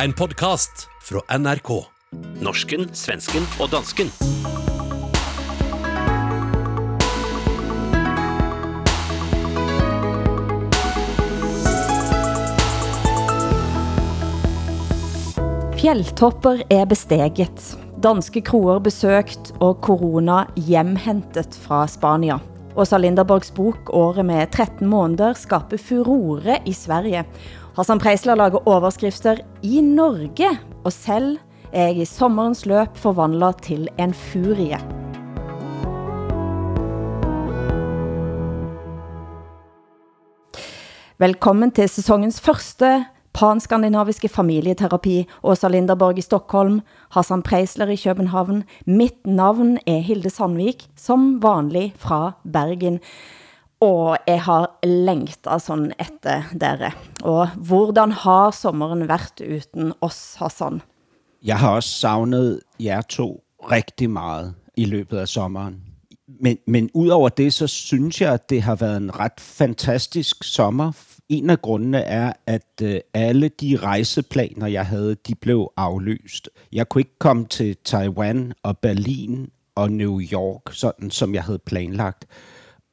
En 0.00 0.12
podkast 0.12 0.88
fra 1.02 1.20
NRK. 1.38 1.68
Norsken, 2.40 2.86
svensken 2.96 3.44
og 3.60 3.68
dansken. 3.74 4.08
Fjelltopper 15.76 16.64
er 16.72 16.88
besteget, 16.88 17.66
danske 18.00 18.40
kroer 18.48 18.80
besökt 18.80 19.52
og 19.60 19.82
korona 19.84 20.46
hjemhentet 20.56 21.52
fra 21.66 21.84
Spania. 21.84 22.40
Åsa 22.72 22.98
Linderborgs 22.98 23.50
bok 23.54 23.90
Året 23.94 24.24
med 24.24 24.50
13 24.50 24.88
måneder 24.88 25.34
skaper 25.36 25.76
furore 25.76 26.56
i 26.64 26.72
Sverige. 26.72 27.26
Hassan 27.76 28.00
Preisler 28.00 28.38
lager 28.40 28.64
overskrifter 28.68 29.42
i 29.60 29.82
Norge, 29.84 30.48
og 30.80 30.92
selv 30.92 31.36
er 31.68 31.90
jeg 31.90 32.00
i 32.00 32.08
sommerens 32.08 32.64
løp 32.64 32.96
forvandlet 32.96 33.60
til 33.68 33.90
en 34.00 34.14
furie. 34.16 34.80
Velkommen 41.20 41.76
til 41.76 41.92
sæsonens 41.92 42.40
første 42.40 42.94
panskandinaviske 43.34 44.28
familieterapi. 44.28 45.26
Åsa 45.42 45.68
Linderborg 45.68 46.18
i 46.18 46.20
Stockholm, 46.20 46.80
Hassan 47.10 47.42
Preisler 47.42 47.88
i 47.88 47.96
København. 47.96 48.64
Mitt 48.86 49.26
navn 49.26 49.78
er 49.86 49.98
Hilde 49.98 50.30
Sandvik, 50.30 50.88
som 50.96 51.42
vanlig 51.42 51.94
fra 51.96 52.32
Bergen. 52.52 53.00
Og 53.80 54.18
jeg 54.26 54.42
har 54.42 54.78
længtet 54.86 55.62
sådan 55.62 55.92
efter 56.00 56.42
dere. 56.60 56.90
Og 57.22 57.48
hvordan 57.56 58.12
har 58.12 58.50
sommeren 58.50 59.08
været 59.08 59.40
uden 59.40 59.92
oss, 60.00 60.34
Hassan? 60.34 60.82
Jeg 61.44 61.58
har 61.58 61.70
også 61.70 61.88
savnet 61.88 62.60
jer 62.80 63.00
to 63.00 63.42
rigtig 63.70 64.10
meget 64.10 64.54
i 64.76 64.84
løbet 64.84 65.18
af 65.18 65.28
sommeren. 65.28 65.82
Men, 66.40 66.58
men 66.66 66.90
udover 66.94 67.28
det, 67.28 67.52
så 67.52 67.66
synes 67.66 68.20
jeg, 68.20 68.32
at 68.32 68.50
det 68.50 68.62
har 68.62 68.74
været 68.74 68.96
en 68.96 69.18
ret 69.18 69.40
fantastisk 69.40 70.44
sommer. 70.44 70.92
En 71.32 71.50
af 71.50 71.62
grundene 71.62 71.98
er, 71.98 72.32
at 72.46 72.82
øh, 72.82 73.00
alle 73.14 73.48
de 73.48 73.76
rejseplaner, 73.76 74.66
jeg 74.66 74.86
havde, 74.86 75.14
de 75.14 75.34
blev 75.34 75.72
aflyst. 75.76 76.50
Jeg 76.72 76.88
kunne 76.88 77.00
ikke 77.00 77.18
komme 77.18 77.46
til 77.46 77.76
Taiwan 77.84 78.52
og 78.62 78.78
Berlin 78.78 79.50
og 79.74 79.92
New 79.92 80.20
York, 80.20 80.62
sådan 80.72 81.10
som 81.10 81.34
jeg 81.34 81.42
havde 81.42 81.58
planlagt. 81.58 82.26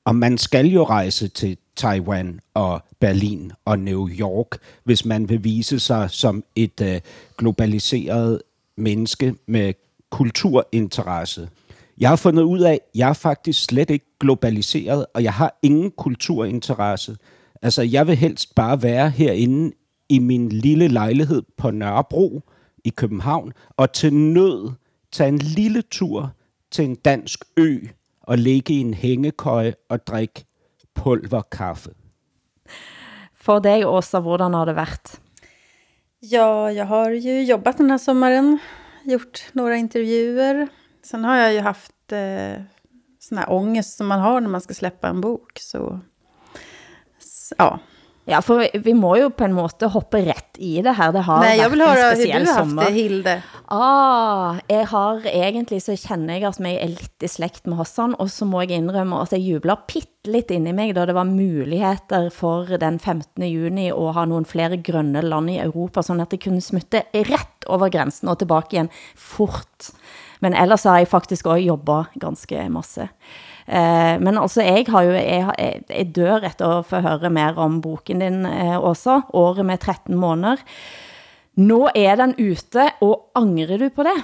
Og 0.06 0.16
man 0.16 0.38
skal 0.38 0.66
jo 0.68 0.84
rejse 0.84 1.28
til 1.28 1.58
Taiwan 1.76 2.40
og 2.54 2.82
Berlin 3.00 3.52
og 3.66 3.80
New 3.80 4.10
York, 4.10 4.58
hvis 4.84 5.06
man 5.06 5.30
vil 5.30 5.44
vise 5.44 5.80
sig 5.80 6.10
som 6.12 6.44
et 6.56 6.82
øh, 6.82 7.02
globaliseret 7.38 8.42
menneske 8.78 9.36
med 9.48 9.74
kulturinteresse. 10.10 11.50
Jeg 11.98 12.10
har 12.10 12.16
fundet 12.16 12.44
ud 12.44 12.60
af, 12.60 12.74
at 12.74 12.80
jeg 12.96 13.10
er 13.10 13.14
faktisk 13.14 13.64
slet 13.64 13.90
ikke 13.90 14.06
globaliseret, 14.20 15.06
og 15.14 15.24
jeg 15.24 15.34
har 15.34 15.60
ingen 15.64 15.92
kulturinteresse. 15.92 17.18
Altså, 17.62 17.82
jeg 17.82 18.08
vil 18.08 18.16
helst 18.16 18.56
bare 18.56 18.84
være 18.84 19.10
herinde 19.10 19.72
i 20.10 20.20
min 20.20 20.50
lille 20.50 20.88
lejlighed 20.88 21.42
på 21.58 21.72
Nørrebro 21.72 22.42
i 22.86 22.90
København, 22.90 23.54
og 23.78 23.94
til 23.94 24.14
nød 24.14 24.72
tage 25.12 25.28
en 25.28 25.38
lille 25.38 25.82
tur 25.82 26.32
til 26.72 26.86
en 26.86 26.96
dansk 26.96 27.46
ø 27.58 27.78
og 28.22 28.38
ligge 28.38 28.74
i 28.74 28.78
en 28.78 28.94
hængekøje 28.94 29.74
og 29.90 30.08
drikke 30.08 30.46
pulverkaffe. 30.96 31.90
For 33.34 33.60
dig, 33.60 33.88
Åsa, 33.88 34.20
hvordan 34.20 34.54
har 34.54 34.66
det 34.66 34.76
været? 34.76 35.20
Ja, 36.22 36.68
jag 36.68 36.86
har 36.86 37.10
ju 37.10 37.44
jobbat 37.44 37.78
den 37.78 37.92
här 37.92 37.98
sommaren, 37.98 38.60
gjort 39.06 39.50
några 39.54 39.76
intervjuer. 39.78 40.68
Sen 41.04 41.24
har 41.24 41.38
jag 41.38 41.54
ju 41.54 41.60
haft 41.60 42.12
eh, 42.12 42.62
sån 43.20 43.38
här 43.38 43.50
ångest 43.50 43.98
som 43.98 44.08
man 44.08 44.20
har 44.20 44.42
när 44.42 44.50
man 44.50 44.62
ska 44.62 44.74
släppa 44.74 45.08
en 45.08 45.22
bok. 45.22 45.60
Så, 45.60 46.00
ja. 47.58 47.78
Ja, 48.30 48.44
for 48.46 48.62
vi 48.84 48.94
må 48.94 49.16
jo 49.18 49.32
på 49.34 49.48
en 49.48 49.56
måte 49.58 49.88
hoppe 49.90 50.20
rätt 50.22 50.60
i 50.62 50.82
det 50.86 50.92
her. 50.94 51.12
Det 51.12 51.24
har 51.26 51.40
Nej, 51.40 51.58
jag 51.58 51.70
været 51.70 51.72
vill 51.72 51.82
en 51.82 51.88
höra 51.88 52.10
hur 52.10 52.16
speciell 52.16 52.44
du 52.44 52.50
har 52.52 52.58
haft 52.58 52.70
sommer. 52.70 52.86
det, 52.86 52.92
Hilde. 52.92 53.42
Ah, 53.66 54.56
jeg 54.68 54.86
har 54.88 55.26
egentlig 55.26 55.80
så 55.82 55.96
kjenner 55.98 56.38
jeg 56.38 56.46
at 56.46 56.60
jeg 56.62 56.78
er 56.78 56.92
litt 56.94 57.26
i 57.26 57.28
slekt 57.32 57.66
med 57.66 57.80
Hassan, 57.80 58.14
og 58.20 58.30
så 58.30 58.46
må 58.46 58.62
jeg 58.62 58.78
indrømme 58.84 59.22
at 59.24 59.34
jeg 59.34 59.48
jubler 59.48 59.82
litt 60.28 60.52
inni 60.52 60.74
meg, 60.78 60.94
da 60.94 61.08
det 61.10 61.16
var 61.18 61.26
muligheter 61.26 62.30
for 62.30 62.70
den 62.78 63.00
15. 63.00 63.50
juni 63.50 63.90
å 63.92 64.12
ha 64.14 64.26
noen 64.30 64.46
flere 64.46 64.78
grønne 64.78 65.24
land 65.26 65.50
i 65.50 65.58
Europa, 65.58 66.04
sånn 66.06 66.22
at 66.22 66.30
jeg 66.36 66.44
kunne 66.46 66.62
smutte 66.62 67.06
rett 67.14 67.66
over 67.66 67.90
grensen 67.90 68.30
og 68.30 68.38
tilbake 68.44 68.76
igjen 68.78 68.94
fort. 69.18 69.90
Men 70.40 70.54
ellers 70.54 70.86
har 70.86 71.00
jeg 71.00 71.10
faktisk 71.10 71.50
også 71.50 71.66
jobbet 71.66 72.14
ganske 72.22 72.70
masse. 72.70 73.10
Eh, 73.70 74.16
men 74.20 74.38
altså, 74.38 74.64
jeg, 74.66 74.88
har 74.90 75.06
jo, 75.06 75.12
jeg, 75.14 75.44
jeg, 75.60 75.84
jeg 75.94 76.10
dør 76.16 76.46
etter 76.48 76.80
å 76.80 76.86
få 76.88 77.04
høre 77.06 77.30
mer 77.30 77.60
om 77.62 77.78
boken 77.84 78.24
din, 78.24 78.40
eh, 78.50 78.78
Åsa, 78.82 79.22
Året 79.38 79.68
med 79.68 79.80
13 79.80 80.18
måneder. 80.18 80.64
Nå 81.60 81.90
är 81.94 82.18
den 82.18 82.34
ute 82.38 82.92
och 83.00 83.32
angrar 83.36 83.78
du 83.78 83.90
på 83.90 84.04
det? 84.04 84.22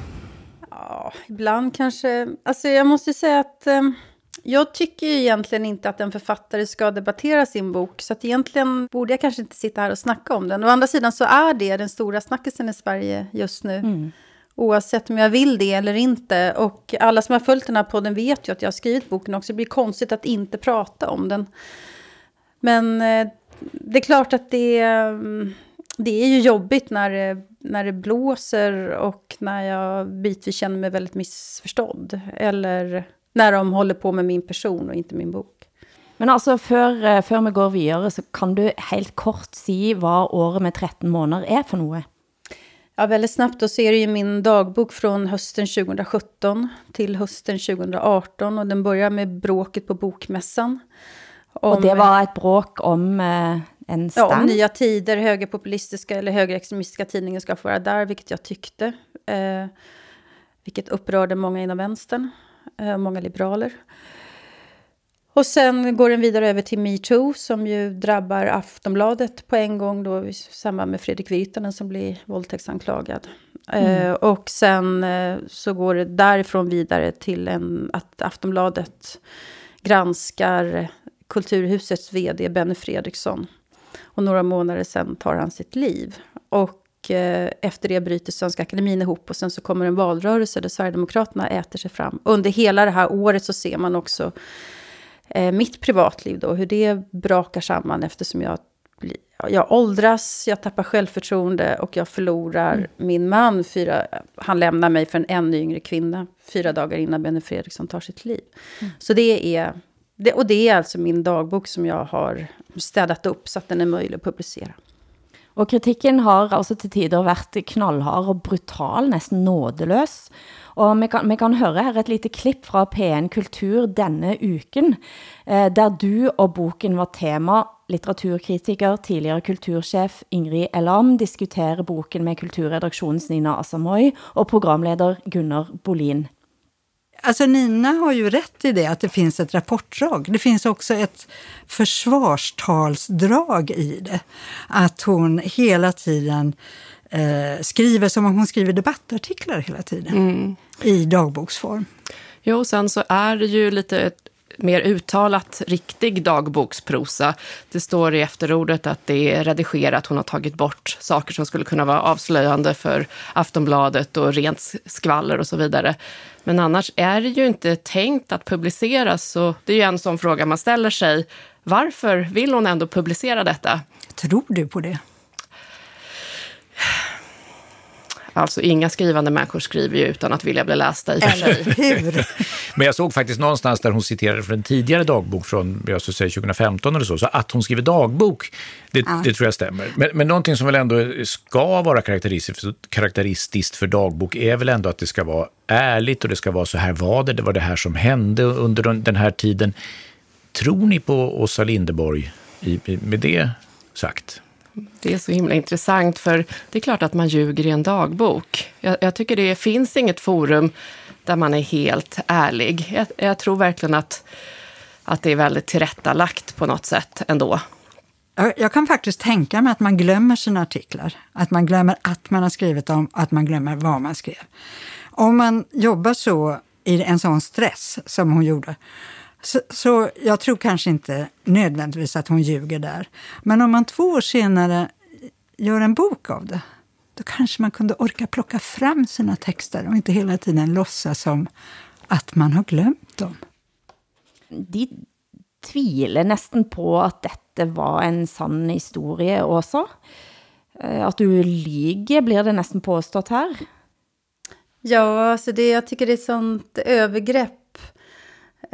Ja, 0.70 1.12
ibland 1.28 1.76
kanske... 1.76 2.28
Alltså 2.44 2.68
jag 2.68 2.88
måste 2.88 3.14
säga 3.14 3.40
att 3.40 3.68
eh, 3.68 3.82
jag 4.44 4.74
tycker 4.74 5.08
egentligen 5.08 5.66
inte 5.66 5.90
att 5.90 6.02
en 6.02 6.12
författare 6.12 6.66
ska 6.66 6.92
debattera 6.92 7.46
sin 7.46 7.72
bok. 7.72 8.02
Så 8.02 8.14
att 8.14 8.26
egentligen 8.26 8.88
borde 8.92 9.14
jag 9.14 9.22
kanske 9.22 9.42
inte 9.42 9.56
sitta 9.56 9.82
här 9.82 9.92
och 9.92 10.00
snacka 10.00 10.36
om 10.36 10.48
den. 10.48 10.64
Å 10.64 10.68
andra 10.68 10.88
sidan 10.88 11.12
så 11.12 11.24
är 11.24 11.54
det 11.54 11.78
den 11.78 11.90
stora 11.90 12.22
snackisen 12.22 12.70
i 12.70 12.74
Sverige 12.74 13.28
just 13.32 13.64
nu. 13.64 14.12
Oavsett 14.56 15.10
om 15.10 15.18
jag 15.18 15.30
vill 15.30 15.58
det 15.58 15.74
eller 15.74 15.94
inte. 15.94 16.54
Och 16.58 16.96
alla 17.00 17.22
som 17.22 17.34
har 17.34 17.40
följt 17.40 17.66
den 17.66 17.76
här 17.76 17.84
podden 17.84 18.14
vet 18.14 18.48
ju 18.48 18.52
att 18.52 18.62
jag 18.62 18.68
har 18.68 18.72
skrivit 18.72 19.10
boken 19.10 19.36
också. 19.36 19.54
Det 19.54 19.56
blir 19.56 19.66
konstigt 19.66 20.12
att 20.12 20.26
inte 20.26 20.58
prata 20.58 21.10
om 21.10 21.30
den. 21.30 21.46
Men 22.60 23.02
eh, 23.02 23.28
det 23.72 24.00
är 24.00 24.04
klart 24.04 24.34
att 24.34 24.52
det, 24.52 24.80
mm, 24.80 25.54
det 25.98 26.24
är 26.24 26.28
ju 26.28 26.40
jobbigt 26.40 26.90
när 26.90 27.10
det, 27.10 27.42
när 27.60 27.84
det 27.84 27.94
blåser 27.94 28.90
och 28.90 29.36
när 29.40 29.62
jag 29.62 30.08
bitvis 30.08 30.56
känner 30.56 30.78
mig 30.78 30.90
väldigt 30.90 31.14
missförstådd. 31.14 32.20
Eller 32.38 33.04
när 33.34 33.52
de 33.52 33.74
håller 33.74 33.94
på 33.94 34.12
med 34.12 34.26
min 34.26 34.48
person 34.48 34.90
och 34.90 34.96
inte 34.96 35.16
min 35.16 35.32
bok. 35.32 35.52
Men 36.18 36.30
alltså, 36.30 36.58
før, 36.58 37.06
eh, 37.06 37.22
før 37.22 37.42
vi 37.42 37.52
går 37.52 37.70
vidare, 37.70 38.12
så 38.12 38.22
kan 38.22 38.56
du 38.56 38.72
helt 38.78 39.16
kort 39.16 39.56
säga 39.56 39.96
vad 39.96 40.32
året 40.32 40.62
med 40.62 40.74
13 40.74 41.10
månader 41.10 41.48
är 41.48 41.64
för 41.64 41.78
något? 41.78 42.04
Ja, 42.98 43.06
väldigt 43.08 43.32
snabbt 43.32 43.60
då 43.60 43.68
så 43.68 43.82
är 43.82 43.92
det 43.92 43.98
ju 43.98 44.08
min 44.08 44.44
dagbok 44.44 44.94
från 44.94 45.28
hösten 45.28 45.68
2017 45.68 46.68
till 46.92 47.16
hösten 47.16 47.60
2018. 47.60 48.60
Och 48.60 48.68
den 48.68 48.84
börjar 48.84 49.10
med 49.10 49.40
bråket 49.40 49.88
på 49.88 49.94
bokmässan. 49.94 50.80
Og 51.54 51.82
det 51.82 51.96
var 51.96 52.24
et 52.24 52.34
bråk 52.34 52.80
om 52.84 53.20
eh, 53.20 53.60
en 53.88 54.04
Ja, 54.04 54.10
stand? 54.10 54.34
om 54.42 54.46
nya 54.46 54.70
tider, 54.70 55.18
högerpopulistiska 55.18 56.16
eller 56.18 56.32
högerextremistiska 56.32 57.06
tidningen 57.06 57.42
ska 57.42 57.56
få 57.56 57.68
vara 57.68 57.80
där, 57.80 58.06
vilket 58.06 58.32
jag 58.32 58.44
tyckte. 58.44 58.86
Eh, 59.26 59.66
vilket 60.64 60.90
upprörde 60.90 61.36
många 61.36 61.62
inom 61.64 61.78
vänstern, 61.78 62.30
eh, 62.80 62.98
många 62.98 63.20
liberaler. 63.20 63.72
Och 65.36 65.46
sen 65.46 65.98
går 65.98 66.10
den 66.10 66.22
vidare 66.22 66.50
över 66.50 66.62
till 66.62 66.80
metoo 66.80 67.34
som 67.34 67.68
ju 67.68 67.90
drabbar 67.90 68.46
Aftonbladet 68.46 69.48
på 69.48 69.56
en 69.56 69.78
gång 69.78 70.04
då 70.04 70.26
i 70.26 70.34
samband 70.34 70.92
med 70.92 71.02
Fredrik 71.02 71.32
Virtanen 71.32 71.74
som 71.74 71.88
blir 71.88 72.22
våldtäktsanklagad. 72.26 73.28
Eh, 73.72 74.12
och 74.12 74.50
sen 74.50 75.04
eh, 75.04 75.38
så 75.48 75.74
går 75.74 75.96
det 75.96 76.06
därifrån 76.06 76.70
vidare 76.70 77.12
till 77.12 77.48
en, 77.48 77.90
att 77.94 78.22
Aftonbladet 78.22 79.20
granskar 79.82 80.88
Kulturhusets 81.28 82.14
vd 82.14 82.50
Benny 82.50 82.76
Fredriksson. 82.76 83.48
Och 84.04 84.24
några 84.24 84.44
månader 84.44 84.84
sen 84.84 85.16
tar 85.16 85.36
han 85.36 85.52
sitt 85.52 85.76
liv. 85.76 86.16
Och 86.50 87.12
eh, 87.12 87.50
efter 87.62 87.90
det 87.90 88.02
bryter 88.02 88.32
Svenska 88.32 88.64
Akademin 88.64 89.02
ihop 89.02 89.30
och 89.30 89.36
sen 89.36 89.52
så 89.52 89.62
kommer 89.62 89.86
en 89.86 89.96
valrörelse 89.96 90.62
där 90.62 90.70
Sverigedemokraterna 90.70 91.48
äter 91.48 91.80
sig 91.80 91.92
fram. 91.92 92.20
Under 92.24 92.50
hela 92.50 92.86
det 92.86 92.92
här 92.92 93.12
året 93.12 93.44
så 93.44 93.54
ser 93.54 93.78
man 93.78 93.96
också 93.96 94.32
eh, 95.30 95.52
mitt 95.52 95.82
privatliv 95.82 96.40
då, 96.40 96.54
hur 96.54 96.66
det 96.66 97.12
brakar 97.12 97.62
samman 97.62 98.04
eftersom 98.04 98.42
jag, 98.42 98.58
jag 99.50 99.72
åldras, 99.72 100.46
jag 100.48 100.62
tappar 100.62 100.84
självförtroende 100.84 101.78
och 101.80 101.98
jag 101.98 102.08
förlorar 102.08 102.88
min 102.98 103.30
man. 103.30 103.64
Fyra, 103.64 104.08
han 104.36 104.60
lämnar 104.60 104.90
mig 104.90 105.06
för 105.06 105.18
en 105.18 105.26
ännu 105.30 105.58
yngre 105.58 105.80
kvinna 105.80 106.28
fyra 106.54 106.74
dagar 106.74 106.98
innan 106.98 107.24
Benny 107.24 107.42
Fredriksson 107.42 107.88
tar 107.88 108.00
sitt 108.00 108.26
liv. 108.26 108.42
Så 109.00 109.14
det 109.14 109.58
är, 109.58 109.74
det, 110.16 110.34
och 110.34 110.46
det 110.46 110.70
är 110.70 110.78
alltså 110.78 110.98
min 110.98 111.24
dagbok 111.24 111.68
som 111.68 111.86
jag 111.86 112.06
har 112.06 112.48
städat 112.76 113.26
upp 113.26 113.48
så 113.50 113.60
att 113.60 113.68
den 113.68 113.82
är 113.82 113.86
möjlig 113.86 114.16
att 114.16 114.24
publicera. 114.24 114.74
Och 115.56 115.70
kritiken 115.70 116.20
har 116.20 116.54
alltså 116.54 116.76
till 116.76 116.90
tider 116.90 117.24
varit 117.24 117.68
knallhard 117.68 118.28
och 118.28 118.36
brutal, 118.36 119.10
nästan 119.10 119.46
nådelös. 119.46 120.32
Og 120.76 120.98
vi 121.00 121.08
kan, 121.08 121.30
vi 121.30 121.38
kan 121.40 121.56
høre 121.56 121.84
her 121.88 121.98
et 122.00 122.10
lite 122.12 122.30
klipp 122.30 122.66
fra 122.68 122.84
P1 122.92 123.30
Kultur 123.32 123.88
denne 123.88 124.36
uken, 124.42 124.96
eh, 125.46 125.72
der 125.72 125.96
du 126.02 126.30
og 126.38 126.54
boken 126.58 126.98
var 127.00 127.14
tema. 127.16 127.64
Litteraturkritiker, 127.88 128.98
tidligere 128.98 129.42
kultursjef 129.46 130.24
Ingrid 130.34 130.68
Elam 130.74 131.18
diskuterer 131.22 131.84
boken 131.86 132.24
med 132.26 132.40
kulturredaktionens 132.40 133.30
Nina 133.30 133.60
Asamoy 133.60 134.12
och 134.20 134.48
programleder 134.48 135.18
Gunnar 135.26 135.68
Bolin. 135.84 136.28
Alltså 137.22 137.46
Nina 137.46 137.90
har 137.90 138.12
ju 138.12 138.30
rätt 138.30 138.66
i 138.66 138.72
det, 138.72 138.86
att 138.86 139.00
det 139.00 139.10
finns 139.10 139.40
ett 139.40 139.54
rapportdrag. 139.54 140.32
Det 140.32 140.40
finns 140.40 140.66
också 140.66 140.94
ett 140.94 141.28
försvarstalsdrag 141.68 143.72
i 143.72 144.00
det. 144.00 144.20
Att 144.68 145.02
hon 145.02 145.42
hela 145.44 145.92
tiden 145.92 146.56
eh, 147.10 147.62
skriver 147.62 148.10
som 148.10 148.26
om 148.26 148.36
hon 148.36 148.48
skriver 148.48 148.74
debattartiklar 148.74 149.60
hela 149.60 149.82
tiden. 149.82 150.14
Mm. 150.14 150.56
I 150.82 151.06
dagboksform. 151.06 151.86
Jo, 152.44 152.66
sen 152.66 152.90
så 152.90 153.04
är 153.10 153.38
det 153.38 153.46
ju 153.46 153.72
lite 153.72 154.12
mer 154.58 154.82
uttalat 154.82 155.62
riktig 155.68 156.24
dagboksprosa. 156.24 157.34
Det 157.72 157.80
står 157.80 158.16
i 158.16 158.22
efterordet 158.22 158.88
att 158.88 159.00
det 159.06 159.34
är 159.34 159.44
redigerat, 159.44 160.06
hon 160.06 160.18
har 160.18 160.24
tagit 160.24 160.54
bort 160.54 160.98
saker 161.00 161.34
som 161.34 161.46
skulle 161.46 161.66
kunna 161.66 161.86
vara 161.86 162.02
avslöjande 162.02 162.74
för 162.74 163.08
Aftonbladet 163.34 164.18
och 164.18 164.34
rent 164.34 164.74
skvaller 164.86 165.40
och 165.40 165.48
så 165.48 165.58
vidare. 165.58 165.96
Men 166.44 166.60
annars 166.60 166.92
är 166.96 167.22
det 167.22 167.30
ju 167.30 167.48
inte 167.48 167.76
tänkt 167.76 168.32
att 168.32 168.46
publiceras, 168.46 169.32
så 169.32 169.56
det 169.66 169.74
är 169.74 169.78
ju 169.78 169.84
en 169.84 170.00
sån 170.00 170.18
fråga 170.18 170.46
man 170.46 170.58
ställer 170.58 170.90
sig. 170.90 171.26
Varför 171.64 172.30
vill 172.32 172.54
hon 172.54 172.68
ändå 172.68 172.88
publicera 172.88 173.44
detta? 173.44 173.80
Tror 174.16 174.44
du 174.48 174.68
på 174.68 174.80
det? 174.80 175.00
Alltså 178.38 178.62
inga 178.62 178.90
skrivande 178.90 179.32
människor 179.32 179.60
skriver 179.60 179.98
ju 179.98 180.06
utan 180.06 180.34
att 180.34 180.44
vilja 180.44 180.66
bli 180.66 180.76
lästa 180.76 181.16
i 181.16 181.20
och 181.20 181.24
för 181.24 181.38
sig. 181.38 182.26
Men 182.76 182.86
jag 182.86 182.96
såg 182.96 183.14
faktiskt 183.14 183.40
någonstans 183.40 183.80
där 183.80 183.92
hon 183.92 184.04
citerade 184.04 184.44
från 184.44 184.58
en 184.58 184.64
tidigare 184.64 185.04
dagbok 185.04 185.46
från 185.46 185.84
jag 185.88 186.02
skulle 186.02 186.16
säga 186.16 186.30
2015 186.30 186.96
eller 186.96 187.06
så, 187.06 187.18
så 187.18 187.26
att 187.26 187.52
hon 187.52 187.64
skriver 187.64 187.82
dagbok, 187.82 188.52
det, 188.92 189.00
ja. 189.00 189.22
det 189.24 189.34
tror 189.34 189.48
jag 189.48 189.54
stämmer. 189.54 189.88
Men, 189.96 190.10
men 190.14 190.28
någonting 190.28 190.58
som 190.58 190.66
väl 190.66 190.76
ändå 190.76 190.96
ska 191.24 191.82
vara 191.82 192.02
karaktäristiskt, 192.02 192.64
karaktäristiskt 192.90 193.76
för 193.76 193.88
dagbok 193.88 194.36
är 194.36 194.58
väl 194.58 194.70
ändå 194.70 194.90
att 194.90 194.98
det 194.98 195.08
ska 195.08 195.24
vara 195.24 195.48
ärligt 195.68 196.24
och 196.24 196.30
det 196.30 196.36
ska 196.36 196.52
vara 196.52 196.66
så 196.66 196.78
här 196.78 196.94
var 196.94 197.24
det, 197.24 197.34
det 197.34 197.44
var 197.44 197.54
det 197.54 197.60
här 197.60 197.76
som 197.76 197.96
hände 197.96 198.44
under 198.44 198.84
den 198.84 199.16
här 199.16 199.32
tiden. 199.32 199.74
Tror 200.52 200.88
ni 200.88 201.00
på 201.00 201.42
Åsa 201.42 201.64
Lindeborg 201.64 202.32
i, 202.62 202.80
med 202.86 203.20
det 203.20 203.50
sagt? 203.94 204.42
Det 205.02 205.14
är 205.14 205.18
så 205.18 205.32
himla 205.32 205.56
intressant, 205.56 206.20
för 206.20 206.46
det 206.70 206.80
är 206.80 206.82
klart 206.82 207.04
att 207.04 207.14
man 207.14 207.28
ljuger 207.28 207.66
i 207.66 207.70
en 207.70 207.84
dagbok. 207.84 208.74
Jag, 208.80 208.98
jag 209.02 209.16
tycker 209.16 209.36
det 209.36 209.56
finns 209.56 209.98
inget 209.98 210.20
forum 210.20 210.72
där 211.24 211.36
man 211.36 211.54
är 211.54 211.62
helt 211.62 212.20
ärlig. 212.28 212.94
Jag, 212.96 213.08
jag, 213.18 213.40
tror 213.40 213.56
verkligen 213.56 213.94
att, 213.94 214.24
att 215.04 215.22
det 215.22 215.32
är 215.32 215.36
väldigt 215.36 215.66
tillrättalagt 215.66 216.56
på 216.56 216.66
något 216.66 216.86
sätt 216.86 217.22
ändå. 217.28 217.60
Jag 218.58 218.74
kan 218.74 218.88
faktiskt 218.88 219.20
tänka 219.20 219.62
mig 219.62 219.72
att 219.72 219.80
man 219.80 219.98
glömmer 219.98 220.36
sina 220.36 220.62
artiklar. 220.62 221.14
Att 221.34 221.52
man 221.52 221.66
glömmer 221.66 221.96
att 222.02 222.30
man 222.30 222.44
har 222.44 222.50
skrivit 222.50 222.86
dem, 222.86 223.10
att 223.14 223.32
man 223.32 223.46
glömmer 223.46 223.76
vad 223.76 224.02
man 224.02 224.16
skrev. 224.16 224.44
Om 225.12 225.38
man 225.38 225.66
jobbar 225.72 226.14
så 226.14 226.60
i 226.84 227.04
en 227.04 227.20
sån 227.20 227.42
stress 227.42 228.00
som 228.06 228.32
hon 228.32 228.44
gjorde, 228.44 228.76
så, 229.46 229.62
så, 229.70 230.10
jag 230.24 230.40
tror 230.40 230.58
kanske 230.58 230.90
inte 230.90 231.28
nödvändigtvis 231.44 232.16
att 232.16 232.28
hon 232.28 232.42
ljuger 232.42 232.80
där. 232.80 233.10
Men 233.44 233.62
om 233.62 233.72
man 233.72 233.86
två 233.86 234.04
år 234.04 234.22
senare 234.22 234.90
gör 235.58 235.82
en 235.82 235.94
bok 235.94 236.30
av 236.30 236.46
det, 236.46 236.62
då 237.14 237.24
kanske 237.24 237.62
man 237.62 237.72
kunde 237.72 237.94
orka 237.94 238.28
plocka 238.28 238.60
fram 238.60 239.08
sina 239.08 239.36
texter 239.36 239.88
och 239.88 239.96
inte 239.96 240.12
hela 240.12 240.38
tiden 240.38 240.74
låtsas 240.74 241.22
som 241.22 241.48
att 242.08 242.36
man 242.36 242.54
har 242.54 242.64
glömt 242.64 243.18
dem. 243.18 243.38
De 244.50 244.90
tvivlar 245.66 246.24
nästan 246.24 246.70
på 246.70 247.02
att 247.02 247.22
detta 247.22 247.66
var 247.66 248.02
en 248.02 248.28
sann 248.28 248.70
historia 248.70 249.46
också. 249.46 249.88
Eh, 250.80 251.06
att 251.06 251.18
du 251.18 251.44
lyger 251.44 252.22
blir 252.22 252.44
det 252.44 252.52
nästan 252.52 252.82
påstått 252.82 253.28
här. 253.28 253.58
Ja, 254.82 255.32
alltså 255.32 255.52
det, 255.52 255.70
jag 255.70 255.88
tycker 255.88 256.06
det 256.06 256.12
är 256.12 256.18
ett 256.18 256.24
sånt 256.24 256.78
övergrepp 256.78 257.65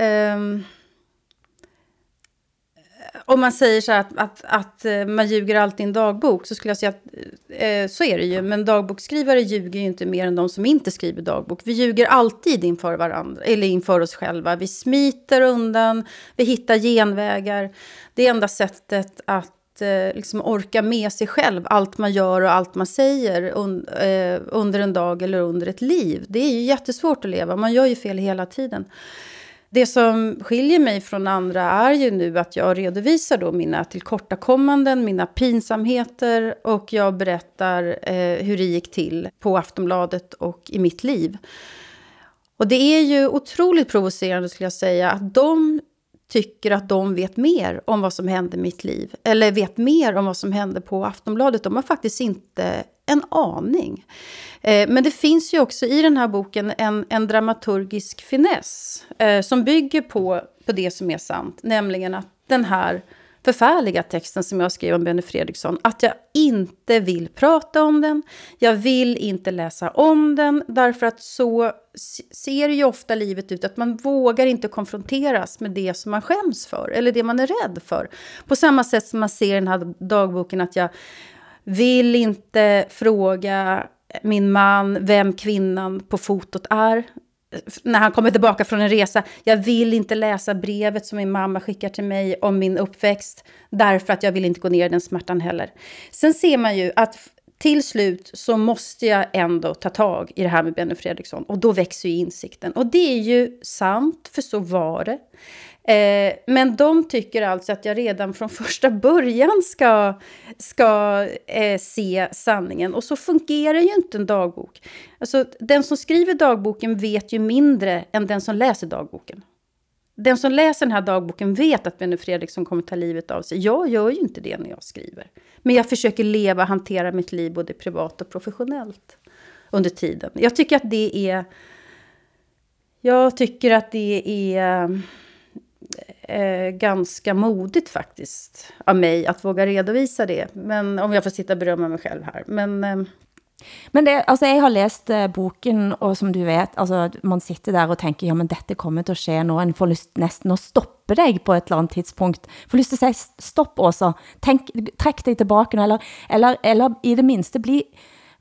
Um, 0.02 0.64
om 3.26 3.40
man 3.40 3.52
säger 3.52 3.82
så 3.82 3.92
att, 3.92 4.18
att, 4.18 4.42
att, 4.44 4.86
eh, 4.86 5.06
man 5.06 5.28
ljuger 5.28 5.56
alltid 5.56 5.80
i 5.80 5.84
en 5.84 5.94
dagbok 5.94 6.48
så 6.48 6.56
skulle 6.56 6.70
jag 6.70 6.78
säga 6.78 6.90
att 6.90 7.06
eh, 7.50 7.88
så 7.88 8.04
är 8.04 8.18
det 8.18 8.26
ju. 8.26 8.42
Men 8.42 8.66
dagboksskrivare 8.66 9.42
ljuger 9.42 9.80
ju 9.80 9.86
inte 9.86 10.06
mer 10.06 10.28
än 10.28 10.36
de 10.36 10.50
som 10.50 10.66
inte 10.66 10.92
skriver 10.92 11.22
dagbok. 11.22 11.62
Vi 11.64 11.74
ljuger 11.74 12.06
alltid 12.06 12.64
inför 12.64 12.98
varandra, 12.98 13.44
eller 13.44 13.68
inför 13.68 14.00
oss 14.00 14.16
själva. 14.16 14.56
Vi 14.56 14.68
smiter 14.68 15.42
undan, 15.42 16.06
vi 16.36 16.44
hittar 16.44 16.78
genvägar. 16.78 17.72
Det 18.14 18.28
enda 18.28 18.48
sättet 18.48 19.22
att 19.26 19.82
eh, 19.82 20.16
liksom 20.16 20.42
orka 20.42 20.82
med 20.82 21.14
sig 21.14 21.28
själv, 21.28 21.62
allt 21.66 21.98
man 21.98 22.12
gör 22.12 22.42
och 22.42 22.52
allt 22.52 22.76
man 22.76 22.88
säger 22.88 23.52
un, 23.56 23.88
eh, 23.88 24.42
under 24.48 24.80
en 24.80 24.94
dag 24.94 25.22
eller 25.22 25.40
under 25.40 25.68
ett 25.68 25.82
liv. 25.82 26.26
Det 26.28 26.40
är 26.40 26.52
ju 26.52 26.62
jättesvårt 26.62 27.26
att 27.26 27.32
leva, 27.32 27.56
man 27.56 27.74
gör 27.74 27.86
ju 27.86 27.96
fel 27.96 28.18
hela 28.18 28.46
tiden. 28.46 28.86
Det 29.74 29.86
som 29.86 30.40
skiljer 30.42 30.80
mig 30.80 31.02
från 31.02 31.28
andra 31.28 31.62
är 31.62 31.94
ju 31.94 32.12
nu 32.12 32.40
att 32.40 32.56
jag 32.56 32.78
redovisar 32.78 33.38
då 33.38 33.52
mina 33.52 33.86
tillkortakommanden, 33.86 35.06
mina 35.06 35.26
pinsamheter 35.26 36.56
och 36.64 36.94
jag 36.94 37.18
berättar 37.18 38.00
eh, 38.02 38.44
hur 38.44 38.58
det 38.58 38.64
gick 38.64 38.92
till 38.92 39.30
på 39.40 39.58
Aftonbladet 39.58 40.34
och 40.34 40.62
i 40.70 40.80
mitt 40.80 41.04
liv. 41.04 41.38
Och 42.58 42.68
det 42.68 42.76
är 42.76 43.02
ju 43.02 43.28
otroligt 43.28 43.90
provocerande 43.90 44.50
skulle 44.50 44.66
jag 44.66 44.74
säga 44.74 45.12
att 45.12 45.34
de 45.34 45.82
tycker 46.32 46.72
att 46.72 46.90
de 46.90 47.16
vet 47.16 47.38
mer 47.38 47.82
om 47.86 48.02
vad 48.02 48.14
som 48.14 48.28
hände 48.28 48.58
i 48.58 48.60
mitt 48.60 48.84
liv. 48.84 49.16
Eller 49.24 49.52
vet 49.52 49.78
mer 49.78 50.16
om 50.16 50.26
vad 50.26 50.38
som 50.38 50.52
hände 50.52 50.82
på 50.82 51.06
Aftonbladet. 51.06 51.64
De 51.64 51.76
har 51.76 51.84
faktiskt 51.84 52.22
inte 52.22 52.84
en 53.06 53.24
aning. 53.30 54.06
Eh, 54.62 54.90
men 54.90 55.04
det 55.04 55.12
finns 55.12 55.54
ju 55.54 55.60
också 55.60 55.86
i 55.86 56.02
den 56.02 56.18
här 56.18 56.28
boken 56.28 56.74
en, 56.78 57.06
en 57.10 57.28
dramaturgisk 57.28 58.22
finess 58.22 59.04
eh, 59.18 59.42
som 59.42 59.64
bygger 59.64 60.02
på, 60.02 60.42
på 60.66 60.72
det 60.72 60.92
som 60.92 61.12
är 61.12 61.18
sant, 61.18 61.60
nämligen 61.64 62.14
att 62.14 62.28
den 62.48 62.66
här 62.66 63.02
förfärliga 63.46 64.04
texten 64.04 64.44
som 64.44 64.60
jag 64.60 64.72
skrev 64.72 64.96
om 64.96 65.04
Benny 65.04 65.22
Fredriksson, 65.22 65.78
att 65.82 66.04
jag 66.04 66.14
inte 66.34 67.00
vill 67.00 67.30
prata 67.30 67.84
om 67.84 68.02
den, 68.02 68.24
jag 68.60 68.74
vill 68.74 69.18
inte 69.18 69.52
läsa 69.52 69.90
om 69.90 70.36
den, 70.36 70.64
därför 70.68 71.06
att 71.06 71.22
så 71.22 71.72
ser 72.32 72.70
ju 72.70 72.84
ofta 72.84 73.16
livet 73.16 73.52
ut, 73.52 73.66
att 73.66 73.78
man 73.78 73.98
vågar 73.98 74.46
inte 74.46 74.68
konfronteras 74.68 75.60
med 75.60 75.72
det 75.72 75.98
som 75.98 76.12
man 76.12 76.22
skäms 76.22 76.68
för, 76.68 76.90
eller 76.90 77.12
det 77.12 77.24
man 77.24 77.40
är 77.40 77.48
rädd 77.48 77.82
för. 77.86 78.10
På 78.48 78.56
samma 78.56 78.84
sätt 78.84 79.08
som 79.08 79.20
man 79.20 79.30
ser 79.30 79.52
i 79.52 79.60
den 79.60 79.68
här 79.68 79.94
dagboken 80.00 80.62
att 80.62 80.76
jag 80.76 80.90
vill 81.64 82.16
inte 82.16 82.86
fråga 82.90 83.88
min 84.22 84.52
man 84.52 85.06
vem 85.06 85.34
kvinnan 85.34 86.00
på 86.00 86.18
fotot 86.18 86.68
är 86.70 87.04
när 87.84 88.00
han 88.00 88.12
kommer 88.12 88.32
tillbaka 88.32 88.66
från 88.66 88.82
en 88.82 88.90
resa. 88.90 89.24
Jag 89.44 89.58
vill 89.58 89.94
inte 89.94 90.16
läsa 90.16 90.56
brevet 90.56 91.06
som 91.06 91.18
min 91.18 91.32
mamma 91.32 91.60
skickar 91.60 91.90
till 91.90 92.04
mig 92.04 92.36
om 92.42 92.60
min 92.60 92.78
uppväxt, 92.78 93.44
därför 93.70 94.14
att 94.14 94.24
jag 94.24 94.32
vill 94.32 94.46
inte 94.46 94.60
gå 94.60 94.70
ner 94.70 94.86
i 94.86 94.90
den 94.90 95.02
smärtan 95.02 95.42
heller. 95.42 95.72
Sen 96.12 96.34
ser 96.34 96.58
man 96.58 96.78
ju 96.78 96.92
att 96.96 97.18
till 97.58 97.84
slut 97.84 98.32
så 98.34 98.58
måste 98.58 99.06
jag 99.06 99.26
ändå 99.34 99.74
ta 99.74 99.90
tag 99.90 100.32
i 100.36 100.44
det 100.44 100.50
här 100.50 100.64
med 100.64 100.74
Benny 100.74 100.96
Fredriksson 100.96 101.44
och 101.44 101.58
då 101.58 101.72
växer 101.72 102.10
ju 102.10 102.16
insikten. 102.16 102.72
Och 102.72 102.86
det 102.86 103.14
är 103.14 103.18
ju 103.18 103.60
sant, 103.62 104.30
för 104.34 104.42
så 104.42 104.60
var 104.60 105.04
det. 105.04 105.18
Eh, 105.84 106.34
men 106.48 106.76
de 106.76 107.08
tycker 107.08 107.42
alltså 107.42 107.72
att 107.72 107.86
jag 107.86 107.98
redan 107.98 108.34
från 108.34 108.50
första 108.50 108.92
början 108.92 109.62
ska, 109.64 110.20
ska 110.58 111.28
eh, 111.48 111.80
se 111.80 112.28
sanningen. 112.32 112.94
Och 112.94 113.04
så 113.04 113.16
fungerar 113.16 113.80
ju 113.80 113.94
inte 113.96 114.18
en 114.18 114.26
dagbok. 114.26 114.90
Alltså, 115.20 115.46
den 115.60 115.84
som 115.84 115.98
skriver 115.98 116.34
dagboken 116.34 116.98
vet 116.98 117.34
ju 117.34 117.40
mindre 117.40 118.06
än 118.12 118.28
den 118.28 118.42
som 118.42 118.56
läser 118.56 118.88
dagboken. 118.88 119.44
Den 120.16 120.38
som 120.38 120.52
läser 120.52 120.86
den 120.86 120.94
här 120.94 121.02
dagboken 121.02 121.54
vet 121.54 121.88
att 121.88 121.98
Benny 121.98 122.18
Fredriksson 122.18 122.66
kommer 122.66 122.82
ta 122.82 122.96
livet 122.96 123.32
av 123.32 123.42
sig. 123.42 123.58
Jag 123.60 123.90
gör 123.90 124.10
ju 124.10 124.20
inte 124.20 124.42
det 124.42 124.58
när 124.58 124.70
jag 124.70 124.84
skriver. 124.84 125.28
Men 125.58 125.76
jag 125.76 125.90
försöker 125.90 126.24
leva, 126.24 126.64
och 126.64 126.68
hantera 126.68 127.12
mitt 127.12 127.32
liv 127.32 127.54
både 127.54 127.74
privat 127.74 128.22
och 128.22 128.30
professionellt 128.30 129.18
under 129.72 129.90
tiden. 129.90 130.32
Jag 130.34 130.56
tycker 130.56 130.76
att 130.76 130.90
det 130.90 131.30
är... 131.30 131.46
Jag 133.04 133.38
tycker 133.38 133.72
att 133.72 133.92
det 133.92 134.24
är 134.56 135.02
eh, 136.22 136.70
ganska 136.70 137.34
modigt 137.34 137.90
faktiskt 137.90 138.74
av 138.86 138.96
mig 138.96 139.28
att 139.28 139.46
våga 139.46 139.66
redovisa 139.66 140.26
det. 140.26 140.56
Men 140.56 141.00
om 141.00 141.14
jag 141.14 141.24
får 141.24 141.30
sitta 141.30 141.54
och 141.54 141.60
berömma 141.60 141.88
mig 141.88 141.98
själv 141.98 142.24
här. 142.24 142.44
Men 142.48 142.84
eh, 142.84 142.96
Men 143.92 144.06
det, 144.06 144.24
alltså, 144.24 144.46
jag 144.46 144.62
har 144.62 144.70
läst 144.70 145.10
eh, 145.10 145.28
boken, 145.28 145.94
och 145.94 146.18
som 146.18 146.32
du 146.32 146.44
vet, 146.44 146.78
alltså, 146.78 147.10
man 147.24 147.42
sitter 147.42 147.72
där 147.72 147.90
och 147.90 147.98
tänker, 147.98 148.28
ja, 148.28 148.34
men 148.34 148.48
detta 148.48 148.76
kommer 148.76 149.12
att 149.12 149.18
ske 149.18 149.44
nu, 149.44 149.60
en 149.60 149.74
får 149.74 149.88
lust 149.88 150.18
nästan 150.18 150.52
att 150.52 150.60
stoppa 150.60 151.16
dig 151.16 151.40
på 151.40 151.54
ett 151.54 151.68
eller 151.68 151.78
annat 151.78 151.92
tidspunkt. 151.92 152.48
Får 152.68 152.78
lust 152.78 152.94
att 152.94 153.00
säga 153.00 153.14
stopp 153.38 153.80
också. 153.80 154.14
Tänk, 154.40 154.70
träck 154.98 155.26
dig 155.26 155.36
tillbaka 155.36 155.78
nu, 155.78 155.84
eller, 155.84 156.00
eller, 156.30 156.58
eller 156.64 156.96
i 157.04 157.16
det 157.16 157.24
minsta 157.24 157.60
bli 157.60 157.84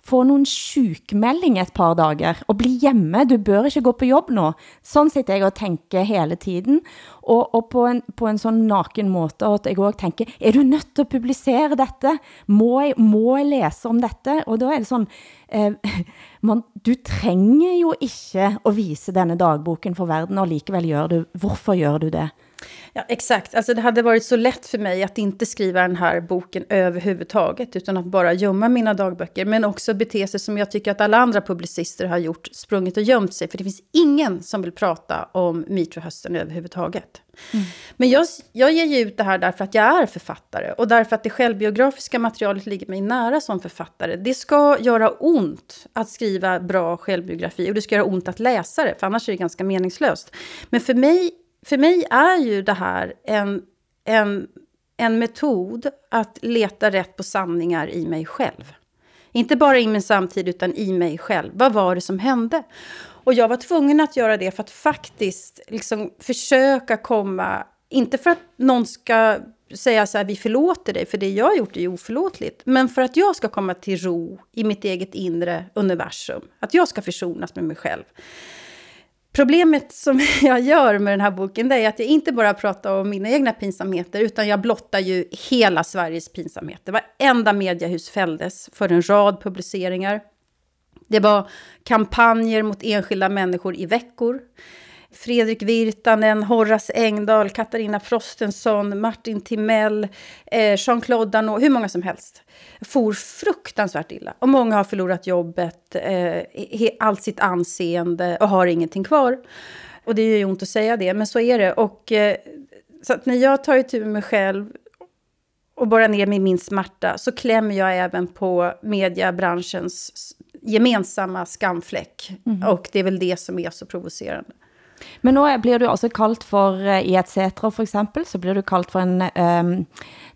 få 0.07 0.23
noen 0.28 0.47
sjukmelding 0.49 1.59
et 1.61 1.73
par 1.76 1.95
dager, 1.99 2.40
og 2.49 2.59
bli 2.61 2.73
hjemme, 2.83 3.25
du 3.28 3.37
bør 3.38 3.69
ikke 3.69 3.85
gå 3.88 3.95
på 4.00 4.09
jobb 4.11 4.33
nå. 4.35 4.47
Sånn 4.87 5.12
sitter 5.12 5.37
jeg 5.37 5.47
og 5.47 5.57
tenker 5.59 6.07
hele 6.09 6.38
tiden, 6.40 6.80
og, 7.23 7.54
og 7.57 7.69
på, 7.73 7.85
en, 7.90 8.02
på 8.16 8.30
en 8.30 8.40
sånn 8.40 8.64
naken 8.71 9.11
måte, 9.12 9.47
at 9.47 9.69
jeg 9.69 9.78
også 9.78 10.02
tenker, 10.04 10.35
er 10.40 10.57
du 10.57 10.64
nødt 10.66 10.92
til 10.95 11.07
å 11.07 11.11
publisere 11.11 11.78
dette? 11.78 12.16
Må 12.50 12.73
jeg, 12.87 12.97
må 12.99 13.38
jeg 13.38 13.50
lese 13.52 13.90
om 13.90 14.00
dette? 14.02 14.40
Og 14.47 14.61
da 14.62 14.73
er 14.75 14.83
det 14.83 14.90
sånn, 14.90 15.07
eh, 15.49 15.76
man, 16.49 16.64
du 16.75 16.95
trenger 17.07 17.76
jo 17.78 17.95
ikke 18.00 18.54
å 18.64 18.75
vise 18.76 19.14
denne 19.16 19.38
dagboken 19.40 19.99
for 19.99 20.11
verden, 20.11 20.40
og 20.40 20.50
likevel 20.50 20.88
gjør 20.90 21.12
du. 21.12 21.19
Hvorfor 21.40 21.78
gjør 21.78 22.07
du 22.07 22.11
det? 22.16 22.30
Ja, 22.93 23.05
exakt. 23.09 23.55
Alltså 23.55 23.75
det 23.75 23.81
hade 23.81 24.02
varit 24.02 24.25
så 24.25 24.37
lätt 24.37 24.67
för 24.67 24.79
mig 24.79 25.02
att 25.02 25.19
inte 25.19 25.47
skriva 25.47 25.83
den 25.83 25.97
här 25.97 26.21
boken 26.21 26.64
överhuvudtaget, 26.69 27.76
utan 27.76 27.97
att 27.97 28.05
bara 28.05 28.33
gömma 28.33 28.69
mina 28.69 28.95
dagböcker, 28.95 29.45
men 29.45 29.64
också 29.64 29.95
bete 29.95 30.26
sig 30.26 30.40
som 30.40 30.59
jag 30.59 30.71
tycker 30.71 30.90
att 30.90 31.00
alla 31.00 31.17
andra 31.17 31.40
publicister 31.40 32.07
har 32.07 32.19
gjort, 32.19 32.49
sprungit 32.52 32.97
och 32.97 33.02
gömt 33.02 33.35
sig, 33.35 33.49
för 33.49 33.59
det 33.59 33.64
finns 33.64 33.83
ingen 33.93 34.43
som 34.43 34.62
vill 34.62 34.73
prata 34.73 35.29
om 35.33 35.64
metoo-hösten 35.69 36.37
överhuvudtaget. 36.37 37.23
Mm. 37.52 37.67
Men 37.97 38.11
jag, 38.11 38.26
jag 38.52 38.73
ger 38.73 38.85
ju 38.85 38.99
ut 38.99 39.17
det 39.17 39.25
här 39.25 39.38
därför 39.38 39.64
att 39.64 39.75
jag 39.75 40.02
är 40.02 40.07
författare 40.07 40.73
och 40.73 40.88
därför 40.88 41.17
att 41.17 41.23
det 41.23 41.31
självbiografiska 41.31 42.19
materialet 42.19 42.67
ligger 42.67 42.87
mig 42.87 43.00
nära 43.00 43.40
som 43.40 43.61
författare. 43.61 44.17
Det 44.17 44.35
ska 44.35 44.76
göra 44.81 45.11
ont 45.11 45.87
att 45.93 46.09
skriva 46.09 46.61
bra 46.61 46.97
självbiografi 46.97 47.71
och 47.71 47.75
det 47.75 47.83
ska 47.83 47.95
göra 47.95 48.05
ont 48.05 48.29
att 48.29 48.40
läsa 48.40 48.85
det, 48.85 48.95
för 49.00 49.07
annars 49.07 49.29
är 49.29 49.33
det 49.33 49.37
ganska 49.37 49.64
meningslöst. 49.64 50.37
Men 50.71 50.81
för 50.81 50.95
mig 50.95 51.31
för 51.67 51.79
mig 51.79 52.05
är 52.11 52.37
ju 52.37 52.62
det 52.62 52.73
här 52.73 53.12
en, 53.25 53.62
en, 54.05 54.49
en 54.97 55.19
metod 55.19 55.87
att 56.11 56.38
leta 56.43 56.90
rätt 56.90 57.17
på 57.17 57.23
sanningar 57.23 57.90
i 57.90 58.07
mig 58.07 58.26
själv. 58.26 58.75
Inte 59.33 59.57
bara 59.57 59.79
i 59.79 59.87
min 59.87 60.02
samtid, 60.02 60.49
utan 60.49 60.75
i 60.75 60.93
mig 60.93 61.19
själv. 61.19 61.50
Vad 61.55 61.73
var 61.73 61.95
det 61.95 62.00
som 62.00 62.19
hände? 62.19 62.62
Och 63.25 63.35
jag 63.35 63.49
var 63.49 63.57
tvungen 63.57 64.00
att 64.00 64.17
göra 64.17 64.37
det 64.37 64.50
för 64.50 64.62
att 64.62 64.71
faktiskt 64.71 65.61
liksom 65.69 66.11
försöka 66.19 66.97
komma... 66.97 67.67
Inte 67.93 68.19
för 68.19 68.31
att 68.31 68.38
någon 68.57 68.87
ska 68.87 69.38
säga 69.75 70.07
så 70.07 70.19
här, 70.19 70.25
vi 70.25 70.37
förlåter 70.37 70.93
dig, 70.93 71.07
för 71.07 71.19
det 71.19 71.31
jag 71.31 71.45
har 71.45 71.57
gjort 71.57 71.76
är 71.76 71.88
oförlåtligt. 71.88 72.62
Men 72.64 72.88
för 72.88 73.02
att 73.02 73.17
jag 73.17 73.37
ska 73.37 73.49
komma 73.49 73.75
till 73.75 73.99
ro 73.99 74.40
i 74.52 74.64
mitt 74.64 74.85
eget 74.85 75.14
inre 75.14 75.64
universum. 75.75 76.43
Att 76.61 76.75
jag 76.75 76.88
ska 76.88 77.02
försonas 77.02 77.55
med 77.55 77.64
mig 77.64 77.76
själv. 77.76 78.05
Problemet 79.32 79.92
som 79.92 80.20
jag 80.42 80.60
gör 80.60 80.99
med 80.99 81.12
den 81.12 81.20
här 81.20 81.30
boken 81.30 81.68
det 81.68 81.76
är 81.76 81.88
att 81.88 81.99
jag 81.99 82.08
inte 82.08 82.32
bara 82.32 82.54
pratar 82.54 83.00
om 83.00 83.10
mina 83.10 83.28
egna 83.28 83.52
pinsamheter, 83.52 84.20
utan 84.20 84.49
jag 84.49 84.60
blottar 84.60 84.99
ju 84.99 85.25
hela 85.50 85.84
Sveriges 85.84 86.32
pinsamheter. 86.32 86.92
Varenda 86.92 87.52
mediehus 87.52 88.10
fälldes 88.10 88.70
för 88.72 88.92
en 88.92 89.08
rad 89.08 89.40
publiceringar. 89.42 90.20
Det 91.08 91.20
var 91.20 91.50
kampanjer 91.84 92.62
mot 92.62 92.78
enskilda 92.82 93.28
människor 93.28 93.76
i 93.76 93.87
veckor. 93.87 94.40
Fredrik 95.12 95.62
Virtanen, 95.62 96.43
Horace 96.43 96.93
Engdahl, 96.93 97.50
Katarina 97.50 98.00
Frostenson, 98.00 99.00
Martin 99.00 99.40
Timell, 99.40 100.09
eh, 100.47 100.76
Jean-Claude 100.76 101.31
Danot, 101.31 101.62
hur 101.62 101.71
många 101.71 101.88
som 101.88 102.02
helst, 102.02 102.43
for 102.81 103.12
fruktansvärt 103.12 104.12
illa. 104.12 104.35
Och 104.38 104.49
många 104.49 104.76
har 104.76 104.85
förlorat 104.85 105.26
jobbet, 105.26 105.95
eh, 105.95 106.43
allt 107.00 107.23
sitt 107.23 107.40
anseende 107.40 108.37
och 108.40 108.49
har 108.49 108.67
ingenting 108.67 109.05
kvar. 109.05 109.38
Och 110.05 110.14
det 110.14 110.31
gör 110.31 110.37
ju 110.38 110.45
ont 110.45 110.62
att 110.62 110.69
säga 110.69 110.97
det, 110.97 111.14
men 111.14 111.26
så 111.26 111.40
är 111.40 111.59
det. 111.59 111.73
Och, 111.73 112.12
eh, 112.12 112.37
så 113.02 113.17
när 113.25 113.35
jag 113.35 113.64
tar 113.64 113.76
itu 113.76 114.00
med 114.00 114.09
mig 114.09 114.23
själv 114.23 114.73
och 115.75 115.88
borrar 115.88 116.09
ner 116.09 116.26
med 116.26 116.40
min 116.40 116.59
smärta 116.59 117.19
så 117.19 117.33
klämmer 117.33 117.75
jag 117.75 117.99
även 117.99 118.26
på 118.26 118.73
mediebranschens 118.83 120.12
gemensamma 120.62 121.47
skamfläck. 121.47 122.33
Mm. 122.47 122.69
Och 122.69 122.88
det 122.93 122.99
är 122.99 123.05
väl 123.05 123.19
det 123.19 123.40
som 123.40 123.59
är 123.59 123.71
så 123.71 123.87
provocerande. 123.87 124.50
Men 125.23 125.37
nu 125.37 125.45
blir 125.62 125.78
du 125.78 125.87
også 125.88 126.11
kalt 126.12 126.45
for, 126.45 126.78
eh, 126.80 127.04
i 127.07 127.16
et 127.16 127.28
setra 127.28 127.71
for 127.71 127.85
eksempel, 127.85 128.25
så 128.25 128.40
blir 128.40 128.54
du 128.54 128.62
kalt 128.62 128.90
for 128.90 129.00
en, 129.00 129.23
um, 129.35 129.87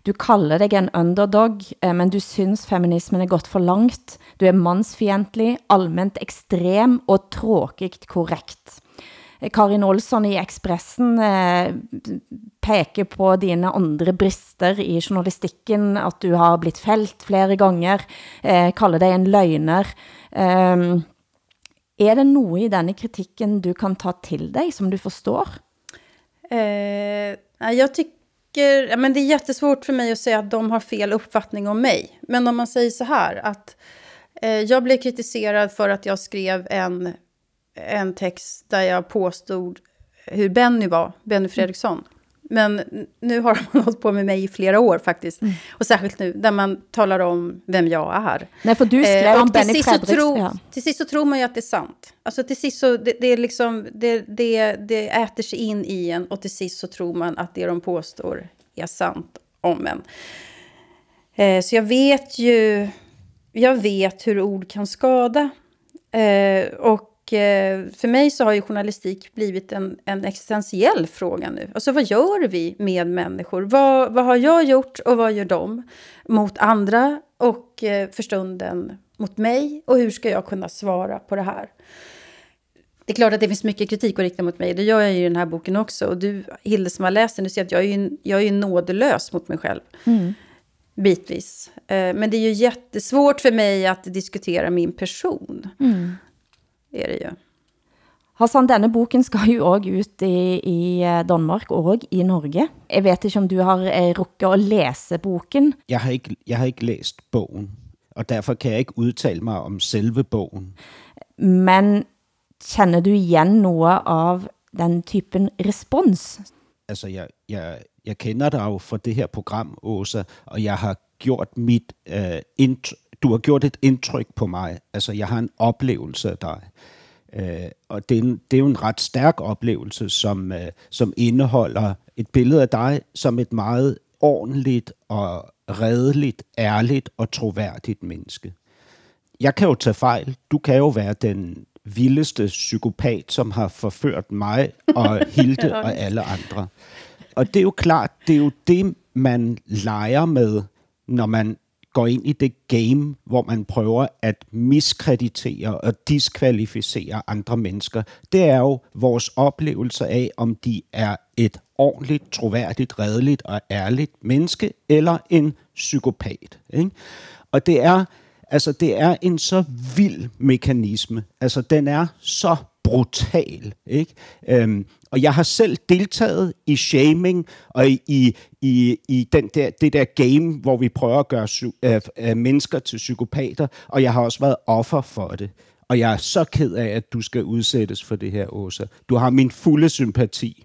du 0.03 0.13
kallar 0.13 0.59
dig 0.59 0.73
en 0.73 0.89
underdog, 0.93 1.63
eh, 1.81 1.93
men 1.93 2.09
du 2.09 2.19
syns 2.19 2.65
feminismen 2.65 3.21
er 3.21 3.31
gått 3.31 3.47
for 3.47 3.59
langt. 3.59 4.17
Du 4.37 4.45
er 4.45 4.53
mannsfientlig, 4.53 5.57
allmänt 5.69 6.17
ekstrem 6.21 7.01
og 7.07 7.29
tråkigt 7.31 8.07
korrekt. 8.07 8.81
Karin 9.53 9.83
Olsson 9.83 10.25
i 10.25 10.37
Expressen 10.39 11.19
eh, 11.19 11.73
peker 12.65 13.07
på 13.09 13.35
dine 13.41 13.71
andre 13.75 14.13
brister 14.15 14.79
i 14.79 14.99
journalistikken, 15.01 15.95
at 15.99 16.21
du 16.23 16.33
har 16.39 16.57
blitt 16.63 16.79
felt 16.81 17.25
flere 17.27 17.57
ganger, 17.59 18.05
eh, 18.43 18.71
kalder 18.75 19.03
dig 19.03 19.15
en 19.15 19.27
løgner. 19.29 19.91
Eh, 20.31 20.85
är 21.97 22.15
det 22.15 22.23
något 22.23 22.59
i 22.59 22.69
denna 22.69 22.93
kritiken 22.93 23.61
du 23.61 23.73
kan 23.73 23.95
ta 23.95 24.11
till 24.11 24.51
dig 24.51 24.71
som 24.71 24.89
du 24.89 24.97
förstår? 24.97 25.47
Eh, 26.49 27.71
jag 27.73 27.93
tycker, 27.93 28.87
ja, 28.89 28.97
men 28.97 29.13
det 29.13 29.19
är 29.19 29.25
jättesvårt 29.25 29.85
för 29.85 29.93
mig 29.93 30.11
att 30.11 30.19
säga 30.19 30.39
att 30.39 30.51
de 30.51 30.71
har 30.71 30.79
fel 30.79 31.13
uppfattning 31.13 31.67
om 31.67 31.81
mig. 31.81 32.19
Men 32.21 32.47
om 32.47 32.55
man 32.55 32.67
säger 32.67 32.91
så 32.91 33.03
här, 33.03 33.35
att 33.35 33.75
eh, 34.41 34.61
jag 34.61 34.83
blev 34.83 34.97
kritiserad 34.97 35.71
för 35.71 35.89
att 35.89 36.05
jag 36.05 36.19
skrev 36.19 36.67
en, 36.69 37.13
en 37.73 38.13
text 38.13 38.69
där 38.69 38.81
jag 38.81 39.09
påstod 39.09 39.79
hur 40.25 40.49
Benny 40.49 40.87
var, 40.87 41.11
Benny 41.23 41.49
Fredriksson. 41.49 42.03
Men 42.49 42.81
nu 43.19 43.39
har 43.39 43.59
man 43.71 43.83
hållit 43.83 44.01
på 44.01 44.11
med 44.11 44.25
mig 44.25 44.43
i 44.43 44.47
flera 44.47 44.79
år 44.79 44.99
faktiskt. 44.99 45.41
Mm. 45.41 45.53
Och 45.71 45.85
särskilt 45.85 46.19
nu, 46.19 46.33
där 46.33 46.51
man 46.51 46.81
talar 46.91 47.19
om 47.19 47.61
vem 47.67 47.87
jag 47.87 48.15
är. 48.15 48.47
Nej, 48.61 48.75
för 48.75 48.85
du 48.85 49.03
skrev 49.03 49.25
eh, 49.25 49.41
om 49.41 49.49
Benny 49.49 49.83
Fredriks. 49.83 50.11
Tro, 50.11 50.37
ja. 50.37 50.53
Till 50.71 50.83
sist 50.83 50.97
så 50.97 51.05
tror 51.05 51.25
man 51.25 51.39
ju 51.39 51.45
att 51.45 51.53
det 51.53 51.59
är 51.59 51.61
sant. 51.61 52.13
Alltså 52.23 52.43
till 52.43 52.57
sist 52.57 52.79
så, 52.79 52.97
det, 52.97 53.17
det, 53.21 53.27
är 53.27 53.37
liksom, 53.37 53.87
det, 53.93 54.19
det, 54.19 54.75
det 54.75 55.09
äter 55.09 55.43
sig 55.43 55.59
in 55.59 55.85
i 55.85 56.09
en 56.09 56.27
och 56.27 56.41
till 56.41 56.55
sist 56.55 56.79
så 56.79 56.87
tror 56.87 57.13
man 57.13 57.37
att 57.37 57.55
det 57.55 57.65
de 57.65 57.81
påstår 57.81 58.47
är 58.75 58.87
sant 58.87 59.37
om 59.61 59.87
en. 59.87 60.01
Eh, 61.35 61.61
så 61.61 61.75
jag 61.75 61.83
vet 61.83 62.39
ju, 62.39 62.87
jag 63.51 63.75
vet 63.75 64.27
hur 64.27 64.41
ord 64.41 64.69
kan 64.69 64.87
skada. 64.87 65.49
Eh, 66.11 66.67
och 66.67 67.11
Eh, 67.11 67.14
för 67.29 68.07
mig 68.07 68.31
så 68.31 68.43
har 68.43 68.53
ju 68.53 68.61
journalistik 68.61 69.33
blivit 69.35 69.71
en, 69.71 69.97
en 70.05 70.25
existentiell 70.25 71.07
fråga 71.07 71.49
nu. 71.49 71.69
Alltså 71.73 71.91
vad 71.91 72.03
gör 72.03 72.47
vi 72.47 72.75
med 72.79 73.07
människor? 73.07 73.61
Vad, 73.61 74.13
vad 74.13 74.25
har 74.25 74.35
jag 74.35 74.63
gjort 74.63 74.99
och 74.99 75.17
vad 75.17 75.33
gör 75.33 75.45
de 75.45 75.83
mot 76.27 76.57
andra 76.57 77.21
och 77.37 77.83
eh, 77.83 78.09
för 78.09 78.23
stunden 78.23 78.97
mot 79.17 79.37
mig? 79.37 79.83
Och 79.85 79.97
hur 79.97 80.11
ska 80.11 80.29
jag 80.29 80.45
kunna 80.45 80.69
svara 80.69 81.19
på 81.19 81.35
det 81.35 81.41
här? 81.41 81.69
Det 83.05 83.13
är 83.13 83.15
klart 83.15 83.33
att 83.33 83.39
det 83.39 83.47
finns 83.47 83.63
mycket 83.63 83.89
kritik 83.89 84.19
att 84.19 84.23
rikta 84.23 84.43
mot 84.43 84.59
mig. 84.59 84.73
Det 84.73 84.83
gör 84.83 85.01
jag 85.01 85.13
ju 85.13 85.19
i 85.19 85.23
den 85.23 85.35
här 85.35 85.45
boken 85.45 85.75
också. 85.75 86.05
Och 86.05 86.17
du, 86.17 86.43
Hilde, 86.63 86.89
som 86.89 87.03
har 87.03 87.11
läst 87.11 87.35
den, 87.35 87.43
du 87.43 87.49
ser 87.49 87.61
att 87.61 87.71
jag 87.71 87.81
är 87.81 87.97
ju, 87.97 88.17
jag 88.23 88.39
är 88.39 88.43
ju 88.43 88.51
nådelös 88.51 89.33
mot 89.33 89.47
mig 89.47 89.57
själv. 89.57 89.81
Mm. 90.03 90.33
Bitvis. 90.95 91.71
Eh, 91.87 92.13
men 92.13 92.29
det 92.29 92.37
är 92.37 92.41
ju 92.41 92.51
jättesvårt 92.51 93.41
för 93.41 93.51
mig 93.51 93.87
att 93.87 94.03
diskutera 94.03 94.69
min 94.69 94.91
person. 94.91 95.67
Mm 95.79 96.11
är 96.95 97.07
det 97.07 97.19
ju. 97.23 97.31
Hassan, 98.35 98.67
denne 98.67 98.89
boken 98.91 99.23
skal 99.23 99.47
jo 99.47 99.67
også 99.69 99.91
ut 99.95 100.23
i, 100.27 100.59
i 100.59 100.79
eh, 101.07 101.21
Danmark 101.23 101.71
og 101.71 102.03
i 102.11 102.23
Norge. 102.23 102.67
Jeg 102.89 103.03
vet 103.03 103.27
ikke 103.27 103.39
om 103.39 103.47
du 103.47 103.61
har 103.63 103.85
eh, 103.87 104.11
rukket 104.17 104.47
at 104.49 104.59
læse 104.59 105.19
boken? 105.23 105.73
Jeg 105.89 105.99
har, 106.03 106.11
ikke, 106.11 106.35
jeg 106.47 106.57
har 106.57 106.65
ikke 106.65 106.85
læst 106.85 107.21
bogen, 107.31 107.69
og 108.11 108.29
derfor 108.29 108.53
kan 108.53 108.71
jeg 108.71 108.79
ikke 108.79 108.97
udtale 108.99 109.41
mig 109.41 109.61
om 109.61 109.79
selve 109.79 110.23
bogen. 110.23 110.73
Men 111.37 112.05
kender 112.59 112.99
du 112.99 113.09
igen 113.09 113.47
noget 113.47 114.01
av 114.05 114.47
den 114.77 115.01
typen 115.03 115.49
respons? 115.65 116.41
Altså, 116.89 117.07
jeg, 117.07 117.27
jeg, 117.49 117.79
jeg 118.05 118.17
kender 118.17 118.49
dig 118.49 118.81
fra 118.81 118.97
det 118.97 119.15
her 119.15 119.27
program, 119.27 119.77
Åsa, 119.83 120.23
og 120.45 120.63
jeg 120.63 120.75
har 120.75 120.99
gjort 121.19 121.57
mit 121.57 121.93
øh, 122.07 122.39
indtryk 122.57 122.99
du 123.25 123.31
har 123.31 123.37
gjort 123.37 123.63
et 123.63 123.77
indtryk 123.81 124.27
på 124.35 124.45
mig. 124.47 124.79
Altså, 124.93 125.11
jeg 125.11 125.27
har 125.27 125.39
en 125.39 125.49
oplevelse 125.57 126.31
af 126.31 126.37
dig. 126.37 126.61
Øh, 127.33 127.71
og 127.89 128.09
det 128.09 128.17
er, 128.17 128.21
en, 128.21 128.41
det 128.51 128.57
er 128.57 128.59
jo 128.59 128.67
en 128.67 128.83
ret 128.83 129.01
stærk 129.01 129.41
oplevelse, 129.41 130.09
som, 130.09 130.51
øh, 130.51 130.67
som 130.89 131.13
indeholder 131.17 131.93
et 132.17 132.27
billede 132.27 132.61
af 132.61 132.69
dig 132.69 133.01
som 133.15 133.39
et 133.39 133.53
meget 133.53 133.97
ordentligt 134.19 134.93
og 135.09 135.53
redeligt, 135.69 136.43
ærligt 136.57 137.09
og 137.17 137.31
troværdigt 137.31 138.03
menneske. 138.03 138.53
Jeg 139.39 139.55
kan 139.55 139.67
jo 139.67 139.75
tage 139.75 139.93
fejl. 139.93 140.35
Du 140.51 140.57
kan 140.57 140.77
jo 140.77 140.87
være 140.87 141.13
den 141.13 141.65
vildeste 141.83 142.45
psykopat, 142.45 143.31
som 143.31 143.51
har 143.51 143.67
forført 143.67 144.31
mig 144.31 144.71
og 144.95 145.19
Hilde 145.27 145.75
og 145.75 145.95
alle 145.95 146.21
andre. 146.21 146.67
Og 147.35 147.47
det 147.47 147.59
er 147.59 147.63
jo 147.63 147.71
klart, 147.71 148.11
det 148.27 148.33
er 148.33 148.37
jo 148.37 148.51
det, 148.67 148.95
man 149.13 149.57
leger 149.65 150.25
med, 150.25 150.63
når 151.07 151.25
man 151.25 151.57
går 151.93 152.07
ind 152.07 152.27
i 152.27 152.33
det 152.33 152.67
game, 152.67 153.15
hvor 153.25 153.41
man 153.41 153.65
prøver 153.65 154.07
at 154.21 154.45
miskreditere 154.51 155.77
og 155.77 155.93
diskvalificere 156.07 157.21
andre 157.27 157.57
mennesker, 157.57 158.03
det 158.31 158.43
er 158.43 158.57
jo 158.57 158.79
vores 158.95 159.29
oplevelse 159.35 160.07
af, 160.07 160.31
om 160.37 160.55
de 160.55 160.81
er 160.93 161.15
et 161.37 161.57
ordentligt, 161.77 162.31
troværdigt, 162.31 162.99
redeligt 162.99 163.41
og 163.45 163.61
ærligt 163.71 164.11
menneske, 164.21 164.73
eller 164.89 165.17
en 165.29 165.53
psykopat. 165.75 166.59
Ikke? 166.73 166.91
Og 167.51 167.65
det 167.65 167.83
er, 167.83 168.05
altså, 168.47 168.71
det 168.71 168.99
er 168.99 169.15
en 169.21 169.37
så 169.37 169.63
vild 169.95 170.29
mekanisme. 170.37 171.23
Altså, 171.41 171.61
den 171.61 171.87
er 171.87 172.07
så 172.19 172.55
brutal. 172.83 173.73
Ikke? 173.85 174.13
Øhm, 174.47 174.85
og 175.15 175.21
jeg 175.21 175.33
har 175.33 175.43
selv 175.43 175.77
deltaget 175.89 176.53
i 176.67 176.75
shaming 176.75 177.45
og 177.69 177.89
i, 177.89 178.01
i, 178.07 178.35
i, 178.61 178.97
i 179.09 179.27
den 179.31 179.49
der, 179.53 179.69
det 179.81 179.93
der 179.93 180.05
game, 180.05 180.57
hvor 180.61 180.77
vi 180.77 180.89
prøver 180.89 181.19
at 181.19 181.27
gøre 181.27 181.45
psy- 181.45 181.79
øh, 181.83 182.01
øh, 182.17 182.37
mennesker 182.37 182.79
til 182.79 182.97
psykopater, 182.97 183.67
og 183.87 184.03
jeg 184.03 184.13
har 184.13 184.21
også 184.21 184.39
været 184.39 184.55
offer 184.67 185.01
for 185.01 185.27
det. 185.27 185.49
Og 185.89 185.99
jeg 185.99 186.13
er 186.13 186.17
så 186.17 186.43
ked 186.43 186.73
af, 186.73 186.87
at 186.87 187.13
du 187.13 187.21
skal 187.21 187.43
udsættes 187.43 188.03
for 188.03 188.15
det 188.15 188.31
her, 188.31 188.53
Åsa. 188.53 188.85
Du 189.09 189.15
har 189.15 189.29
min 189.29 189.51
fulde 189.51 189.89
sympati. 189.89 190.64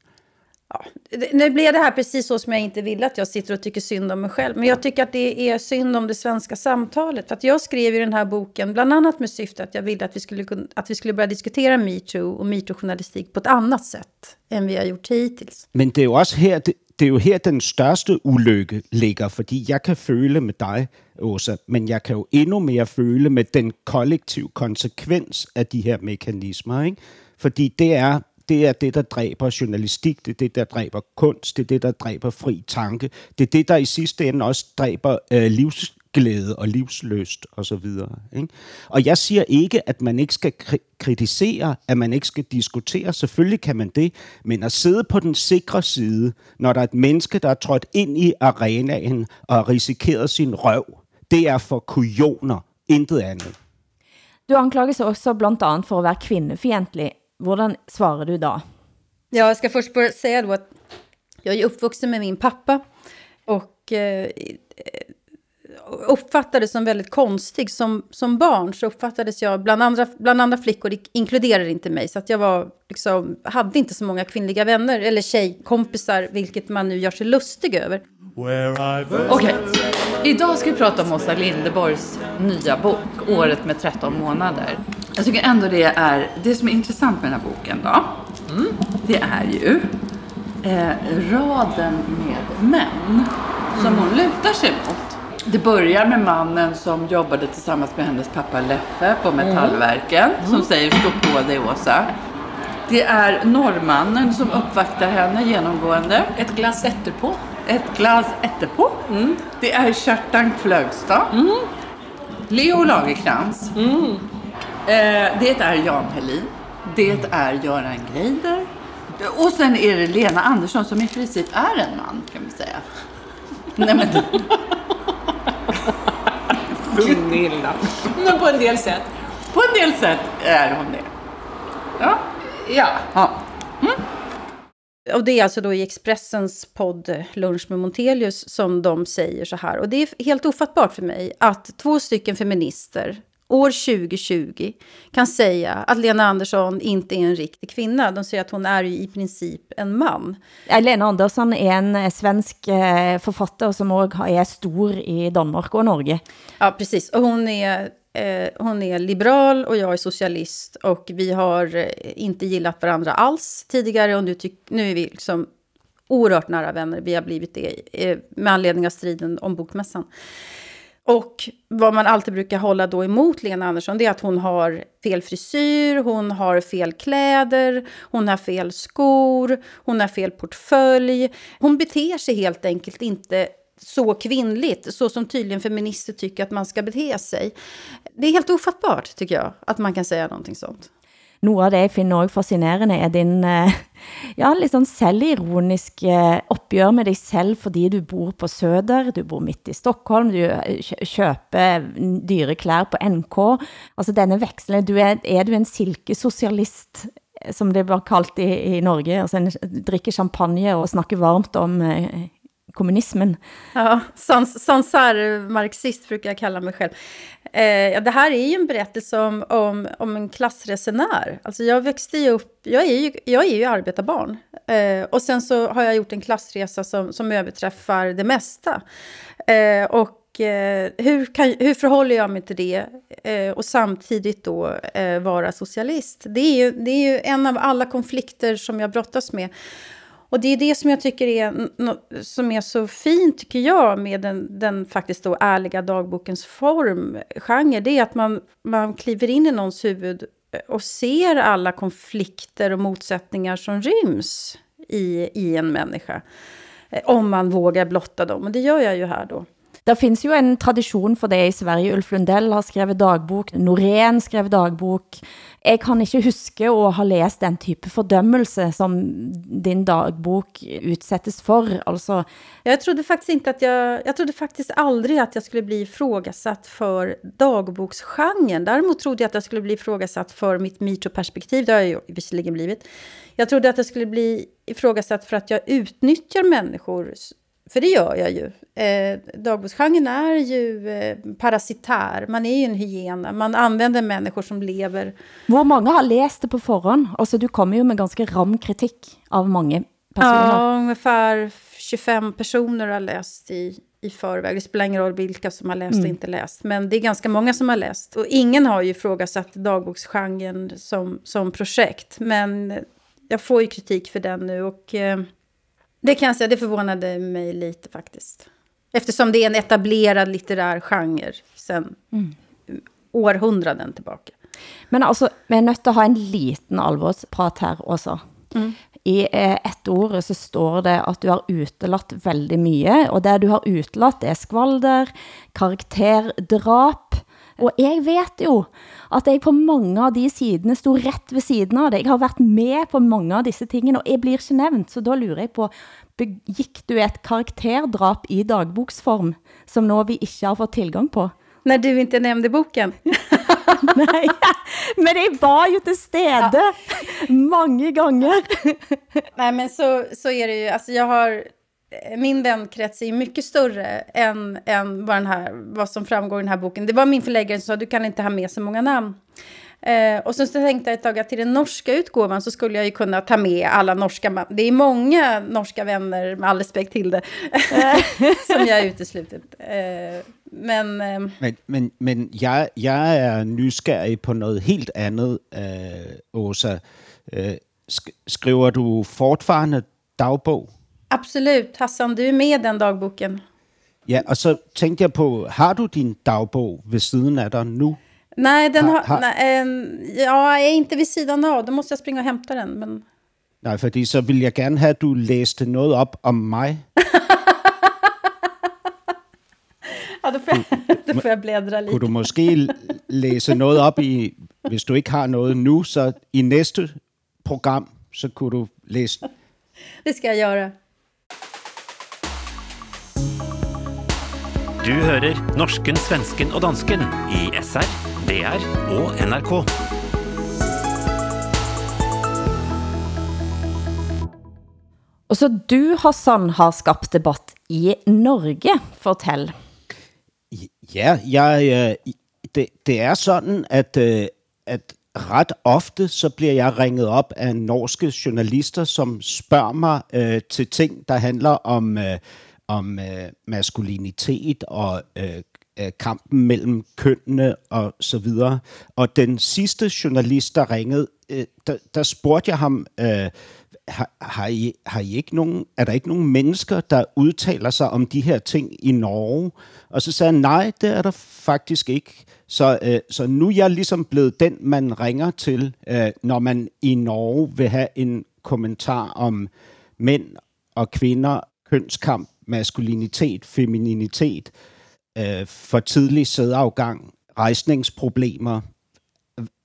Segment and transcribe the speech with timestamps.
[0.75, 0.85] Ja,
[1.33, 3.81] nu blev det här precis så som jag inte ville att jag sitter och tycker
[3.81, 4.57] synd om mig själv.
[4.57, 7.29] Men jag tycker att det är synd om det svenska samtalet.
[7.29, 10.05] För att jag skrev ju den här boken bland annat med syfte att jag ville
[10.05, 14.37] att vi skulle, att vi skulle börja diskutera metoo och metoo-journalistik på ett annat sätt
[14.51, 15.69] än vi har gjort hittills.
[15.73, 19.29] Men det är ju också här, det, det är ju här den största ulykke ligger,
[19.29, 23.45] fordi jeg kan føle med dig, Åsa, men jeg kan jo endnu mere føle med
[23.55, 27.03] den kollektiv konsekvens af de her mekanismer, ikke?
[27.39, 28.21] Fordi det er
[28.51, 31.83] det er det, der dræber journalistik, det er det, der dræber kunst, det er det,
[31.83, 36.57] der dræber fri tanke, det er det, der i sidste ende også dræber øh, livsglæde
[36.57, 37.47] og livsløst
[37.83, 38.17] vidare.
[38.33, 38.49] Ikke?
[38.89, 40.53] Og jeg siger ikke, at man ikke skal
[40.99, 43.13] kritisere, at man ikke skal diskutere.
[43.13, 44.15] Selvfølgelig kan man det,
[44.45, 47.87] men at sidde på den sikre side, når der er et menneske, der er trådt
[47.93, 50.85] ind i arenaen og har risikeret sin røv,
[51.31, 53.61] det er for kujoner, intet andet.
[54.49, 57.13] Du anklages også blandt andet for at være kvindefjentlig.
[57.41, 58.61] Hvordan svarar du då?
[59.31, 60.71] Ja, jag ska först börja säga då att
[61.43, 62.81] jag är uppvuxen med min pappa
[63.45, 64.29] och eh,
[66.07, 67.71] uppfattades som väldigt konstig.
[67.71, 72.19] Som, som barn så uppfattades jag, bland andra, bland andra flickor, inkluderar inte mig, så
[72.19, 76.97] att jag var, liksom, hade inte så många kvinnliga vänner eller tjejkompisar, vilket man nu
[76.97, 78.03] gör sig lustig över.
[79.31, 80.31] Okej, okay.
[80.31, 84.79] idag ska vi prata om Åsa Lindeborgs nya bok, Året med 13 månader.
[85.15, 88.05] Jag tycker ändå det är, det som är intressant med den här boken då,
[88.55, 88.67] mm.
[89.07, 89.81] det är ju
[90.63, 90.93] eh,
[91.33, 93.25] raden med män
[93.77, 93.99] som mm.
[93.99, 95.19] hon lutar sig mot.
[95.45, 99.47] Det börjar med mannen som jobbade tillsammans med hennes pappa Leffe på mm.
[99.47, 100.51] Metallverken mm.
[100.51, 102.05] som säger stå på dig Åsa.
[102.89, 106.25] Det är norrmannen som uppvaktar henne genomgående.
[106.37, 107.35] Ett glas etterpå.
[107.67, 108.91] Ett glas etterpå.
[109.11, 109.37] Mm.
[109.61, 111.27] Det är Kjartan Flögstad.
[111.33, 111.57] Mm.
[112.49, 113.71] Leo Lagerkrans.
[114.87, 116.45] Eh, det är Jan Helin.
[116.97, 118.67] Det är Göran Greider.
[119.37, 122.77] Och sen är det Lena Andersson som i princip är en man, kan vi säga.
[123.77, 124.09] Nej, men...
[126.97, 127.75] Gunilla.
[128.25, 129.03] Men på en del sätt.
[129.53, 131.03] På en del sätt är hon det.
[132.01, 132.19] Ja.
[132.69, 132.89] Ja.
[133.15, 133.31] ja.
[133.83, 133.95] Mm.
[135.15, 139.57] Och det är alltså då i Expressens podd Lunch med Montelius som de säger så
[139.57, 139.79] här.
[139.79, 144.73] Och det är helt ofattbart för mig att två stycken feminister år 2020
[145.11, 148.11] kan säga att Lena Andersson inte är en riktig kvinna.
[148.11, 150.37] De säger att hon är i princip en man.
[150.81, 155.85] Lena Andersson är en eh, svensk eh, författare som också är stor i Danmark och
[155.85, 156.21] Norge.
[156.59, 157.11] Ja, precis.
[157.11, 162.47] Och hon är Eh, hon är liberal och jag är socialist och vi har inte
[162.47, 164.37] gillat varandra alls tidigare och nu,
[164.69, 165.47] nu är vi liksom
[166.09, 167.01] oerhört nära vänner.
[167.01, 170.05] Vi har blivit det med anledning av striden om bokmässan.
[171.11, 174.85] Och vad man alltid brukar hålla då emot Lena Andersson, det är att hon har
[175.03, 181.33] fel frisyr, hon har fel kläder, hon har fel skor, hon har fel portfölj.
[181.59, 183.49] Hon beter sig helt enkelt inte
[183.83, 187.55] så kvinnligt, så som tydligen feminister tycker att man ska bete sig.
[188.17, 190.91] Det är helt ofattbart, tycker jag, att man kan säga någonting sånt.
[191.47, 193.73] Noe av det jeg finner også fascinerende, er din eh,
[194.41, 199.23] ja, litt sånn selvironiske eh, oppgjør med deg selv fordi du bor på Söder, du
[199.25, 201.87] bor midt i Stockholm, du eh, köper kjøper
[202.29, 203.39] dyre klær på NK.
[203.97, 207.07] Altså denne vekselen, du er, er du en silkesosialist,
[207.57, 209.49] som det var kalt i, i Norge, altså en,
[209.89, 211.81] drikker champagne og snakker varmt om
[212.73, 213.37] kommunismen.
[213.75, 214.01] Ja,
[214.59, 216.91] sansar-marxist brukar jag kalla mig själv.
[217.53, 221.41] Eh, det här är ju en berättelse om, om, om en klassresenär.
[221.43, 224.37] Alltså jag växte ju upp, jag är ju, jag är ju arbetarbarn.
[224.67, 228.83] Eh, och sen så har jag gjort en klassresa som, som överträffar det mesta.
[229.47, 232.87] Eh, och eh, hur, kan, hur förhåller jag mig till det?
[233.25, 236.23] Eh, och samtidigt då eh, vara socialist.
[236.25, 239.49] Det är, ju, det är ju en av alla konflikter som jag brottas med.
[240.31, 241.69] Och det är det som jag tycker är,
[242.23, 247.81] som är så fint, tycker jag, med den, den faktiskt då ärliga dagbokens form, genre,
[247.81, 252.71] det är att man, man kliver in i någons huvud eh, och ser alla konflikter
[252.71, 256.23] och motsättningar som ryms i, i en människa.
[256.91, 259.45] Eh, om man vågar blotta dem, och det gör jag ju här då.
[259.85, 261.95] Det finns ju en tradition för det i Sverige.
[261.95, 265.21] Ulf Lundell har skrivit dagbok, Norén skrev dagbok.
[265.63, 269.13] Jag kan inte huska att ha läst den typ fördömelse som
[269.63, 271.83] din dagbok utsätts för.
[271.87, 272.25] Alltså...
[272.63, 276.67] Jag trodde faktiskt inte att jag, jag trodde faktiskt aldrig att jag skulle bli ifrågasatt
[276.67, 278.65] för dagboksgenren.
[278.65, 281.65] Däremot trodde jag att jag skulle bli ifrågasatt för mitt metoo-perspektiv.
[281.65, 282.89] Det har jag ju visserligen blivit.
[283.37, 287.15] Jag trodde att jag skulle bli ifrågasatt för att jag utnyttjar människor
[287.73, 288.51] för det gör jag ju.
[288.85, 292.27] Eh, dagboksgenren är ju eh, parasitär.
[292.29, 293.33] Man är ju en hyena.
[293.33, 295.15] Man använder människor som lever.
[295.47, 297.09] Hur många har läst det på förhand?
[297.19, 299.83] Alltså, du kommer ju med ganska ram kritik av många
[300.15, 300.47] personer.
[300.47, 304.57] Ja, ungefär 25 personer har läst i, i förväg.
[304.57, 306.05] Det spelar ingen roll vilka som har läst mm.
[306.05, 306.65] och inte läst.
[306.65, 308.17] Men det är ganska många som har läst.
[308.17, 312.21] Och ingen har ju ifrågasatt dagboksgenren som, som projekt.
[312.21, 312.75] Men
[313.29, 314.63] jag får ju kritik för den nu.
[314.63, 314.95] och...
[314.95, 315.21] Eh,
[316.01, 318.49] det kan jag säga, det förvånade mig lite faktiskt.
[318.93, 322.35] Eftersom det är en etablerad litterär genre sedan mm.
[323.13, 324.33] århundraden tillbaka.
[324.89, 328.21] Men alltså, vi att ha en liten allvarsprat här också.
[328.55, 328.73] Mm.
[329.05, 333.39] I eh, ett ord så står det att du har utelatt väldigt mycket, och det
[333.39, 335.09] du har utelatt är skvalder,
[335.53, 337.10] karakterdrap,
[337.61, 338.65] och jag vet ju
[339.09, 341.99] att jag på många av de sidorna stod rätt vid sidan av det.
[341.99, 344.91] Jag har varit med på många av dessa ting och jag blir inte nämnt.
[344.91, 345.71] Så då lurer jag på,
[346.17, 349.35] begick du ett karakterdrap i dagboksform
[349.67, 351.31] som nu vi inte har fått tillgång på?
[351.63, 352.93] När du inte nämnde boken.
[353.97, 354.29] Nej,
[354.97, 356.73] men det var ju till städe ja.
[357.29, 358.35] många gånger.
[359.37, 360.69] Nej, men så, så är det ju.
[360.69, 361.45] Alltså jag har
[361.91, 366.43] Eh, min vänkrets är mycket större än, än vad, den här, vad som framgår i
[366.43, 366.87] den här boken.
[366.87, 369.15] Det var min förläggare som sa du kan inte ha med så många namn.
[369.83, 372.79] Eh, och sen så tänkte jag ett tag att till den norska utgåvan så skulle
[372.79, 374.47] jag ju kunna ta med alla norska...
[374.51, 377.23] Det är många norska vänner, med all respekt till det,
[378.47, 379.55] som jag har uteslutit.
[379.59, 386.41] Eh, men, eh, men, men, men jag, jag är nyfiken på något helt annat, eh,
[386.41, 386.81] Åsa.
[387.33, 387.55] Äh,
[388.27, 389.83] skriver du fortfarande
[390.19, 390.80] dagbok?
[391.11, 391.77] Absolut.
[391.77, 393.41] Hassan, du är med i den dagboken.
[394.05, 397.95] Ja, och så tänkte jag på, har du din dagbok vid sidan av dig nu?
[398.37, 399.67] Nej, den har, ha, nej, äh,
[400.25, 401.65] ja, jag är inte vid sidan av.
[401.65, 402.71] Då måste jag springa och hämta den.
[402.71, 403.03] Men...
[403.61, 406.77] Nej, för så vill jag gärna att du läste något upp om mig.
[410.23, 410.65] ja, då får, jag,
[411.15, 411.91] då får jag bläddra lite.
[411.91, 412.69] Kunde du måske
[413.09, 416.83] läsa något upp i, om du inte har något nu, så i nästa
[417.45, 419.29] program så kunde du läsa.
[420.05, 420.71] Det ska jag göra.
[424.81, 427.03] Du hører norsken, svensken og dansken
[427.37, 427.85] i SR,
[428.25, 429.51] DR og NRK.
[435.29, 438.81] Og så du, Hassan, har skapt debatt i Norge.
[438.97, 439.53] Fortell.
[440.95, 441.97] Ja, jeg,
[442.55, 444.27] det, det er sådan, at, øh,
[444.67, 450.41] at ret ofte så bliver jeg ringet op af norske journalister, som spørger mig øh,
[450.51, 451.99] til ting, der handler om...
[451.99, 452.19] Øh,
[452.71, 455.43] om øh, maskulinitet og øh,
[455.81, 458.59] øh, kampen mellem kønnene og så videre.
[458.97, 463.31] Og den sidste journalist, der ringede, øh, der, der spurgte jeg ham, øh,
[463.89, 467.91] har, har, I, har I ikke nogen, er der ikke nogen mennesker, der udtaler sig
[467.91, 469.51] om de her ting i Norge?
[469.89, 472.25] Og så sagde han, nej, det er der faktisk ikke.
[472.49, 476.69] Så, øh, så nu er jeg ligesom blevet den, man ringer til, øh, når man
[476.83, 479.49] i Norge vil have en kommentar om
[479.99, 480.37] mænd
[480.75, 484.51] og kvinder, kønskamp maskulinitet, femininitet,
[485.19, 488.61] øh, for tidlig sædafgang, rejsningsproblemer,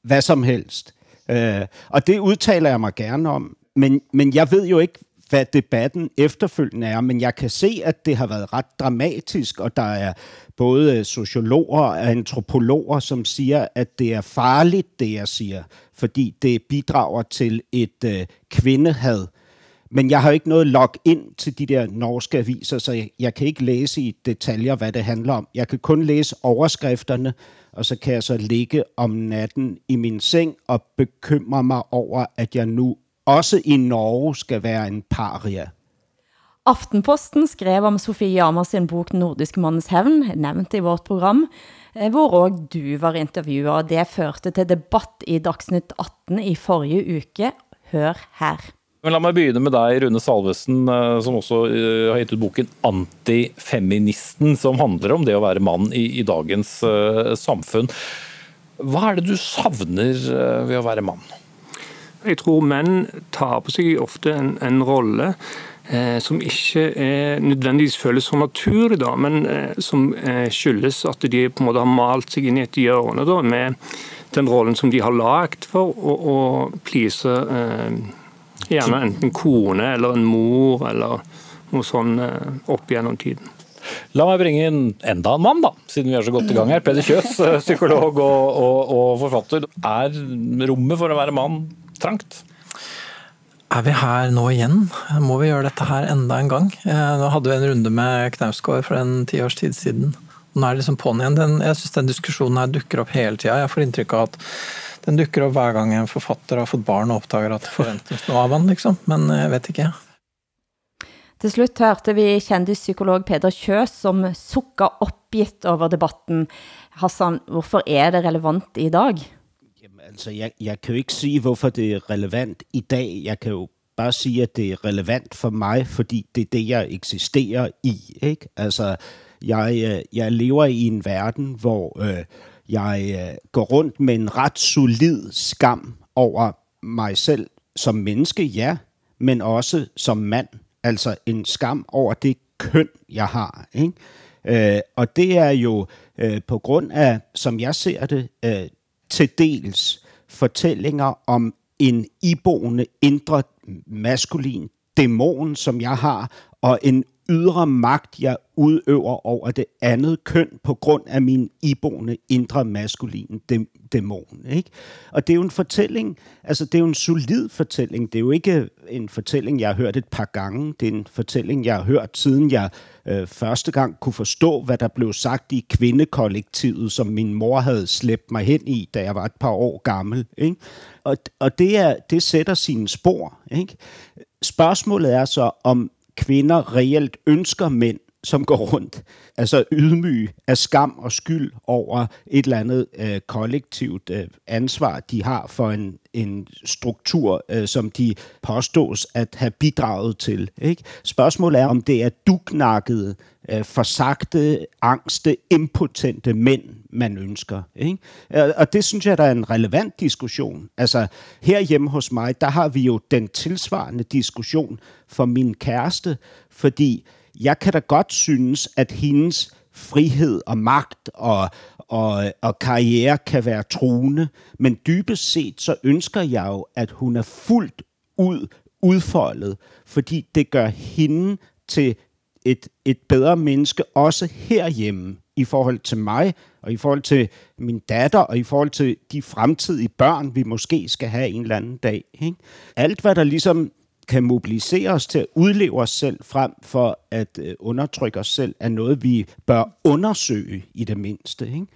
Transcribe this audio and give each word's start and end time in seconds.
hvad 0.03 0.21
som 0.21 0.43
helst. 0.43 0.93
Øh, 1.29 1.61
og 1.89 2.07
det 2.07 2.19
udtaler 2.19 2.69
jeg 2.69 2.79
mig 2.79 2.95
gerne 2.95 3.29
om, 3.29 3.57
men, 3.75 4.01
men 4.13 4.35
jeg 4.35 4.51
ved 4.51 4.65
jo 4.67 4.79
ikke, 4.79 4.99
hvad 5.29 5.45
debatten 5.53 6.09
efterfølgende 6.17 6.87
er, 6.87 7.01
men 7.01 7.21
jeg 7.21 7.35
kan 7.35 7.49
se, 7.49 7.81
at 7.83 8.05
det 8.05 8.17
har 8.17 8.27
været 8.27 8.53
ret 8.53 8.79
dramatisk, 8.79 9.59
og 9.59 9.77
der 9.77 9.83
er 9.83 10.13
både 10.57 11.03
sociologer 11.03 11.81
og 11.81 12.09
antropologer, 12.09 12.99
som 12.99 13.25
siger, 13.25 13.67
at 13.75 13.99
det 13.99 14.13
er 14.13 14.21
farligt, 14.21 14.99
det 14.99 15.13
jeg 15.13 15.27
siger, 15.27 15.63
fordi 15.93 16.35
det 16.41 16.61
bidrager 16.69 17.21
til 17.21 17.61
et 17.71 18.03
øh, 18.05 18.25
kvindehad, 18.49 19.27
men 19.95 20.09
jag 20.11 20.19
har 20.19 20.31
ikke 20.31 20.49
noget 20.49 20.67
login 20.67 21.33
til 21.37 21.57
de 21.57 21.65
der 21.65 21.87
norske 21.91 22.37
aviser, 22.37 22.77
så 22.77 22.91
jeg, 22.91 23.09
jeg 23.19 23.33
kan 23.33 23.47
ikke 23.47 23.63
læse 23.63 24.01
i 24.01 24.15
detaljer, 24.25 24.75
hvad 24.75 24.91
det 24.91 25.03
handler 25.03 25.33
om. 25.33 25.47
Jeg 25.55 25.67
kan 25.67 25.79
kun 25.79 26.03
læse 26.03 26.35
overskrifterne, 26.43 27.33
og 27.71 27.85
så 27.85 27.95
kan 27.95 28.13
jeg 28.13 28.23
så 28.23 28.37
ligge 28.37 28.83
om 28.97 29.09
natten 29.09 29.77
i 29.87 29.95
min 29.95 30.19
seng 30.19 30.55
og 30.67 30.83
bekymre 30.97 31.63
mig 31.63 31.81
over, 31.91 32.25
at 32.37 32.55
jeg 32.55 32.65
nu 32.65 32.95
også 33.25 33.61
i 33.65 33.77
Norge 33.77 34.35
skal 34.35 34.63
være 34.63 34.87
en 34.87 35.03
paria. 35.09 35.69
Aftenposten 36.65 37.47
skrev 37.47 37.83
om 37.83 37.97
Sofie 37.97 38.33
Jamers 38.33 38.67
sin 38.67 38.87
bok 38.87 39.13
Nordisk 39.13 39.57
mandens 39.57 39.87
hevn, 39.87 40.31
nevnt 40.35 40.73
i 40.73 40.79
vårt 40.79 41.03
program, 41.03 41.47
där 41.95 42.09
hvor 42.09 42.29
også 42.29 42.63
du 42.73 42.97
var 42.97 43.13
intervjuad. 43.13 43.83
og 43.83 43.89
det 43.89 44.07
førte 44.07 44.51
til 44.51 44.69
debatt 44.69 45.23
i 45.27 45.39
Dagsnytt 45.39 45.93
18 45.99 46.39
i 46.39 46.55
forrige 46.55 47.17
uke. 47.17 47.51
Hør 47.91 48.13
her. 48.39 48.74
Men 49.05 49.13
la 49.13 49.21
meg 49.21 49.35
begynne 49.37 49.61
med 49.61 49.75
deg, 49.75 49.99
Rune 50.01 50.19
Salvesen, 50.23 50.79
eh, 50.89 51.19
som 51.21 51.37
også 51.37 51.59
eh, 51.69 52.07
har 52.09 52.23
gitt 52.23 52.33
ut 52.33 52.41
boken 52.41 52.69
'Antifeministen', 52.89 54.57
som 54.57 54.81
handler 54.81 55.13
om 55.13 55.27
det 55.27 55.35
å 55.37 55.43
være 55.45 55.61
mann 55.61 55.91
i, 55.93 56.07
i 56.19 56.25
dagens 56.25 56.79
uh, 56.81 57.35
samfunn. 57.37 57.91
Hva 58.81 59.11
er 59.11 59.19
det 59.19 59.29
du 59.29 59.37
savner 59.37 60.17
uh, 60.33 60.65
ved 60.65 60.81
å 60.81 60.87
være 60.89 61.05
mann? 61.05 61.21
Jeg 62.25 62.41
tror 62.41 62.65
menn 62.65 63.05
tar 63.29 63.61
på 63.61 63.75
seg 63.75 64.01
ofte 64.01 64.33
en, 64.33 64.55
en 64.65 64.81
rolle 64.81 65.35
eh, 65.93 66.17
som 66.23 66.41
ikke 66.41 66.87
er 66.97 67.43
nødvendigvis 67.43 67.99
føles 68.01 68.25
som 68.25 68.41
natur, 68.41 68.95
da, 68.97 69.13
men 69.13 69.45
eh, 69.45 69.77
som 69.77 70.07
eh, 70.17 70.47
skyldes 70.49 71.03
at 71.05 71.21
de 71.29 71.45
på 71.49 71.61
en 71.61 71.69
måte 71.69 71.83
har 71.83 71.91
malt 71.91 72.33
seg 72.33 72.49
inn 72.49 72.57
i 72.57 72.65
et 72.65 72.81
hjørne 72.81 73.27
da, 73.29 73.37
med 73.45 73.77
den 74.33 74.49
rollen 74.49 74.73
som 74.77 74.89
de 74.89 75.03
har 75.05 75.13
lagd 75.13 75.69
for 75.69 75.93
å, 75.93 76.15
å 76.17 76.37
please 76.87 77.29
eh, 77.29 78.01
gjerne 78.69 79.01
enten 79.09 79.33
kone 79.35 79.93
eller 79.95 80.15
en 80.15 80.25
mor 80.27 80.87
eller 80.89 81.21
noe 81.73 81.85
sånn 81.85 82.17
eh, 82.23 82.49
opp 82.71 82.91
gjennom 82.91 83.17
tiden. 83.21 83.51
La 84.17 84.25
meg 84.25 84.41
bringe 84.41 84.65
inn 84.65 84.81
enda 85.05 85.35
en 85.37 85.43
mann, 85.45 85.61
da, 85.61 85.71
siden 85.91 86.09
vi 86.11 86.17
er 86.17 86.25
så 86.25 86.33
godt 86.33 86.49
i 86.49 86.57
gang 86.57 86.71
her. 86.73 86.81
Peder 86.85 87.05
Kjøs, 87.05 87.37
eh, 87.45 87.59
psykolog 87.61 88.17
og, 88.17 88.59
og, 88.65 88.93
og 88.95 89.23
forfatter. 89.25 89.67
Er 89.85 90.19
rommet 90.71 91.01
for 91.01 91.11
å 91.11 91.19
være 91.19 91.35
mann 91.35 91.65
trangt? 92.01 92.43
Er 93.75 93.83
vi 93.83 93.95
her 93.97 94.31
nå 94.31 94.45
igjen? 94.53 94.85
Må 95.25 95.39
vi 95.41 95.49
gjøre 95.49 95.67
dette 95.67 95.87
her 95.89 96.07
enda 96.07 96.37
en 96.39 96.51
gang? 96.51 96.69
Eh, 96.85 97.15
nå 97.19 97.31
hadde 97.33 97.51
vi 97.51 97.57
en 97.57 97.67
runde 97.73 97.91
med 97.91 98.37
Knausgård 98.37 98.85
for 98.87 98.97
en 98.99 99.25
tiårs 99.29 99.57
tid 99.59 99.75
siden. 99.77 100.15
Nå 100.55 100.63
er 100.63 100.75
det 100.75 100.83
liksom 100.83 100.99
på'n 101.01 101.19
igjen. 101.19 101.37
Den, 101.37 101.55
jeg 101.65 101.79
syns 101.81 101.95
den 101.97 102.11
diskusjonen 102.11 102.61
her 102.61 102.71
dukker 102.71 103.03
opp 103.03 103.11
hele 103.15 103.35
tida. 103.41 103.59
Jeg 103.63 103.73
får 103.73 103.85
inntrykk 103.85 104.15
av 104.15 104.29
at 104.29 104.37
den 105.05 105.19
dukker 105.19 105.45
opp 105.45 105.55
hver 105.57 105.75
gang 105.77 105.93
en 105.93 106.09
forfatter 106.09 106.61
har 106.61 106.69
fått 106.69 106.85
barn 106.87 107.13
og 107.13 107.23
oppdager 107.23 107.53
at 107.55 107.67
det 107.67 107.73
forventes 107.73 108.25
noe 108.29 108.43
av 108.45 108.55
han, 108.57 108.67
liksom. 108.71 108.97
Men 109.09 109.29
jeg 109.33 109.53
vet 109.53 109.71
ikke. 109.73 109.91
Til 111.43 111.51
slutt 111.51 111.81
hørte 111.83 112.15
vi 112.15 112.27
kjendispsykolog 112.41 113.25
Peder 113.27 113.53
Kjøs 113.53 113.91
som 114.05 114.23
sukka 114.33 114.87
oppgitt 115.03 115.67
over 115.69 115.91
debatten. 115.91 116.45
Hassan, 117.01 117.41
hvorfor 117.51 117.83
er 117.85 118.13
det 118.15 118.23
relevant 118.25 118.79
i 118.81 118.87
dag? 118.89 119.19
Altså, 120.05 120.31
jeg, 120.31 120.51
jeg 120.61 120.81
kan 120.81 120.93
jo 120.93 120.97
ikke 120.97 121.13
sige, 121.13 121.39
hvorfor 121.41 121.69
det 121.69 121.93
er 121.93 122.09
relevant 122.09 122.63
i 122.73 122.79
dag. 122.79 123.21
Jeg 123.25 123.39
kan 123.39 123.51
jo 123.51 123.67
bare 123.97 124.11
sige, 124.11 124.43
at 124.43 124.55
det 124.55 124.71
er 124.71 124.85
relevant 124.85 125.35
for 125.35 125.49
mig, 125.49 125.87
fordi 125.87 126.25
det 126.35 126.41
er 126.41 126.51
det, 126.51 126.67
jeg 126.69 126.87
eksisterer 126.89 127.69
i. 127.83 128.17
Ikke? 128.21 128.47
Altså, 128.57 128.95
jeg, 129.41 129.81
øh, 129.85 130.01
jeg 130.13 130.31
lever 130.31 130.65
i 130.65 130.81
en 130.81 131.05
verden, 131.05 131.55
hvor 131.59 132.01
øh, 132.01 132.23
jeg 132.69 133.15
øh, 133.19 133.37
går 133.51 133.63
rundt 133.63 133.99
med 133.99 134.15
en 134.15 134.37
ret 134.37 134.59
solid 134.59 135.31
skam 135.31 135.95
over 136.15 136.51
mig 136.85 137.17
selv 137.17 137.49
som 137.75 137.95
menneske, 137.95 138.43
ja, 138.43 138.77
men 139.19 139.41
også 139.41 139.85
som 139.97 140.17
mand. 140.17 140.47
Altså 140.83 141.15
en 141.25 141.45
skam 141.45 141.85
over 141.87 142.13
det 142.13 142.37
køn, 142.57 142.89
jeg 143.09 143.25
har. 143.25 143.67
Ikke? 143.73 144.75
Øh, 144.75 144.81
og 144.95 145.15
det 145.15 145.37
er 145.37 145.49
jo 145.49 145.87
øh, 146.17 146.41
på 146.47 146.57
grund 146.57 146.91
af, 146.91 147.19
som 147.35 147.59
jeg 147.59 147.75
ser 147.75 148.05
det, 148.05 148.29
øh, 148.45 148.69
til 149.09 149.29
dels 149.37 150.05
fortællinger 150.27 151.19
om 151.27 151.53
en 151.79 152.05
iboende 152.21 152.85
indre 153.01 153.43
maskulin 153.87 154.69
dæmon, 154.97 155.55
som 155.55 155.81
jeg 155.81 155.97
har, 155.97 156.31
og 156.61 156.79
en 156.83 157.03
ydre 157.29 157.67
magt, 157.67 158.19
jeg 158.19 158.37
udøver 158.55 159.27
over 159.27 159.51
det 159.51 159.65
andet 159.81 160.23
køn 160.23 160.47
på 160.63 160.73
grund 160.73 161.03
af 161.07 161.21
min 161.21 161.49
iboende 161.61 162.17
indre 162.29 162.65
maskuline 162.65 163.39
dæmon. 163.91 164.45
Ikke? 164.49 164.69
Og 165.11 165.27
det 165.27 165.33
er 165.33 165.35
jo 165.35 165.41
en 165.41 165.51
fortælling, 165.51 166.17
altså 166.43 166.65
det 166.65 166.75
er 166.75 166.79
jo 166.79 166.85
en 166.85 166.93
solid 166.93 167.49
fortælling. 167.49 168.13
Det 168.13 168.19
er 168.19 168.21
jo 168.21 168.31
ikke 168.31 168.69
en 168.89 169.09
fortælling, 169.09 169.59
jeg 169.59 169.69
har 169.69 169.75
hørt 169.75 169.97
et 169.97 170.07
par 170.07 170.25
gange. 170.25 170.73
Det 170.79 170.87
er 170.87 170.91
en 170.91 171.07
fortælling, 171.11 171.65
jeg 171.65 171.75
har 171.75 171.83
hørt 171.83 172.17
siden 172.17 172.51
jeg 172.51 172.69
øh, 173.05 173.27
første 173.27 173.71
gang 173.71 173.99
kunne 173.99 174.13
forstå, 174.13 174.61
hvad 174.61 174.77
der 174.77 174.87
blev 174.87 175.13
sagt 175.13 175.51
i 175.51 175.65
kvindekollektivet, 175.69 176.91
som 176.91 177.07
min 177.07 177.33
mor 177.33 177.59
havde 177.59 177.87
slæbt 177.87 178.31
mig 178.31 178.45
hen 178.45 178.67
i, 178.67 178.89
da 178.93 179.03
jeg 179.03 179.15
var 179.15 179.25
et 179.25 179.35
par 179.39 179.51
år 179.51 179.81
gammel. 179.83 180.25
Ikke? 180.37 180.55
Og, 181.03 181.17
og 181.39 181.57
det, 181.57 181.77
er, 181.77 181.95
det 182.09 182.23
sætter 182.23 182.53
sine 182.53 182.87
spor. 182.87 183.37
Ikke? 183.51 183.77
Spørgsmålet 184.41 185.13
er 185.13 185.25
så, 185.25 185.51
om 185.63 185.91
kvinder 186.17 186.75
reelt 186.75 187.17
ønsker 187.27 187.69
mænd, 187.69 187.99
som 188.25 188.45
går 188.45 188.57
rundt, 188.57 189.03
altså 189.37 189.63
ydmyg 189.71 190.29
af 190.47 190.57
skam 190.57 190.95
og 190.97 191.11
skyld 191.11 191.51
over 191.67 192.05
et 192.27 192.45
eller 192.45 192.59
andet 192.59 192.85
øh, 192.99 193.19
kollektivt 193.27 194.09
øh, 194.09 194.27
ansvar, 194.47 194.99
de 194.99 195.23
har 195.23 195.47
for 195.47 195.71
en, 195.71 195.97
en 196.13 196.47
struktur, 196.65 197.45
øh, 197.49 197.67
som 197.67 197.91
de 197.91 198.15
påstås 198.41 199.07
at 199.13 199.35
have 199.35 199.51
bidraget 199.51 200.17
til. 200.17 200.49
Ikke? 200.61 200.83
Spørgsmålet 201.03 201.61
er, 201.61 201.65
om 201.65 201.81
det 201.81 202.03
er 202.03 202.09
duknakkede, 202.09 203.15
øh, 203.49 203.63
forsagte, 203.63 204.65
angste, 204.81 205.37
impotente 205.49 206.33
mænd, 206.33 206.63
man 206.89 207.17
ønsker. 207.17 207.61
Ikke? 207.75 207.97
Øh, 208.33 208.53
og 208.57 208.73
det 208.73 208.83
synes 208.83 209.05
jeg, 209.05 209.17
der 209.17 209.23
er 209.23 209.31
en 209.31 209.49
relevant 209.49 209.99
diskussion. 209.99 210.69
Altså 210.77 211.07
her 211.41 211.89
hos 211.89 212.11
mig, 212.11 212.41
der 212.41 212.49
har 212.49 212.69
vi 212.69 212.81
jo 212.81 212.99
den 213.11 213.27
tilsvarende 213.27 214.03
diskussion 214.03 214.79
for 215.07 215.25
min 215.25 215.53
kæreste, 215.53 216.17
fordi 216.49 217.05
jeg 217.39 217.59
kan 217.59 217.73
da 217.73 217.79
godt 217.79 218.13
synes, 218.13 218.69
at 218.77 218.91
hendes 218.91 219.55
frihed 219.71 220.41
og 220.47 220.57
magt 220.57 221.09
og, 221.13 221.49
og, 221.77 222.33
og 222.41 222.59
karriere 222.59 223.17
kan 223.17 223.45
være 223.45 223.63
truende, 223.63 224.27
men 224.59 224.77
dybest 224.87 225.31
set 225.31 225.61
så 225.61 225.75
ønsker 225.83 226.21
jeg 226.21 226.45
jo, 226.47 226.65
at 226.75 226.91
hun 226.91 227.15
er 227.15 227.21
fuldt 227.21 227.81
ud 228.17 228.47
udfoldet, 228.81 229.57
fordi 229.85 230.27
det 230.35 230.49
gør 230.49 230.67
hende 230.67 231.37
til 231.67 231.95
et, 232.45 232.67
et 232.85 232.97
bedre 233.09 233.35
menneske, 233.37 233.83
også 233.95 234.29
herhjemme, 234.31 235.17
i 235.35 235.43
forhold 235.43 235.79
til 235.79 235.97
mig, 235.97 236.33
og 236.61 236.71
i 236.71 236.77
forhold 236.77 237.01
til 237.01 237.29
min 237.57 237.79
datter, 237.79 238.19
og 238.19 238.37
i 238.37 238.43
forhold 238.43 238.69
til 238.69 238.97
de 239.11 239.21
fremtidige 239.21 239.89
børn, 239.89 240.35
vi 240.35 240.43
måske 240.43 240.89
skal 240.89 241.09
have 241.09 241.29
en 241.29 241.41
eller 241.41 241.55
anden 241.55 241.77
dag. 241.77 242.03
Ikke? 242.13 242.37
Alt, 242.75 243.01
hvad 243.01 243.15
der 243.15 243.23
ligesom 243.23 243.71
kan 244.07 244.23
mobilisere 244.23 244.89
os 244.89 245.07
til 245.07 245.19
at 245.19 245.27
udleve 245.35 245.81
os 245.81 245.89
selv 245.89 246.19
frem 246.23 246.51
for 246.61 246.99
at 247.11 247.39
oss 247.39 247.55
undertrykke 247.59 248.19
os 248.19 248.27
selv, 248.27 248.55
er 248.59 248.69
noget, 248.69 249.03
vi 249.03 249.25
bør 249.45 249.63
undersøge 249.83 250.65
i 250.73 250.83
det 250.83 250.97
mindste. 250.97 251.45
Ikke? 251.45 251.67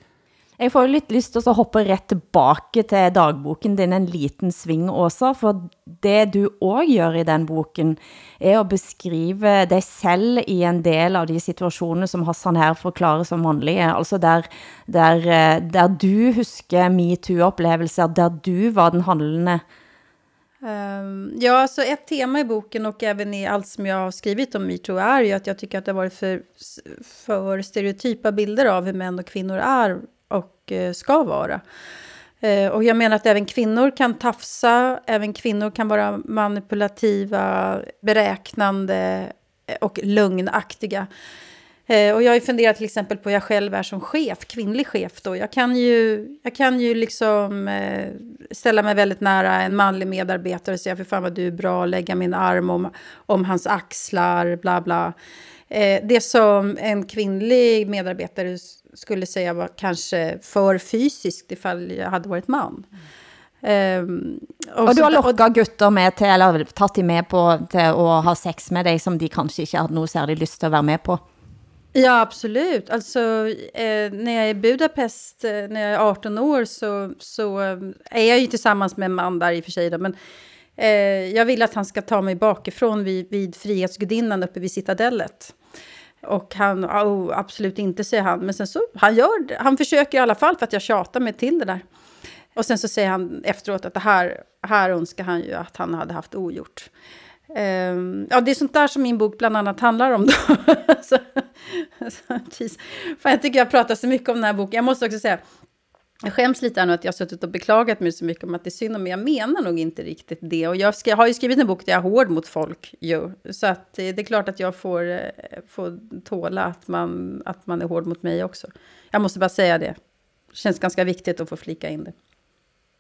Jeg 0.60 0.74
får 0.74 0.84
jo 0.84 0.92
lust 0.92 1.14
lyst 1.16 1.32
til 1.32 1.46
å 1.48 1.54
hoppe 1.56 1.86
till 1.88 2.02
tilbake 2.12 2.82
til 2.84 3.14
dagboken 3.16 3.78
din 3.80 3.94
en 3.96 4.10
liten 4.12 4.52
sving, 4.52 4.90
också, 4.92 5.32
for 5.34 5.62
det 6.04 6.34
du 6.34 6.50
også 6.60 6.84
gör 6.92 7.16
i 7.16 7.24
den 7.24 7.46
boken, 7.46 7.94
er 8.42 8.60
att 8.60 8.68
beskrive 8.68 9.66
dig 9.66 9.84
selv 9.84 10.44
i 10.48 10.64
en 10.64 10.82
del 10.84 11.16
av 11.16 11.28
de 11.28 11.40
situationer 11.40 12.12
som 12.12 12.26
Hassan 12.28 12.60
her 12.60 12.74
forklarer 12.74 13.24
som 13.24 13.44
vanliga, 13.48 13.94
altså 13.96 14.18
der, 14.18 14.44
der, 14.86 15.16
øh, 15.24 15.72
der 15.72 15.88
du 15.88 16.34
husker 16.36 16.90
metoo-upplevelser, 16.90 18.08
der 18.08 18.30
du 18.30 18.72
var 18.72 18.90
den 18.90 19.02
handlende 19.08 19.60
Um, 20.62 21.34
ja, 21.40 21.58
alltså 21.58 21.82
ett 21.82 22.08
tema 22.08 22.40
i 22.40 22.44
boken 22.44 22.86
och 22.86 23.04
även 23.04 23.34
i 23.34 23.48
allt 23.48 23.68
som 23.68 23.86
jag 23.86 23.96
har 23.96 24.12
skrivit 24.12 24.56
om 24.56 24.68
metoo 24.68 24.98
är 24.98 25.22
ju 25.22 25.32
att 25.32 25.48
jag 25.48 25.58
tycker 25.58 25.78
att 25.78 25.86
det 25.86 25.92
har 25.92 25.96
varit 25.96 26.14
för, 26.14 26.42
för 27.04 27.62
stereotypa 27.62 28.32
bilder 28.32 28.66
av 28.66 28.86
hur 28.86 28.94
män 28.94 29.20
och 29.20 29.26
kvinnor 29.26 29.58
är 29.58 29.98
och 30.28 30.72
uh, 30.72 30.92
ska 30.92 31.24
vara. 31.24 31.62
Uh, 32.44 32.68
och 32.68 32.84
jag 32.84 32.98
menar 32.98 33.16
att 33.16 33.26
även 33.26 33.46
kvinnor 33.46 33.98
kan 33.98 34.14
tafsa, 34.14 35.00
även 35.06 35.34
kvinnor 35.34 35.72
kan 35.72 35.88
vara 35.88 36.18
manipulativa, 36.26 37.80
beräknande 38.02 39.26
eh, 39.66 39.76
och 39.82 40.00
lögnaktiga. 40.04 41.08
Ehm, 41.92 42.16
och 42.16 42.24
jag 42.24 42.30
har 42.30 42.36
ju 42.36 42.42
funderat 42.42 42.76
till 42.76 42.86
exempel 42.86 43.18
på 43.18 43.30
hur 43.30 43.34
jag 43.34 43.44
själv 43.44 43.74
är 43.74 43.84
som 43.84 44.02
chef, 44.02 44.46
kvinnlig 44.46 44.88
chef 44.88 45.22
då. 45.22 45.36
Jag 45.36 45.52
kan 45.52 45.76
ju, 45.76 46.28
jag 46.44 46.56
kan 46.56 46.80
ju 46.80 46.96
liksom 46.96 47.68
eh, 47.68 48.10
ställa 48.52 48.84
mig 48.84 48.96
väldigt 48.96 49.22
nära 49.22 49.62
en 49.62 49.76
manlig 49.76 50.08
medarbetare 50.08 50.74
och 50.74 50.80
säga 50.80 50.96
för 50.96 51.04
fan 51.04 51.24
vad 51.24 51.34
du 51.34 51.48
är 51.48 51.52
bra, 51.52 51.86
lägga 51.86 52.16
min 52.16 52.34
arm 52.34 52.70
om, 52.70 52.90
om 53.26 53.46
hans 53.46 53.68
axlar, 53.68 54.56
bla 54.56 54.82
bla. 54.82 55.14
Eh, 55.68 56.02
det 56.04 56.22
som 56.22 56.78
en 56.82 57.06
kvinnlig 57.06 57.90
medarbetare 57.90 58.58
skulle 58.94 59.26
säga 59.26 59.54
var 59.54 59.68
kanske 59.68 60.40
för 60.42 60.78
fysiskt 60.78 61.52
ifall 61.52 61.92
jag 61.92 62.10
hade 62.10 62.30
varit 62.30 62.48
man. 62.48 62.86
Um, 63.62 64.40
og, 64.76 64.88
og 64.88 64.96
du 64.96 65.02
har 65.04 65.12
lokket 65.12 65.42
gutter 65.54 65.90
med 65.92 66.16
til, 66.16 66.32
eller 66.32 66.64
de 66.96 67.04
med 67.04 67.28
på 67.28 67.42
til 67.72 67.92
å 67.92 68.22
ha 68.24 68.36
sex 68.36 68.72
med 68.72 68.88
dig, 68.88 69.02
som 69.04 69.18
de 69.20 69.28
kanskje 69.28 69.66
ikke 69.66 69.82
hadde 69.82 69.98
noe 69.98 70.08
særlig 70.08 70.38
lyst 70.40 70.62
til 70.62 70.70
å 70.70 70.78
være 70.78 70.88
med 70.94 71.04
på? 71.04 71.18
Ja, 71.94 72.22
absolut. 72.22 72.90
Alltså, 72.90 73.20
eh, 73.74 74.12
när 74.12 74.32
jag 74.32 74.46
är 74.46 74.50
i 74.50 74.54
Budapest, 74.54 75.44
eh, 75.44 75.52
när 75.52 75.82
jag 75.82 75.92
är 75.92 76.10
18 76.10 76.38
år, 76.38 76.66
så, 76.66 77.14
så 77.20 77.62
eh, 77.62 77.78
är 78.12 78.24
jag 78.24 78.40
ju 78.40 78.48
tillsammans 78.48 78.98
med 78.98 79.06
en 79.06 79.14
man 79.14 79.40
där 79.40 79.52
i 79.52 79.60
och 79.60 79.64
för 79.64 79.72
sig. 79.72 79.90
Då, 79.90 79.98
men 79.98 80.16
eh, 80.76 80.88
jag 81.36 81.46
vill 81.46 81.62
att 81.62 81.74
han 81.74 81.86
ska 81.86 82.02
ta 82.02 82.22
mig 82.22 82.36
bakifrån 82.36 83.04
vid, 83.04 83.30
vid 83.30 83.56
Frihetsgudinnan 83.56 84.44
uppe 84.44 84.60
vid 84.60 84.72
Citadellet. 84.72 85.56
Och 86.22 86.56
han, 86.56 86.86
oh, 86.86 87.38
absolut 87.38 87.80
inte, 87.80 88.04
säger 88.04 88.24
han. 88.24 88.40
Men 88.40 88.54
sen 88.54 88.68
så, 88.68 88.80
han 88.96 89.16
gör 89.16 89.48
det. 89.48 89.58
Han 89.60 89.78
försöker 89.78 90.18
i 90.18 90.22
alla 90.22 90.36
fall 90.36 90.56
för 90.58 90.64
att 90.64 90.74
jag 90.74 90.82
tjatar 90.82 91.20
mig 91.20 91.34
till 91.34 91.60
det 91.60 91.66
där. 91.66 91.80
Och 92.54 92.66
sen 92.66 92.78
så 92.78 92.88
säger 92.88 93.10
han 93.10 93.44
efteråt 93.44 93.86
att 93.86 93.94
det 93.94 94.00
här, 94.00 94.44
här 94.68 94.90
önskar 94.90 95.24
han 95.24 95.42
ju 95.42 95.54
att 95.54 95.78
han 95.78 95.94
hade 95.94 96.14
haft 96.14 96.36
ogjort. 96.36 96.90
Um, 97.56 98.28
ja, 98.30 98.42
det 98.42 98.52
är 98.52 98.56
sånt 98.56 98.74
där 98.74 98.88
som 98.88 99.02
min 99.02 99.18
bok 99.18 99.38
bland 99.38 99.58
annat 99.58 99.80
handlar 99.80 100.12
om. 100.12 100.26
Då. 100.26 100.32
så, 101.04 101.18
så, 102.10 102.34
Fan, 103.20 103.32
jag 103.32 103.42
tycker 103.42 103.60
jag 103.60 103.72
pratar 103.72 103.96
så 103.96 104.08
mycket 104.08 104.30
om 104.30 104.36
den 104.36 104.44
här 104.44 104.54
boken. 104.54 104.76
Jag 104.76 104.84
måste 104.84 105.06
också 105.06 105.20
säga, 105.20 105.40
Jag 106.24 106.34
skäms 106.34 106.62
lite 106.62 106.86
nu 106.86 106.94
att 106.94 107.04
jag 107.04 107.12
har 107.12 107.16
suttit 107.16 107.44
och 107.44 107.50
beklagat 107.50 108.00
mig 108.00 108.12
så 108.12 108.26
mycket 108.26 108.44
om 108.44 108.56
att 108.56 108.64
det 108.64 108.68
är 108.68 108.72
synd 108.72 108.96
om 108.96 109.04
mig. 109.04 109.10
Jag 109.10 109.20
menar 109.20 109.62
nog 109.62 109.80
inte 109.80 110.04
riktigt 110.04 110.40
det. 110.42 110.68
Och 110.68 110.76
jag 110.76 110.96
ska, 110.96 111.16
har 111.16 111.28
ju 111.28 111.34
skrivit 111.34 111.60
en 111.60 111.68
bok 111.68 111.86
där 111.86 111.94
jag 111.94 112.00
är 112.06 112.10
hård 112.10 112.30
mot 112.30 112.48
folk 112.48 112.96
ju. 113.00 113.32
Så 113.50 113.68
att 113.68 113.94
det 113.94 114.20
är 114.20 114.24
klart 114.24 114.50
att 114.50 114.60
jag 114.60 114.76
får, 114.76 115.10
eh, 115.10 115.20
får 115.68 116.00
tåla 116.24 116.64
att 116.64 116.88
man, 116.88 117.42
att 117.46 117.68
man 117.68 117.82
är 117.82 117.86
hård 117.86 118.06
mot 118.06 118.24
mig 118.24 118.44
också. 118.44 118.68
Jag 119.12 119.22
måste 119.22 119.40
bara 119.40 119.50
säga 119.50 119.78
det. 119.78 119.96
Det 120.50 120.56
känns 120.58 120.80
ganska 120.80 121.04
viktigt 121.04 121.40
att 121.42 121.50
få 121.50 121.58
flika 121.58 121.90
in 121.90 122.04
det. 122.04 122.14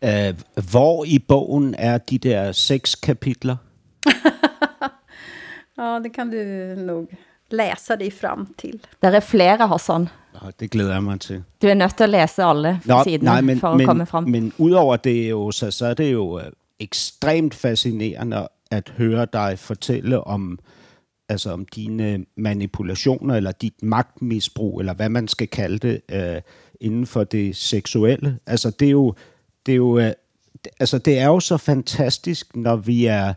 Uh, 0.01 0.35
var 0.73 1.05
i 1.05 1.23
bogen 1.27 1.75
är 1.77 2.01
de 2.05 2.17
där 2.17 2.53
sex 2.53 2.95
kapitler? 2.95 3.57
ja, 5.79 5.99
det 5.99 6.13
kan 6.13 6.31
du 6.31 6.75
nog 6.75 7.07
läsa 7.49 7.95
dig 7.95 8.11
fram 8.11 8.45
till. 8.57 8.79
Det 8.99 9.07
är 9.07 9.21
flera 9.21 9.65
Hassan. 9.65 10.09
Ja, 10.33 10.51
det 10.59 10.71
glæder 10.71 10.93
jeg 10.93 11.03
mig 11.03 11.19
til. 11.19 11.43
Du 11.61 11.67
er 11.67 11.73
nødt 11.73 11.97
til 11.97 12.03
at 12.03 12.09
læse 12.09 12.43
alle 12.43 12.79
Nå, 12.85 13.03
siderne 13.03 13.23
nej, 13.23 13.41
men, 13.41 13.59
for 13.59 13.67
at 13.67 13.77
men, 13.77 13.85
komme 13.85 14.05
frem. 14.05 14.23
Men 14.23 14.53
udover 14.57 14.97
det, 14.97 15.33
Åsa, 15.33 15.69
så 15.69 15.85
er 15.85 15.93
det 15.93 16.13
jo 16.13 16.39
øh, 16.39 16.45
ekstremt 16.79 17.53
fascinerende 17.53 18.47
at 18.71 18.93
høre 18.97 19.27
dig 19.33 19.59
fortælle 19.59 20.21
om, 20.21 20.59
altså 21.29 21.51
om 21.51 21.65
dine 21.65 22.25
manipulationer, 22.37 23.35
eller 23.35 23.51
dit 23.51 23.83
magtmisbrug, 23.83 24.79
eller 24.79 24.93
hvad 24.93 25.09
man 25.09 25.27
skal 25.27 25.47
kalde 25.47 25.77
det, 25.77 26.01
øh, 26.11 26.41
inden 26.81 27.05
for 27.05 27.23
det 27.23 27.55
seksuelle. 27.55 28.39
Altså 28.45 28.69
det 28.69 28.85
er 28.85 28.91
jo, 28.91 29.13
det 29.65 29.71
er 29.71 29.75
jo, 29.75 29.99
øh, 29.99 30.11
altså 30.79 30.97
det 30.97 31.17
er 31.17 31.25
jo 31.25 31.39
så 31.39 31.57
fantastisk, 31.57 32.55
når 32.55 32.75
vi 32.75 33.05
er 33.05 33.33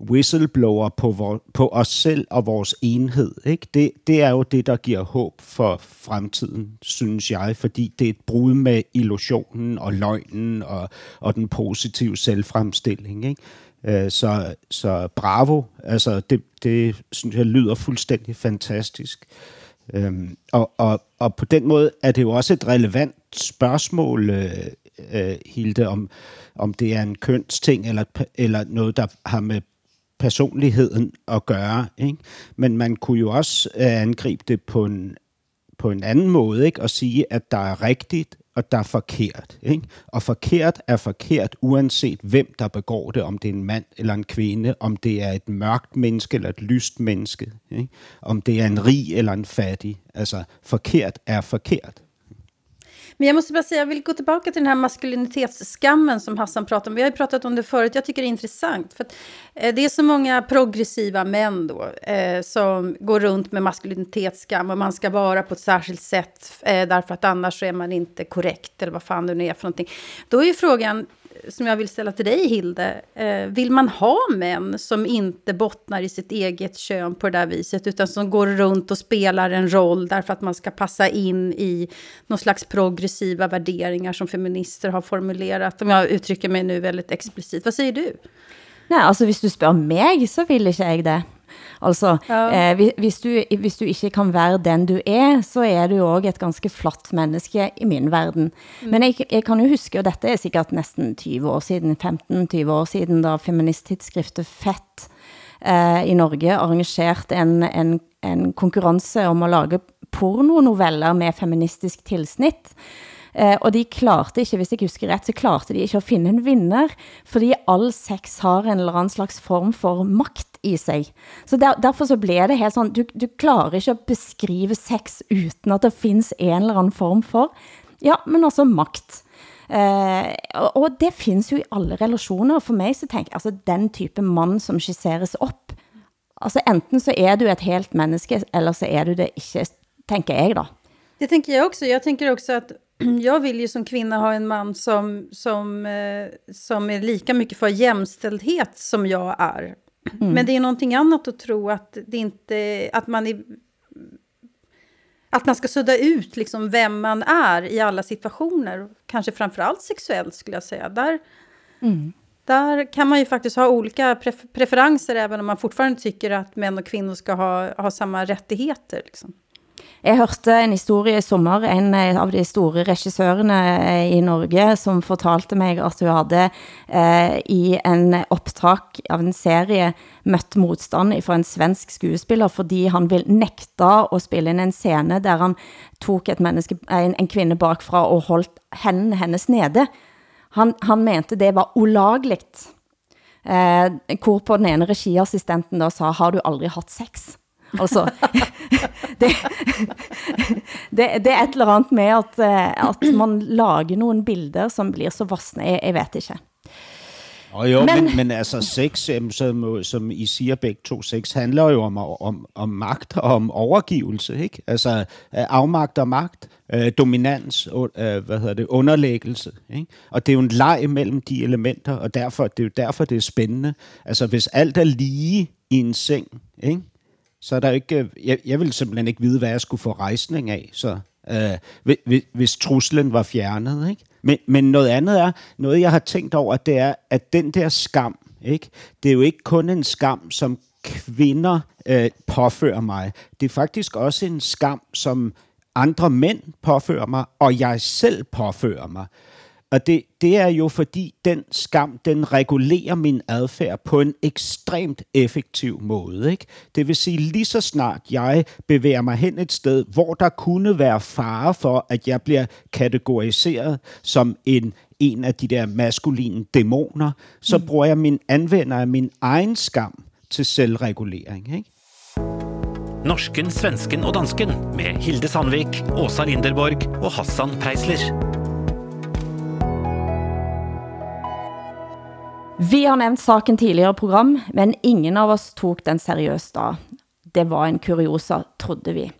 whistleblower 0.00 0.88
på, 0.88 1.10
vor, 1.10 1.42
på 1.54 1.68
os 1.68 1.88
selv 1.88 2.26
og 2.30 2.46
vores 2.46 2.74
enhed. 2.82 3.34
Ikke? 3.44 3.66
Det, 3.74 3.92
det 4.06 4.22
er 4.22 4.30
jo 4.30 4.42
det, 4.42 4.66
der 4.66 4.76
giver 4.76 5.02
håb 5.02 5.40
for 5.40 5.76
fremtiden, 5.82 6.70
synes 6.82 7.30
jeg, 7.30 7.56
fordi 7.56 7.92
det 7.98 8.04
er 8.04 8.10
et 8.10 8.20
brud 8.26 8.54
med 8.54 8.82
illusionen 8.94 9.78
og 9.78 9.92
løgnen 9.92 10.62
og, 10.62 10.88
og 11.20 11.34
den 11.34 11.48
positive 11.48 12.16
selvfremstilling. 12.16 13.24
Ikke? 13.24 13.42
Øh, 13.84 14.10
så, 14.10 14.54
så 14.70 15.08
bravo, 15.16 15.62
altså 15.84 16.20
det, 16.20 16.42
det 16.62 17.02
synes 17.12 17.36
jeg 17.36 17.46
lyder 17.46 17.74
fuldstændig 17.74 18.36
fantastisk. 18.36 19.26
Øhm, 19.94 20.36
og, 20.52 20.70
og, 20.78 21.02
og 21.18 21.34
på 21.34 21.44
den 21.44 21.66
måde 21.68 21.90
er 22.02 22.12
det 22.12 22.22
jo 22.22 22.30
også 22.30 22.52
et 22.52 22.66
relevant 22.66 23.14
spørgsmål, 23.36 24.30
øh, 24.30 24.50
øh, 25.12 25.36
Hilde, 25.46 25.88
om, 25.88 26.10
om 26.54 26.74
det 26.74 26.94
er 26.94 27.02
en 27.02 27.14
kønsting 27.14 27.88
eller, 27.88 28.04
eller 28.34 28.64
noget, 28.68 28.96
der 28.96 29.06
har 29.26 29.40
med 29.40 29.60
personligheden 30.18 31.12
at 31.28 31.46
gøre. 31.46 31.86
Ikke? 31.98 32.18
Men 32.56 32.76
man 32.76 32.96
kunne 32.96 33.20
jo 33.20 33.30
også 33.30 33.68
øh, 33.74 34.02
angribe 34.02 34.44
det 34.48 34.62
på 34.62 34.84
en, 34.84 35.16
på 35.78 35.90
en 35.90 36.02
anden 36.02 36.28
måde, 36.28 36.66
ikke? 36.66 36.82
og 36.82 36.90
sige, 36.90 37.32
at 37.32 37.50
der 37.50 37.58
er 37.58 37.82
rigtigt, 37.82 38.36
og 38.54 38.72
der 38.72 38.78
er 38.78 38.82
forkert. 38.82 39.58
Ikke? 39.62 39.82
Og 40.06 40.22
forkert 40.22 40.82
er 40.86 40.96
forkert, 40.96 41.56
uanset 41.60 42.20
hvem 42.22 42.54
der 42.58 42.68
begår 42.68 43.10
det, 43.10 43.22
om 43.22 43.38
det 43.38 43.48
er 43.48 43.52
en 43.52 43.64
mand 43.64 43.84
eller 43.96 44.14
en 44.14 44.24
kvinde, 44.24 44.74
om 44.80 44.96
det 44.96 45.22
er 45.22 45.32
et 45.32 45.48
mørkt 45.48 45.96
menneske 45.96 46.34
eller 46.34 46.48
et 46.48 46.62
lyst 46.62 47.00
menneske, 47.00 47.52
ikke? 47.70 47.88
om 48.22 48.42
det 48.42 48.60
er 48.60 48.66
en 48.66 48.86
rig 48.86 49.14
eller 49.14 49.32
en 49.32 49.44
fattig. 49.44 50.00
Altså, 50.14 50.44
forkert 50.62 51.18
er 51.26 51.40
forkert. 51.40 52.02
Men 53.16 53.26
jag 53.26 53.34
måste 53.34 53.52
bara 53.52 53.62
säga, 53.62 53.80
jag 53.80 53.86
vill 53.86 54.02
gå 54.02 54.12
tillbaka 54.12 54.52
till 54.52 54.60
den 54.60 54.66
här 54.66 54.74
maskulinitetsskammen 54.74 56.20
som 56.20 56.38
Hassan 56.38 56.66
pratade 56.66 56.90
om. 56.90 56.94
Vi 56.94 57.02
har 57.02 57.10
ju 57.10 57.16
pratat 57.16 57.44
om 57.44 57.54
det 57.54 57.62
förut, 57.62 57.94
jag 57.94 58.04
tycker 58.04 58.22
det 58.22 58.26
är 58.26 58.28
intressant. 58.28 58.94
För 58.94 59.04
att, 59.04 59.14
eh, 59.54 59.74
det 59.74 59.84
är 59.84 59.88
så 59.88 60.02
många 60.02 60.42
progressiva 60.42 61.24
män 61.24 61.66
då, 61.66 61.88
eh, 62.02 62.42
som 62.42 62.96
går 63.00 63.20
runt 63.20 63.52
med 63.52 63.62
maskulinitetsskam 63.62 64.70
och 64.70 64.78
man 64.78 64.92
ska 64.92 65.10
vara 65.10 65.42
på 65.42 65.54
ett 65.54 65.60
särskilt 65.60 66.00
sätt 66.00 66.52
eh, 66.62 66.88
därför 66.88 67.14
att 67.14 67.24
annars 67.24 67.58
så 67.58 67.64
är 67.64 67.72
man 67.72 67.92
inte 67.92 68.24
korrekt 68.24 68.82
eller 68.82 68.92
vad 68.92 69.02
fan 69.02 69.26
det 69.26 69.34
nu 69.34 69.46
är 69.46 69.54
för 69.54 69.64
någonting. 69.64 69.88
Då 70.28 70.42
är 70.42 70.46
ju 70.46 70.54
frågan, 70.54 71.06
som 71.48 71.66
jag 71.66 71.76
vill 71.76 71.88
ställa 71.88 72.12
till 72.12 72.24
dig, 72.24 72.48
Hilde. 72.48 73.00
Eh, 73.14 73.46
vill 73.46 73.70
man 73.70 73.88
ha 73.88 74.18
män 74.36 74.78
som 74.78 75.06
inte 75.06 75.54
bottnar 75.54 76.02
i 76.02 76.08
sitt 76.08 76.32
eget 76.32 76.78
kön 76.78 77.14
på 77.14 77.30
det 77.30 77.38
där 77.38 77.46
viset, 77.46 77.86
utan 77.86 78.08
som 78.08 78.30
går 78.30 78.46
runt 78.46 78.90
och 78.90 78.98
spelar 78.98 79.50
en 79.50 79.72
roll 79.72 80.08
därför 80.08 80.32
att 80.32 80.40
man 80.40 80.54
ska 80.54 80.70
passa 80.70 81.08
in 81.08 81.52
i 81.52 81.88
någon 82.26 82.38
slags 82.38 82.64
progressiva 82.64 83.48
värderingar 83.48 84.12
som 84.12 84.28
feminister 84.28 84.88
har 84.88 85.00
formulerat? 85.00 85.82
Om 85.82 85.90
jag 85.90 86.06
uttrycker 86.06 86.48
mig 86.48 86.62
nu 86.62 86.80
väldigt 86.80 87.10
explicit. 87.10 87.64
Vad 87.64 87.74
säger 87.74 87.92
du? 87.92 88.16
Nej, 88.88 89.00
alltså, 89.00 89.24
om 89.24 89.32
du 89.40 89.50
frågar 89.50 89.72
mig 89.72 90.26
så 90.26 90.44
vill 90.44 90.66
inte 90.66 90.82
jag 90.82 91.04
det. 91.04 91.22
Altså, 91.82 92.18
Ja. 92.28 92.70
eh, 92.72 92.76
hvis- 92.98 93.20
du, 93.22 93.44
hvis 93.56 93.76
du 93.78 93.84
ikke 93.84 94.10
kan 94.12 94.32
være 94.32 94.58
den 94.62 94.86
du 94.86 95.00
er, 95.06 95.42
så 95.42 95.62
er 95.66 95.88
du 95.88 95.96
jo 95.96 96.06
også 96.06 96.28
et 96.28 96.38
ganske 96.38 96.68
flatt 96.70 97.12
menneske 97.12 97.70
i 97.80 97.84
min 97.84 98.10
verden. 98.10 98.52
Men 98.82 99.02
jeg, 99.02 99.26
jeg 99.30 99.44
kan 99.44 99.58
jo 99.60 99.68
huske, 99.68 99.98
og 99.98 100.04
dette 100.04 100.24
er 100.28 100.36
sikkert 100.36 100.72
nesten 100.72 101.14
20 101.16 101.48
år 101.50 101.60
siden, 101.62 101.96
15-20 101.96 102.70
år 102.70 102.84
siden, 102.86 103.22
da 103.22 103.36
feministtidsskriftet 103.36 104.46
Fett 104.46 105.08
eh, 105.62 106.04
i 106.10 106.14
Norge 106.14 106.52
arrangerte 106.56 107.34
en, 107.34 107.62
en, 107.62 108.00
en 108.22 108.52
konkurrence 108.52 109.24
om 109.28 109.42
å 109.42 109.48
lage 109.50 109.80
pornonoveller 110.12 111.14
med 111.16 111.34
feministisk 111.36 112.02
tilsnitt. 112.08 112.72
Eh, 113.36 113.56
og 113.60 113.72
de 113.74 113.82
klarte 113.84 114.40
ikke, 114.40 114.56
hvis 114.62 114.70
jeg 114.72 114.80
husker 114.86 115.10
rett, 115.12 115.26
så 115.28 115.34
klarte 115.36 115.74
de 115.76 115.82
ikke 115.84 115.98
å 116.00 116.04
finne 116.04 116.30
en 116.32 116.38
vinner, 116.46 116.92
fordi 117.28 117.50
all 117.68 117.90
sex 117.92 118.38
har 118.40 118.64
en 118.64 118.78
eller 118.80 118.96
annen 118.96 119.12
slags 119.12 119.36
form 119.44 119.74
for 119.76 120.06
makt 120.08 120.55
i 120.66 120.74
seg. 120.80 121.10
Så 121.48 121.58
der, 121.60 121.78
derfor 121.82 122.08
så 122.10 122.18
ble 122.20 122.38
det 122.50 122.58
helt 122.60 122.74
sånn, 122.76 122.92
du, 122.96 123.04
du 123.14 123.26
klarer 123.38 123.78
ikke 123.78 123.96
å 123.96 124.04
beskrive 124.08 124.76
sex 124.78 125.22
uten 125.30 125.74
at 125.76 125.86
det 125.86 125.94
finns 125.94 126.32
en 126.38 126.62
eller 126.62 126.80
annen 126.82 126.94
form 126.94 127.22
for, 127.26 127.54
ja, 128.04 128.18
men 128.26 128.44
også 128.44 128.66
makt. 128.68 129.22
Eh, 129.68 130.28
og, 130.60 130.70
og 130.78 130.98
det 131.00 131.12
finns 131.16 131.50
jo 131.50 131.58
i 131.58 131.68
alle 131.74 131.96
relasjoner, 132.00 132.60
För 132.60 132.66
for 132.66 132.76
meg 132.76 132.96
så 132.96 133.06
tenker 133.06 133.32
jeg, 133.32 133.34
altså 133.34 133.50
den 133.66 133.88
type 133.88 134.22
mann 134.22 134.60
som 134.60 134.78
skisseres 134.80 135.36
opp, 135.40 135.72
altså 136.40 136.60
enten 136.66 137.00
så 137.00 137.12
er 137.16 137.36
du 137.36 137.48
et 137.48 137.60
helt 137.60 137.94
menneske, 137.94 138.42
eller 138.52 138.72
så 138.72 138.86
er 138.86 139.04
du 139.04 139.14
det 139.14 139.30
ikke, 139.36 139.66
tenker 140.08 140.34
jeg 140.34 140.56
da. 140.56 140.66
Det 141.18 141.26
tänker 141.26 141.52
jag 141.52 141.66
också. 141.66 141.86
Jag 141.86 142.02
tänker 142.02 142.30
också 142.32 142.52
att 142.52 142.72
jag 143.20 143.40
vill 143.40 143.60
ju 143.60 143.68
som 143.68 143.84
kvinna 143.84 144.16
ha 144.16 144.34
en 144.34 144.46
man 144.46 144.74
som, 144.74 145.28
som, 145.32 145.86
eh, 145.86 146.28
som 146.52 146.90
är 146.90 147.00
lika 147.00 147.34
mycket 147.34 147.58
för 147.58 147.68
jämställdhet 147.68 148.78
som 148.78 149.06
jag 149.06 149.36
är. 149.38 149.74
Men 150.34 150.46
det 150.46 150.56
är 150.56 150.60
någonting 150.60 150.94
annat 150.94 151.28
att 151.28 151.38
tro 151.38 151.70
att 151.70 151.98
det 152.06 152.16
inte, 152.16 152.90
att 152.92 153.06
man 153.06 153.26
är, 153.26 153.42
att 155.30 155.46
man 155.46 155.54
ska 155.54 155.68
sudda 155.68 155.98
ut 155.98 156.36
liksom 156.36 156.70
vem 156.70 157.00
man 157.00 157.22
är 157.22 157.62
i 157.62 157.80
alla 157.80 158.02
situationer. 158.02 158.88
Kanske 159.06 159.32
framförallt 159.32 159.82
sexuellt 159.82 160.34
skulle 160.34 160.56
jag 160.56 160.64
säga. 160.64 160.88
Där, 160.88 161.18
där 162.44 162.92
kan 162.92 163.08
man 163.08 163.18
ju 163.18 163.24
faktiskt 163.24 163.56
ha 163.56 163.68
olika 163.68 164.14
pref- 164.14 164.48
preferenser 164.52 165.14
även 165.16 165.40
om 165.40 165.46
man 165.46 165.56
fortfarande 165.56 166.00
tycker 166.00 166.30
att 166.30 166.56
män 166.56 166.78
och 166.78 166.86
kvinnor 166.86 167.14
ska 167.14 167.32
ha, 167.32 167.82
ha 167.82 167.90
samma 167.90 168.24
rättigheter. 168.24 169.02
Liksom. 169.04 169.32
Jeg 170.04 170.18
hørte 170.20 170.52
en 170.60 170.74
historie 170.74 171.16
i 171.18 171.24
sommer, 171.24 171.64
en 171.64 171.94
eh, 171.96 172.18
av 172.20 172.30
de 172.34 172.42
store 172.44 172.84
regissørene 172.86 173.56
eh, 173.80 174.10
i 174.16 174.20
Norge, 174.24 174.68
som 174.76 175.00
fortalte 175.02 175.56
mig, 175.58 175.80
at 175.82 176.02
hun 176.02 176.12
hadde 176.12 176.42
eh, 176.46 177.38
i 177.48 177.78
en 177.80 178.18
opptak 178.34 179.00
av 179.10 179.24
en 179.24 179.32
serie 179.34 179.94
mött 180.28 180.58
motstånd 180.60 181.16
fra 181.24 181.38
en 181.38 181.46
svensk 181.46 181.94
skuespiller, 181.96 182.52
fordi 182.52 182.84
han 182.92 183.08
ville 183.10 183.38
nekta 183.40 184.06
å 184.12 184.20
spille 184.22 184.52
in 184.52 184.60
en 184.62 184.74
scene 184.74 185.18
der 185.24 185.40
han 185.42 185.56
tog 186.04 186.28
et 186.28 186.42
menneske, 186.44 186.78
en, 186.92 187.16
en 187.16 187.30
kvinne 187.32 187.56
bakfra 187.58 188.04
og 188.12 188.28
holdt 188.28 188.60
henne 188.84 189.16
hennes 189.16 189.48
nede. 189.48 189.88
Han, 190.60 190.76
han 190.84 191.02
mente 191.08 191.40
det 191.40 191.54
var 191.56 191.72
olagligt. 191.76 192.68
Eh, 193.46 193.88
hvor 194.20 194.40
på 194.44 194.60
den 194.60 194.70
ene 194.74 194.88
regiassistenten 194.88 195.80
da 195.80 195.90
sa, 195.90 196.12
har 196.12 196.34
du 196.34 196.40
aldrig 196.44 196.74
haft 196.76 196.92
sex? 196.92 197.36
Altså, 197.80 198.10
det, 199.20 199.30
det, 200.90 201.06
det 201.24 201.32
er 201.32 201.42
et 201.42 201.50
eller 201.52 201.66
andet 201.66 201.92
med, 201.92 202.04
at, 202.04 202.38
eh, 202.38 202.88
at 202.88 203.14
man 203.14 203.42
lager 203.42 203.96
nogle 203.96 204.24
bilder, 204.24 204.68
som 204.68 204.92
blir 204.92 205.10
så 205.10 205.24
vassne, 205.24 205.64
jeg, 205.64 205.80
jeg 205.82 205.94
vet 205.94 206.14
ikke. 206.14 206.34
Og 207.52 207.72
jo, 207.72 207.80
men, 207.84 208.04
Men- 208.04 208.16
men, 208.16 208.30
altså 208.30 208.60
sex, 208.60 209.08
jamen, 209.08 209.30
som, 209.30 209.82
som 209.84 210.10
I 210.10 210.26
siger 210.26 210.54
begge 210.54 210.80
to, 210.84 211.02
sex 211.02 211.32
handler 211.32 211.68
jo 211.70 211.82
om, 211.82 211.98
om, 211.98 212.46
om 212.54 212.68
magt 212.68 213.16
og 213.16 213.34
om 213.34 213.50
overgivelse, 213.50 214.36
ikke? 214.38 214.62
Altså 214.66 214.90
øh, 214.98 215.04
afmagt 215.30 215.98
og 215.98 216.08
magt, 216.08 216.48
øh, 216.74 216.92
dominans, 216.98 217.68
øh, 217.96 218.24
hvad 218.26 218.38
hedder 218.38 218.54
det, 218.54 218.66
underlæggelse, 218.66 219.50
ikke? 219.74 219.86
Og 220.10 220.26
det 220.26 220.32
er 220.32 220.34
jo 220.34 220.40
en 220.40 220.48
leg 220.48 220.90
mellem 220.90 221.20
de 221.22 221.44
elementer, 221.44 221.92
og 221.92 222.14
derfor, 222.14 222.46
det 222.48 222.62
er 222.62 222.64
jo 222.64 222.70
derfor, 222.76 223.04
det 223.04 223.16
er 223.16 223.20
spændende. 223.20 223.74
Altså 224.04 224.26
hvis 224.26 224.46
alt 224.46 224.76
er 224.78 224.84
lige 224.84 225.50
i 225.70 225.76
en 225.80 225.94
seng, 225.94 226.26
ikke? 226.62 226.80
Så 227.40 227.56
er 227.56 227.60
der 227.60 227.70
ikke, 227.70 228.10
jeg, 228.24 228.38
jeg 228.44 228.58
ville 228.58 228.72
simpelthen 228.72 229.08
ikke 229.08 229.20
vide, 229.20 229.38
hvad 229.38 229.48
jeg 229.48 229.60
skulle 229.60 229.80
få 229.80 229.92
rejsning 229.92 230.50
af, 230.50 230.70
så 230.72 230.98
øh, 231.30 231.58
hvis, 231.84 232.22
hvis 232.32 232.56
truslen 232.56 233.12
var 233.12 233.22
fjernet. 233.22 233.90
Ikke? 233.90 234.04
Men, 234.22 234.38
men 234.46 234.72
noget 234.72 234.88
andet 234.88 235.20
er, 235.20 235.32
noget 235.58 235.80
jeg 235.80 235.90
har 235.90 235.98
tænkt 235.98 236.34
over, 236.34 236.56
det 236.56 236.78
er, 236.78 236.94
at 237.10 237.32
den 237.32 237.50
der 237.50 237.68
skam, 237.68 238.18
ikke? 238.42 238.70
det 239.02 239.08
er 239.08 239.12
jo 239.12 239.20
ikke 239.20 239.38
kun 239.44 239.70
en 239.70 239.84
skam, 239.84 240.30
som 240.30 240.58
kvinder 240.84 241.60
øh, 241.86 242.10
påfører 242.26 242.80
mig. 242.80 243.12
Det 243.40 243.46
er 243.46 243.50
faktisk 243.50 243.96
også 243.96 244.26
en 244.26 244.40
skam, 244.40 244.82
som 244.94 245.34
andre 245.74 246.10
mænd 246.10 246.40
påfører 246.62 247.06
mig, 247.06 247.24
og 247.38 247.60
jeg 247.60 247.80
selv 247.80 248.24
påfører 248.24 248.86
mig. 248.86 249.06
Og 249.76 249.86
det, 249.86 250.02
det 250.20 250.36
er 250.36 250.46
jo 250.46 250.68
fordi 250.68 251.14
den 251.24 251.44
skam, 251.52 251.98
den 252.04 252.32
regulerer 252.32 252.94
min 252.94 253.20
adfærd 253.28 253.80
på 253.84 254.00
en 254.00 254.14
ekstremt 254.22 255.02
effektiv 255.14 255.80
måde. 255.82 256.30
Ikke? 256.30 256.46
Det 256.74 256.88
vil 256.88 256.96
sige, 256.96 257.18
lige 257.18 257.44
så 257.44 257.60
snart 257.60 258.00
jeg 258.10 258.44
bevæger 258.68 259.02
mig 259.02 259.16
hen 259.16 259.38
et 259.38 259.52
sted, 259.52 259.84
hvor 259.92 260.14
der 260.14 260.28
kunne 260.28 260.78
være 260.78 261.00
fare 261.00 261.54
for, 261.54 261.86
at 261.88 262.08
jeg 262.08 262.22
bliver 262.22 262.46
kategoriseret 262.72 263.78
som 264.02 264.36
en, 264.44 264.72
en 265.00 265.24
af 265.24 265.34
de 265.34 265.48
der 265.48 265.66
maskuline 265.66 266.44
dæmoner, 266.54 267.10
så 267.40 267.58
mm. 267.58 267.66
bruger 267.66 267.84
jeg 267.84 267.98
min 267.98 268.18
anvender 268.28 268.76
af 268.76 268.86
min 268.86 269.10
egen 269.20 269.56
skam 269.56 270.04
til 270.30 270.44
selvregulering. 270.44 271.56
Ikke? 271.56 271.70
Norsken, 273.04 273.50
svensken 273.50 274.04
og 274.04 274.14
dansken 274.14 274.48
med 274.48 275.02
Hilde 275.02 275.28
Sandvik, 275.28 275.82
Åsa 275.92 276.24
Linderborg 276.24 277.02
og 277.02 277.12
Hassan 277.12 277.48
Preisler. 277.60 278.45
Vi 282.58 282.84
har 282.86 282.96
nämnt 282.96 283.20
saken 283.20 283.56
tidigare, 283.56 283.90
i 283.90 283.94
program, 283.94 284.40
men 284.52 284.74
ingen 284.82 285.16
av 285.16 285.30
oss 285.30 285.54
tog 285.54 285.80
den 285.84 285.98
seriöst 285.98 286.54
då. 286.54 286.76
Det 287.22 287.44
var 287.44 287.66
en 287.66 287.78
kuriosa, 287.78 288.44
trodde 288.62 288.92
vi. 288.92 289.12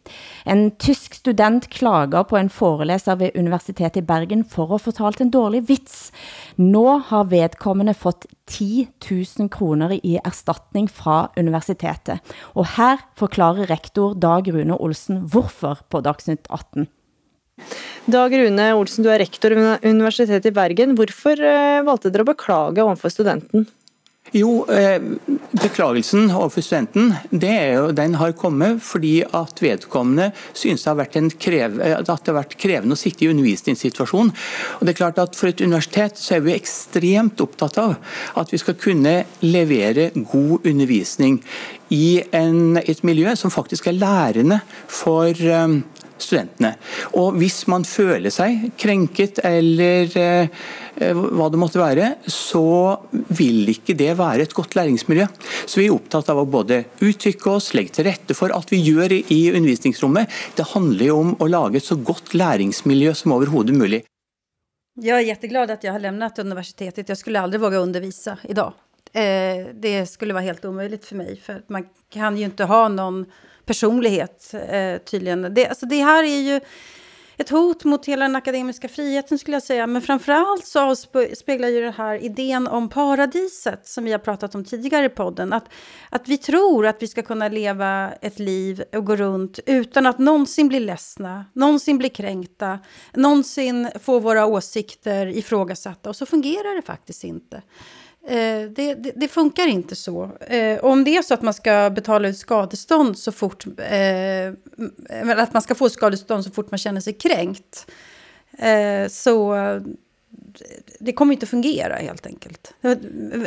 En 0.45 0.70
tysk 0.70 1.14
student 1.14 1.68
klager 1.68 2.24
på 2.24 2.37
en 2.37 2.51
föreläsare 2.51 3.16
vid 3.16 3.37
Universitetet 3.37 3.97
i 3.97 4.03
Bergen 4.03 4.45
för 4.45 4.62
att 4.62 4.68
ha 4.68 4.78
fortalt 4.78 5.20
en 5.20 5.30
dålig 5.30 5.66
vits. 5.66 6.12
Nu 6.55 7.03
har 7.07 7.24
vedkommande 7.24 7.95
fått 7.95 8.26
10 8.49 8.87
000 9.39 9.49
kronor 9.49 9.93
i 9.93 10.20
erstatning 10.24 10.89
från 10.89 11.26
universitetet. 11.37 12.20
Och 12.41 12.66
här 12.66 12.99
förklarar 13.14 13.66
rektor 13.66 14.14
Dag 14.14 14.55
Rune 14.55 14.74
Olsen 14.74 15.26
varför 15.26 15.78
på 15.89 16.01
Dagsnytt 16.01 16.47
18. 16.49 16.87
Dag 18.07 18.34
Rune 18.36 18.66
Olsen, 18.76 19.02
du 19.02 19.11
er 19.11 19.22
rektor 19.24 19.54
ved 19.57 19.86
Universitetet 19.86 20.50
i 20.50 20.54
Bergen. 20.54 20.94
Hvorfor 20.98 21.40
eh, 21.40 21.80
valgte 21.86 22.12
dere 22.12 22.26
å 22.26 22.28
beklage 22.28 22.84
overfor 22.84 23.11
studenten? 23.11 23.64
Jo, 24.34 24.64
eh, 24.66 24.98
beklagelsen 25.54 26.26
overfor 26.34 26.64
studenten 26.64 27.12
det 27.30 27.50
er 27.50 27.68
jo, 27.76 27.92
den 27.94 28.16
har 28.18 28.34
kommet 28.34 28.82
fordi 28.82 29.20
at 29.24 29.62
vedkommende 29.62 30.32
synes 30.50 30.82
det 30.82 30.90
har 30.90 30.98
vært, 30.98 31.18
krev, 31.38 31.78
eh, 31.80 31.94
at 31.94 32.07
det 32.07 32.32
har 32.32 32.40
vært 32.40 32.57
krevende 32.59 32.96
å 32.96 33.00
sitte 33.00 33.24
i 33.24 33.30
undervisningssituasjonen. 33.30 34.34
Og 34.78 34.82
det 34.82 34.94
er 34.94 34.98
klart 34.98 35.22
at 35.22 35.36
For 35.36 35.50
et 35.50 35.62
universitet 35.62 36.18
så 36.18 36.36
er 36.36 36.44
vi 36.46 36.57
ekstremt 36.57 37.40
opptatt 37.40 37.78
av 37.78 37.96
at 38.36 38.52
vi 38.52 38.59
skal 38.59 38.74
kunne 38.74 39.24
levere 39.42 40.11
god 40.14 40.66
undervisning 40.66 41.40
i 41.95 42.22
en, 42.34 42.78
et 42.80 43.03
miljø 43.07 43.34
som 43.39 43.53
faktisk 43.53 43.87
er 43.91 43.99
lærende 43.99 44.61
for 44.91 45.30
um, 45.30 45.80
studentene. 46.18 46.74
Og 47.18 47.37
hvis 47.41 47.64
man 47.70 47.84
føler 47.87 48.32
seg 48.32 48.70
krenket 48.80 49.41
eller 49.45 50.11
eh, 50.16 50.64
hva 50.97 51.49
det 51.53 51.61
måtte 51.61 51.80
være, 51.80 52.11
så 52.30 52.97
vil 53.37 53.68
ikke 53.72 53.97
det 53.99 54.14
være 54.18 54.47
et 54.47 54.57
godt 54.57 54.76
læringsmiljø. 54.78 55.28
Så 55.66 55.82
vi 55.82 55.89
er 55.89 55.97
opptatt 55.97 56.30
av 56.32 56.41
å 56.41 56.49
både 56.49 56.82
uttrykke 57.05 57.53
oss, 57.53 57.72
legge 57.76 57.99
til 57.99 58.09
rette 58.09 58.37
for 58.39 58.55
at 58.57 58.72
vi 58.72 58.80
gjør 58.80 59.18
i 59.20 59.41
undervisningsrommet. 59.53 60.32
Det 60.57 60.70
handler 60.72 61.11
jo 61.11 61.22
om 61.22 61.34
å 61.41 61.51
lage 61.53 61.82
et 61.82 61.89
så 61.89 61.99
godt 62.01 62.34
læringsmiljø 62.37 63.14
som 63.16 63.37
overhodet 63.37 63.76
mulig. 63.76 64.05
Jag 64.99 65.18
är 65.18 65.22
jätteglad 65.22 65.70
att 65.70 65.84
jag 65.84 65.93
har 65.93 66.01
lämnat 66.01 66.39
universitetet. 66.39 67.09
Jag 67.09 67.18
skulle 67.18 67.41
aldrig 67.41 67.61
våga 67.61 67.78
undervisa 67.78 68.39
idag. 68.49 68.72
Eh, 69.16 69.66
det 69.74 70.06
skulle 70.06 70.34
vara 70.34 70.44
helt 70.44 70.64
omöjligt 70.64 71.04
för 71.04 71.16
mig. 71.16 71.36
För 71.36 71.62
man 71.66 71.88
kan 72.10 72.36
ju 72.36 72.44
inte 72.44 72.64
ha 72.64 72.88
någon 72.88 73.26
personlighet 73.64 74.54
eh, 74.68 74.96
tydligen. 74.96 75.54
Det, 75.54 75.68
alltså 75.68 75.86
det 75.86 76.02
här 76.02 76.24
är 76.24 76.40
ju 76.40 76.60
ett 77.36 77.50
hot 77.50 77.84
mot 77.84 78.06
hela 78.06 78.24
den 78.24 78.36
akademiska 78.36 78.88
friheten 78.88 79.38
skulle 79.38 79.54
jag 79.54 79.62
säga. 79.62 79.86
Men 79.86 80.02
framförallt 80.02 80.66
så 80.66 80.96
speglar 81.36 81.68
ju 81.68 81.80
det 81.80 81.90
här 81.90 82.24
idén 82.24 82.68
om 82.68 82.88
paradiset 82.88 83.86
som 83.88 84.04
vi 84.04 84.12
har 84.12 84.18
pratat 84.18 84.54
om 84.54 84.64
tidigare 84.64 85.04
i 85.06 85.08
podden. 85.08 85.52
Att, 85.52 85.64
att 86.10 86.28
vi 86.28 86.38
tror 86.38 86.86
att 86.86 87.02
vi 87.02 87.08
ska 87.08 87.22
kunna 87.22 87.48
leva 87.48 88.12
ett 88.12 88.38
liv 88.38 88.82
och 88.92 89.04
gå 89.04 89.16
runt 89.16 89.58
utan 89.66 90.06
att 90.06 90.18
någonsin 90.18 90.68
bli 90.68 90.80
ledsna, 90.80 91.44
någonsin 91.52 91.98
bli 91.98 92.08
kränkta, 92.08 92.78
någonsin 93.14 93.88
få 94.02 94.18
våra 94.18 94.46
åsikter 94.46 95.26
ifrågasatta. 95.26 96.08
Och 96.08 96.16
så 96.16 96.26
fungerar 96.26 96.76
det 96.76 96.82
faktiskt 96.82 97.24
inte. 97.24 97.62
Eh, 98.29 98.70
det, 98.70 98.95
det, 98.95 99.12
det, 99.16 99.29
funkar 99.29 99.66
inte 99.66 99.97
så. 99.97 100.31
Eh, 100.41 100.85
om 100.85 101.05
det 101.05 101.16
är 101.16 101.22
så 101.22 101.35
att 101.35 101.43
man 101.43 101.55
ska 101.55 101.91
betala 101.91 102.29
ut 102.29 102.39
skadestånd 102.39 103.18
så 103.18 103.33
fort... 103.33 103.64
Eh, 103.66 104.53
att 105.37 105.53
man 105.53 105.62
ska 105.62 105.74
få 105.74 105.89
skadestånd 105.91 106.45
så 106.45 106.51
fort 106.51 106.70
man 106.70 106.79
känner 106.79 107.01
sig 107.01 107.12
kränkt. 107.12 107.87
Så 109.09 109.55
det 110.99 111.12
kommer 111.12 111.33
inte 111.33 111.47
fungera 111.47 111.95
helt 111.95 112.27
enkelt. 112.27 112.74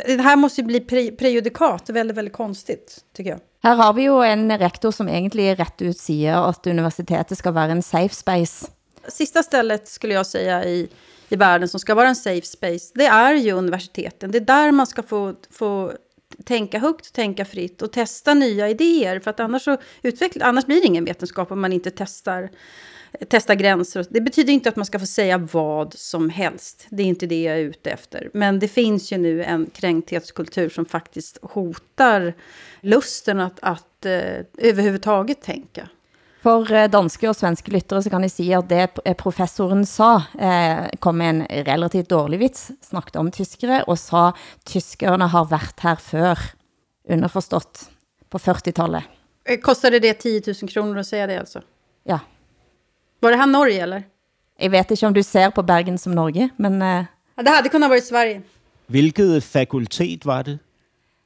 Det 0.06 0.22
här 0.22 0.36
måste 0.36 0.60
ju 0.60 0.66
bli 0.66 0.80
pre 0.80 1.10
prejudikat, 1.10 1.90
väldigt, 1.90 2.16
väldigt 2.16 2.34
konstigt 2.34 3.04
tycker 3.16 3.30
jag. 3.30 3.40
Här 3.62 3.76
har 3.76 3.92
vi 3.92 4.02
ju 4.02 4.22
en 4.22 4.58
rektor 4.58 4.90
som 4.90 5.08
egentligen 5.08 5.56
rätt 5.56 5.82
ut 5.82 5.98
säger 5.98 6.48
att 6.48 6.66
universitetet 6.66 7.38
ska 7.38 7.50
vara 7.50 7.64
en 7.64 7.82
safe 7.82 8.14
space. 8.14 8.66
Sista 9.08 9.42
stället 9.42 9.88
skulle 9.88 10.14
jag 10.14 10.26
säga 10.26 10.64
i 10.64 10.88
i 11.32 11.36
världen 11.36 11.68
som 11.68 11.80
ska 11.80 11.94
vara 11.94 12.08
en 12.08 12.16
safe 12.16 12.46
space, 12.46 12.92
det 12.94 13.06
är 13.06 13.34
ju 13.34 13.52
universiteten. 13.52 14.30
Det 14.30 14.38
är 14.38 14.40
där 14.40 14.72
man 14.72 14.86
ska 14.86 15.02
få, 15.02 15.34
få 15.50 15.92
tänka 16.44 16.78
högt, 16.78 17.12
tänka 17.12 17.44
fritt 17.44 17.82
och 17.82 17.92
testa 17.92 18.34
nya 18.34 18.68
idéer. 18.68 19.20
För 19.20 19.30
att 19.30 19.40
annars, 19.40 19.62
så 19.62 19.76
utveckla, 20.02 20.44
annars 20.44 20.66
blir 20.66 20.80
det 20.80 20.86
ingen 20.86 21.04
vetenskap 21.04 21.52
om 21.52 21.60
man 21.60 21.72
inte 21.72 21.90
testar, 21.90 22.50
testar 23.28 23.54
gränser. 23.54 24.06
Det 24.10 24.20
betyder 24.20 24.52
inte 24.52 24.68
att 24.68 24.76
man 24.76 24.86
ska 24.86 24.98
få 24.98 25.06
säga 25.06 25.38
vad 25.38 25.94
som 25.94 26.30
helst. 26.30 26.86
Det 26.90 27.02
är 27.02 27.06
inte 27.06 27.26
det 27.26 27.42
jag 27.42 27.56
är 27.56 27.60
ute 27.60 27.90
efter. 27.90 28.30
Men 28.34 28.58
det 28.58 28.68
finns 28.68 29.12
ju 29.12 29.18
nu 29.18 29.44
en 29.44 29.66
kränkthetskultur 29.66 30.68
som 30.68 30.86
faktiskt 30.86 31.38
hotar 31.42 32.34
lusten 32.80 33.40
att, 33.40 33.58
att 33.62 34.06
eh, 34.06 34.44
överhuvudtaget 34.58 35.42
tänka. 35.42 35.88
For 36.40 36.72
eh, 36.72 36.88
danske 36.88 37.28
og 37.28 37.36
svenske 37.36 37.72
lyttere 37.72 38.00
så 38.00 38.12
kan 38.12 38.24
jeg 38.24 38.32
si 38.32 38.46
at 38.56 38.68
det 38.70 38.84
eh, 39.04 39.16
professoren 39.18 39.84
sa, 39.88 40.22
eh, 40.40 40.86
kom 41.02 41.18
med 41.20 41.34
en 41.34 41.66
relativt 41.68 42.08
dårlig 42.08 42.40
vits, 42.40 42.70
snakket 42.88 43.18
om 43.20 43.28
tyskere, 43.34 43.82
og 43.86 43.98
sa 44.00 44.30
tyskerne 44.68 45.28
har 45.34 45.50
vært 45.50 45.84
her 45.84 46.00
før, 46.00 46.46
underforstått, 47.10 47.88
på 48.30 48.38
40-tallet. 48.38 49.18
Kostade 49.64 49.98
det 49.98 50.14
10 50.14 50.42
000 50.62 50.70
kroner 50.70 51.00
att 51.00 51.06
säga 51.06 51.26
det 51.26 51.38
alltså? 51.40 51.62
Ja. 52.04 52.20
Var 53.20 53.30
det 53.30 53.36
här 53.36 53.46
Norge 53.46 53.82
eller? 53.82 54.02
Jag 54.58 54.70
vet 54.70 54.90
inte 54.90 55.06
om 55.06 55.12
du 55.12 55.22
ser 55.22 55.50
på 55.50 55.62
Bergen 55.62 55.98
som 55.98 56.14
Norge, 56.14 56.48
men... 56.56 56.82
Eh... 56.82 57.04
Ja, 57.34 57.42
det 57.42 57.50
hade 57.50 57.68
kunnat 57.68 57.88
vara 57.88 57.98
i 57.98 58.02
Sverige. 58.02 58.42
Hvilket 58.86 59.44
fakultet 59.44 60.24
var 60.24 60.42
det? 60.44 60.58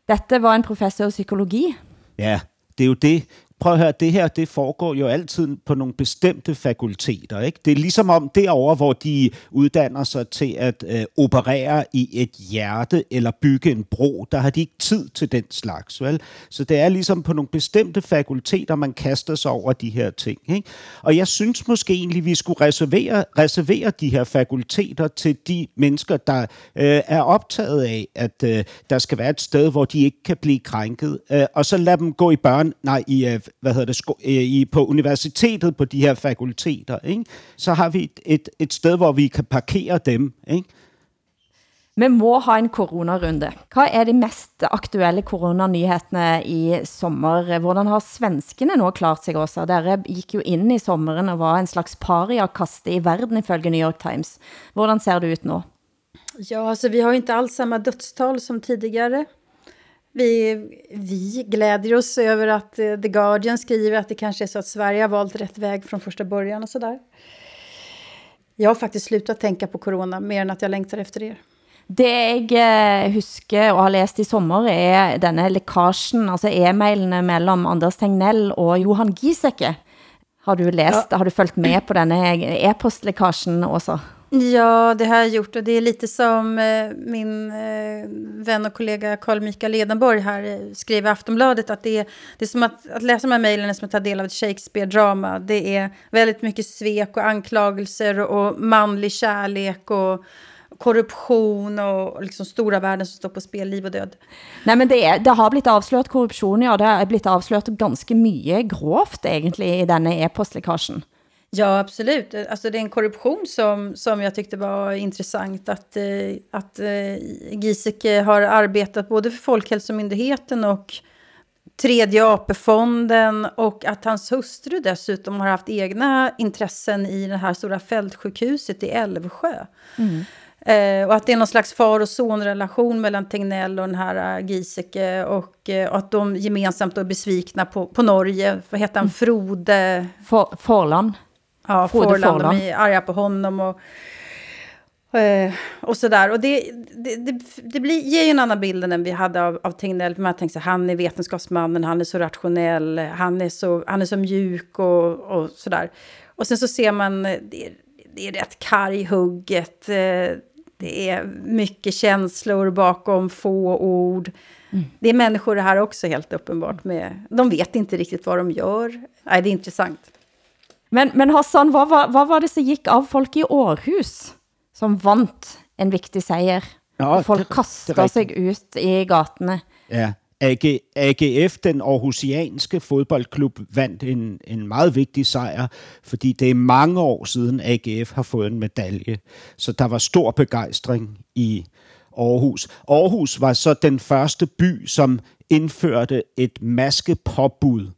Dette 0.08 0.38
var 0.38 0.54
en 0.54 0.62
professor 0.62 1.08
i 1.08 1.10
psykologi. 1.10 1.74
Ja, 2.16 2.40
det 2.78 2.84
er 2.84 2.88
jo 2.88 2.94
det 2.94 3.22
prøv 3.60 3.72
at 3.72 3.78
høre, 3.78 3.92
det 4.00 4.12
her, 4.12 4.28
det 4.28 4.48
foregår 4.48 4.94
jo 4.94 5.06
altid 5.06 5.56
på 5.66 5.74
nogle 5.74 5.94
bestemte 5.94 6.54
fakulteter. 6.54 7.40
Ikke? 7.40 7.60
Det 7.64 7.70
er 7.70 7.76
ligesom 7.76 8.10
om 8.10 8.30
derover, 8.34 8.74
hvor 8.74 8.92
de 8.92 9.30
uddanner 9.50 10.04
sig 10.04 10.28
til 10.28 10.56
at 10.58 10.84
øh, 10.88 11.04
operere 11.18 11.84
i 11.92 12.08
et 12.12 12.30
hjerte 12.50 13.04
eller 13.10 13.30
bygge 13.42 13.70
en 13.70 13.84
bro, 13.84 14.26
der 14.32 14.38
har 14.38 14.50
de 14.50 14.60
ikke 14.60 14.78
tid 14.78 15.08
til 15.08 15.32
den 15.32 15.44
slags. 15.50 16.00
Vel? 16.00 16.20
Så 16.50 16.64
det 16.64 16.80
er 16.80 16.88
ligesom 16.88 17.22
på 17.22 17.32
nogle 17.32 17.48
bestemte 17.48 18.02
fakulteter, 18.02 18.74
man 18.74 18.92
kaster 18.92 19.34
sig 19.34 19.50
over 19.50 19.72
de 19.72 19.90
her 19.90 20.10
ting. 20.10 20.38
Ikke? 20.48 20.68
Og 21.02 21.16
jeg 21.16 21.28
synes 21.28 21.68
måske 21.68 21.92
egentlig, 21.92 22.24
vi 22.24 22.34
skulle 22.34 22.60
reservere, 22.60 23.24
reservere 23.38 23.92
de 24.00 24.08
her 24.08 24.24
fakulteter 24.24 25.08
til 25.08 25.36
de 25.48 25.66
mennesker, 25.76 26.16
der 26.16 26.40
øh, 26.76 27.00
er 27.06 27.20
optaget 27.20 27.82
af, 27.82 28.08
at 28.14 28.42
øh, 28.44 28.64
der 28.90 28.98
skal 28.98 29.18
være 29.18 29.30
et 29.30 29.40
sted, 29.40 29.70
hvor 29.70 29.84
de 29.84 30.00
ikke 30.00 30.22
kan 30.24 30.36
blive 30.36 30.58
krænket. 30.58 31.18
Øh, 31.32 31.44
og 31.54 31.66
så 31.66 31.76
lad 31.76 31.96
dem 31.98 32.12
gå 32.12 32.30
i 32.30 32.36
børn, 32.36 32.72
nej, 32.82 33.04
i 33.06 33.26
øh, 33.26 33.40
hvad 33.60 33.74
hedder 33.74 33.92
det, 33.92 34.00
øh, 34.24 34.42
i, 34.42 34.64
på 34.64 34.86
universitetet, 34.86 35.76
på 35.76 35.84
de 35.84 36.00
her 36.00 36.14
fakulteter, 36.14 36.98
ikke? 37.04 37.24
så 37.56 37.74
har 37.74 37.88
vi 37.88 38.04
et, 38.04 38.20
et, 38.26 38.48
et 38.58 38.72
sted, 38.72 38.96
hvor 38.96 39.12
vi 39.12 39.28
kan 39.28 39.44
parkere 39.44 39.98
dem. 40.06 40.32
Ikke? 40.48 40.68
Vi 41.96 42.08
må 42.10 42.40
ha 42.42 42.56
en 42.58 42.68
coronarunde. 42.74 43.52
Hvad 43.74 43.92
er 43.92 44.04
de 44.04 44.12
mest 44.12 44.64
aktuelle 44.66 45.22
coronanyhetene 45.22 46.42
i 46.44 46.80
sommer? 46.84 47.58
Hvordan 47.62 47.86
har 47.86 48.02
svenskene 48.02 48.74
nå 48.76 48.90
klart 48.90 49.22
sig 49.24 49.36
også? 49.38 49.62
Dere 49.70 50.00
gik 50.02 50.34
jo 50.34 50.42
ind 50.44 50.72
i 50.74 50.78
sommeren 50.82 51.28
og 51.28 51.38
var 51.38 51.60
en 51.60 51.70
slags 51.70 51.94
pariakaste 51.96 52.90
i 52.90 53.04
verden 53.04 53.38
ifølge 53.38 53.70
New 53.70 53.86
York 53.86 54.02
Times. 54.02 54.38
Hvordan 54.74 55.00
ser 55.00 55.22
det 55.22 55.32
ut 55.32 55.44
nu? 55.44 55.62
Ja, 56.50 56.68
alltså 56.68 56.88
vi 56.88 57.00
har 57.00 57.12
inte 57.12 57.34
alls 57.34 57.54
samma 57.54 57.78
dödstal 57.78 58.40
som 58.40 58.60
tidigare. 58.60 59.24
Vi, 60.16 60.54
vi 60.90 61.44
glädjer 61.46 61.94
oss 61.94 62.18
över 62.18 62.46
att 62.46 62.78
eh, 62.78 62.96
The 62.96 63.08
Guardian 63.08 63.58
skriver 63.58 63.98
att 63.98 64.08
det 64.08 64.14
kanske 64.14 64.44
är 64.44 64.46
så 64.46 64.58
att 64.58 64.66
Sverige 64.66 65.02
har 65.02 65.08
valt 65.08 65.36
rätt 65.36 65.58
väg 65.58 65.84
från 65.84 66.00
första 66.00 66.24
början 66.24 66.62
och 66.62 66.68
sådär. 66.68 66.98
Jag 68.56 68.70
har 68.70 68.74
faktiskt 68.74 69.06
slutat 69.06 69.40
tänka 69.40 69.66
på 69.66 69.78
corona 69.78 70.20
mer 70.20 70.40
än 70.40 70.50
att 70.50 70.62
jag 70.62 70.70
längtar 70.70 70.98
efter 70.98 71.22
er. 71.22 71.40
Det 71.86 72.46
jeg 72.48 72.54
eh, 72.56 73.10
husker 73.12 73.74
og 73.74 73.82
har 73.82 73.90
læst 73.92 74.20
i 74.22 74.24
sommer 74.24 74.68
er 74.70 75.18
denne 75.20 75.50
lekasjen, 75.52 76.30
altså 76.32 76.48
e-mailene 76.48 77.20
mellem 77.26 77.66
Anders 77.68 77.98
Tegnell 78.00 78.54
og 78.56 78.78
Johan 78.80 79.12
Giesecke. 79.18 79.74
Har 80.46 80.56
du 80.56 80.70
læst, 80.70 81.10
ja. 81.10 81.18
har 81.18 81.24
du 81.24 81.34
følt 81.34 81.56
med 81.56 81.84
på 81.84 81.96
denne 81.98 82.36
e-postlekasjen 82.56 83.64
også? 83.66 83.98
Ja, 84.40 84.94
det 84.94 85.04
har 85.04 85.16
jag 85.16 85.28
gjort 85.28 85.56
och 85.56 85.64
det 85.64 85.72
är 85.72 85.80
lite 85.80 86.08
som 86.08 86.58
eh, 86.58 86.90
min 86.96 87.50
eh, 87.50 88.08
vän 88.44 88.66
och 88.66 88.74
kollega 88.74 89.16
Carl 89.16 89.40
Mikael 89.40 89.74
Edenborg 89.74 90.20
här 90.20 90.42
eh, 90.42 90.72
skrev 90.74 91.06
i 91.06 91.08
Aftonbladet 91.08 91.70
att 91.70 91.82
det 91.82 91.98
är, 91.98 92.06
det 92.38 92.44
är 92.44 92.46
som 92.46 92.62
att, 92.62 92.90
att 92.90 93.02
läsa 93.02 93.26
de 93.26 93.32
här 93.32 93.38
mejlen 93.38 93.70
är 93.70 93.74
som 93.74 93.86
att 93.86 93.92
ta 93.92 94.00
del 94.00 94.20
av 94.20 94.26
ett 94.26 94.32
Shakespeare-drama. 94.32 95.38
Det 95.38 95.76
är 95.76 95.90
väldigt 96.10 96.42
mycket 96.42 96.66
svek 96.66 97.16
och 97.16 97.26
anklagelser 97.26 98.20
och 98.20 98.60
manlig 98.60 99.12
kärlek 99.12 99.90
och 99.90 100.24
korruption 100.78 101.78
och 101.78 102.22
liksom 102.22 102.46
stora 102.46 102.80
värden 102.80 103.06
som 103.06 103.16
står 103.16 103.28
på 103.28 103.40
spel, 103.40 103.68
liv 103.68 103.84
och 103.84 103.90
död. 103.90 104.16
Nej, 104.64 104.76
men 104.76 104.88
det, 104.88 105.04
är, 105.04 105.18
det 105.18 105.30
har 105.30 105.50
blivit 105.50 105.66
avslöjat 105.66 106.08
korruption, 106.08 106.62
ja. 106.62 106.76
Det 106.76 106.84
har 106.84 107.06
blivit 107.06 107.26
avslöjat 107.26 107.66
ganska 107.66 108.14
mycket 108.14 108.64
grovt 108.64 109.24
egentligen 109.24 109.74
i 109.74 109.86
denna 109.86 110.14
e-postläckagen. 110.14 111.02
Ja, 111.56 111.78
absolut. 111.78 112.34
Alltså, 112.50 112.70
det 112.70 112.78
är 112.78 112.80
en 112.80 112.90
korruption 112.90 113.44
som, 113.46 113.96
som 113.96 114.22
jag 114.22 114.34
tyckte 114.34 114.56
var 114.56 114.92
intressant. 114.92 115.68
Att, 115.68 115.96
eh, 115.96 116.04
att 116.50 116.78
eh, 116.78 117.16
Giesecke 117.50 118.20
har 118.20 118.42
arbetat 118.42 119.08
både 119.08 119.30
för 119.30 119.38
Folkhälsomyndigheten 119.38 120.64
och 120.64 120.94
Tredje 121.76 122.26
AP-fonden 122.26 123.46
och 123.56 123.84
att 123.84 124.04
hans 124.04 124.32
hustru 124.32 124.80
dessutom 124.80 125.40
har 125.40 125.48
haft 125.48 125.68
egna 125.68 126.30
intressen 126.38 127.06
i 127.06 127.26
det 127.26 127.36
här 127.36 127.54
stora 127.54 127.78
fältsjukhuset 127.80 128.82
i 128.82 128.88
Älvsjö. 128.88 129.66
Mm. 129.98 130.24
Eh, 130.66 131.06
och 131.08 131.14
att 131.14 131.26
det 131.26 131.32
är 131.32 131.36
någon 131.36 131.46
slags 131.46 131.72
far 131.72 132.00
och 132.00 132.08
sonrelation 132.08 133.00
mellan 133.00 133.28
Tegnell 133.28 133.80
och 133.80 133.86
den 133.86 133.94
här 133.94 134.40
uh, 134.40 134.46
Giesecke. 134.50 135.24
Och, 135.24 135.70
eh, 135.70 135.90
och, 135.90 135.98
att 135.98 136.10
de 136.10 136.36
gemensamt 136.36 136.98
är 136.98 137.04
besvikna 137.04 137.66
på, 137.66 137.86
på 137.86 138.02
Norge. 138.02 138.58
Vad 138.70 138.80
heter 138.80 138.94
han? 138.94 139.04
Mm. 139.04 139.10
Frode... 139.10 140.06
Forlan. 140.58 141.12
Ja, 141.68 141.88
Forland. 141.88 142.42
De 142.42 142.56
är 142.56 142.76
arga 142.76 143.00
på 143.00 143.12
honom. 143.12 143.60
Och, 143.60 145.18
eh, 145.18 145.52
och 145.80 145.96
sådär. 145.96 146.30
Och 146.30 146.40
det, 146.40 146.70
det, 147.04 147.16
det, 147.16 147.40
det 147.62 147.80
blir, 147.80 148.00
ger 148.00 148.24
ju 148.24 148.30
en 148.30 148.38
annan 148.38 148.60
bild 148.60 148.84
än 148.84 149.02
vi 149.02 149.10
hade 149.10 149.42
av, 149.42 149.60
av 149.62 149.70
Tegnell. 149.70 150.14
För 150.14 150.22
man 150.22 150.34
tänkte 150.34 150.60
så 150.60 150.64
han 150.64 150.90
är 150.90 150.96
vetenskapsmannen, 150.96 151.84
han 151.84 152.00
är 152.00 152.04
så 152.04 152.18
rationell, 152.18 152.98
han 152.98 153.40
är 153.40 153.48
så, 153.48 153.84
han 153.86 154.02
är 154.02 154.06
så 154.06 154.16
mjuk 154.16 154.78
och, 154.78 155.20
och 155.20 155.50
sådär. 155.50 155.90
Och 156.26 156.46
sen 156.46 156.58
så 156.58 156.68
ser 156.68 156.92
man, 156.92 157.22
det 157.22 157.66
är, 157.66 157.72
det 158.14 158.28
är 158.28 158.32
rätt 158.32 158.58
karghugget. 158.58 159.86
Det 160.76 161.10
är 161.10 161.24
mycket 161.44 161.94
känslor 161.94 162.70
bakom 162.70 163.30
få 163.30 163.76
ord. 163.76 164.30
Mm. 164.70 164.84
Det 164.98 165.08
är 165.08 165.14
människor 165.14 165.56
det 165.56 165.62
här 165.62 165.76
också 165.76 166.06
helt 166.06 166.32
uppenbart. 166.32 166.84
Med, 166.84 167.26
de 167.30 167.50
vet 167.50 167.76
inte 167.76 167.96
riktigt 167.96 168.26
vad 168.26 168.38
de 168.38 168.50
gör. 168.50 169.02
Nej, 169.22 169.42
det 169.42 169.48
är 169.48 169.52
intressant. 169.52 170.00
Men, 170.94 171.10
men 171.14 171.30
Hassan, 171.34 171.72
vad 171.72 171.88
var, 171.88 172.08
vad 172.12 172.28
var 172.28 172.40
det 172.40 172.48
som 172.48 172.62
gick 172.62 172.88
av 172.88 173.06
folk 173.10 173.36
i 173.36 173.42
Århus 173.42 174.34
som 174.74 174.94
vant 175.02 175.58
en 175.78 175.90
viktig 175.90 176.22
seger? 176.22 176.64
Ja, 176.98 177.22
folk 177.22 177.48
kastade 177.50 178.08
sig 178.08 178.30
ut 178.38 178.76
i 178.76 179.04
gatorna. 179.04 179.58
Ja, 179.90 180.12
AG, 180.40 180.78
AGF, 180.96 181.58
den 181.58 181.80
aarhusianske 181.80 182.80
fodboldklub, 182.80 183.58
vandt 183.74 184.02
en, 184.02 184.38
en 184.46 184.68
meget 184.68 184.94
vigtig 184.94 185.26
sejr, 185.26 185.66
fordi 186.02 186.32
det 186.32 186.50
er 186.50 186.54
mange 186.54 187.00
år 187.00 187.24
siden 187.24 187.60
AGF 187.60 188.12
har 188.12 188.22
fået 188.22 188.46
en 188.46 188.58
medalje. 188.58 189.18
Så 189.56 189.72
der 189.72 189.84
var 189.84 189.98
stor 189.98 190.30
begejstring 190.30 191.18
i 191.34 191.64
Aarhus. 192.18 192.68
Aarhus 192.88 193.40
var 193.40 193.52
så 193.52 193.74
den 193.74 193.98
første 193.98 194.46
by, 194.46 194.86
som 194.86 195.20
indførte 195.50 196.22
et 196.36 196.62
maskepåbud. 196.62 197.90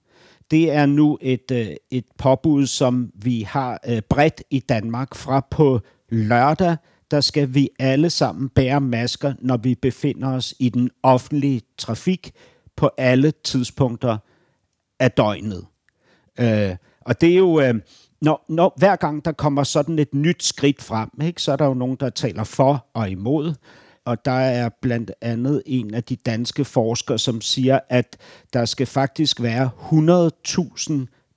Det 0.50 0.70
er 0.70 0.86
nu 0.86 1.18
et, 1.20 1.50
øh, 1.52 1.66
et 1.90 2.04
påbud, 2.18 2.66
som 2.66 3.10
vi 3.14 3.40
har 3.40 3.78
brett 3.84 4.08
bredt 4.08 4.42
i 4.50 4.60
Danmark 4.60 5.14
fra 5.14 5.46
på 5.50 5.80
lørdag 6.08 6.76
der 7.10 7.20
skal 7.20 7.54
vi 7.54 7.68
alle 7.78 8.10
sammen 8.10 8.48
bære 8.48 8.80
masker, 8.80 9.34
når 9.38 9.56
vi 9.56 9.74
befinder 9.74 10.28
os 10.28 10.54
i 10.58 10.68
den 10.68 10.90
offentlige 11.02 11.62
trafik 11.78 12.32
på 12.76 12.90
alle 12.98 13.32
tidspunkter 13.44 14.18
af 15.00 15.10
døgnet. 15.10 15.66
Øh, 16.40 16.76
og 17.00 17.20
det 17.20 17.32
er 17.32 17.36
jo, 17.36 17.60
øh, 17.60 17.74
når, 18.20 18.44
når, 18.48 18.74
hver 18.76 18.96
gang 18.96 19.24
der 19.24 19.32
kommer 19.32 19.62
sådan 19.62 19.98
et 19.98 20.14
nyt 20.14 20.42
skridt 20.42 20.82
frem, 20.82 21.10
ikke, 21.22 21.42
så 21.42 21.52
er 21.52 21.56
der 21.56 21.66
jo 21.66 21.74
nogen, 21.74 21.96
der 22.00 22.10
taler 22.10 22.44
for 22.44 22.86
og 22.94 23.10
imod. 23.10 23.54
Og 24.06 24.24
der 24.24 24.32
er 24.32 24.68
blandt 24.82 25.10
andet 25.20 25.62
en 25.66 25.94
af 25.94 26.04
de 26.04 26.16
danske 26.16 26.64
forskere, 26.64 27.18
som 27.18 27.40
siger, 27.40 27.80
at 27.88 28.16
der 28.52 28.64
skal 28.64 28.86
faktisk 28.86 29.42
være 29.42 29.70
100.000 30.88 30.92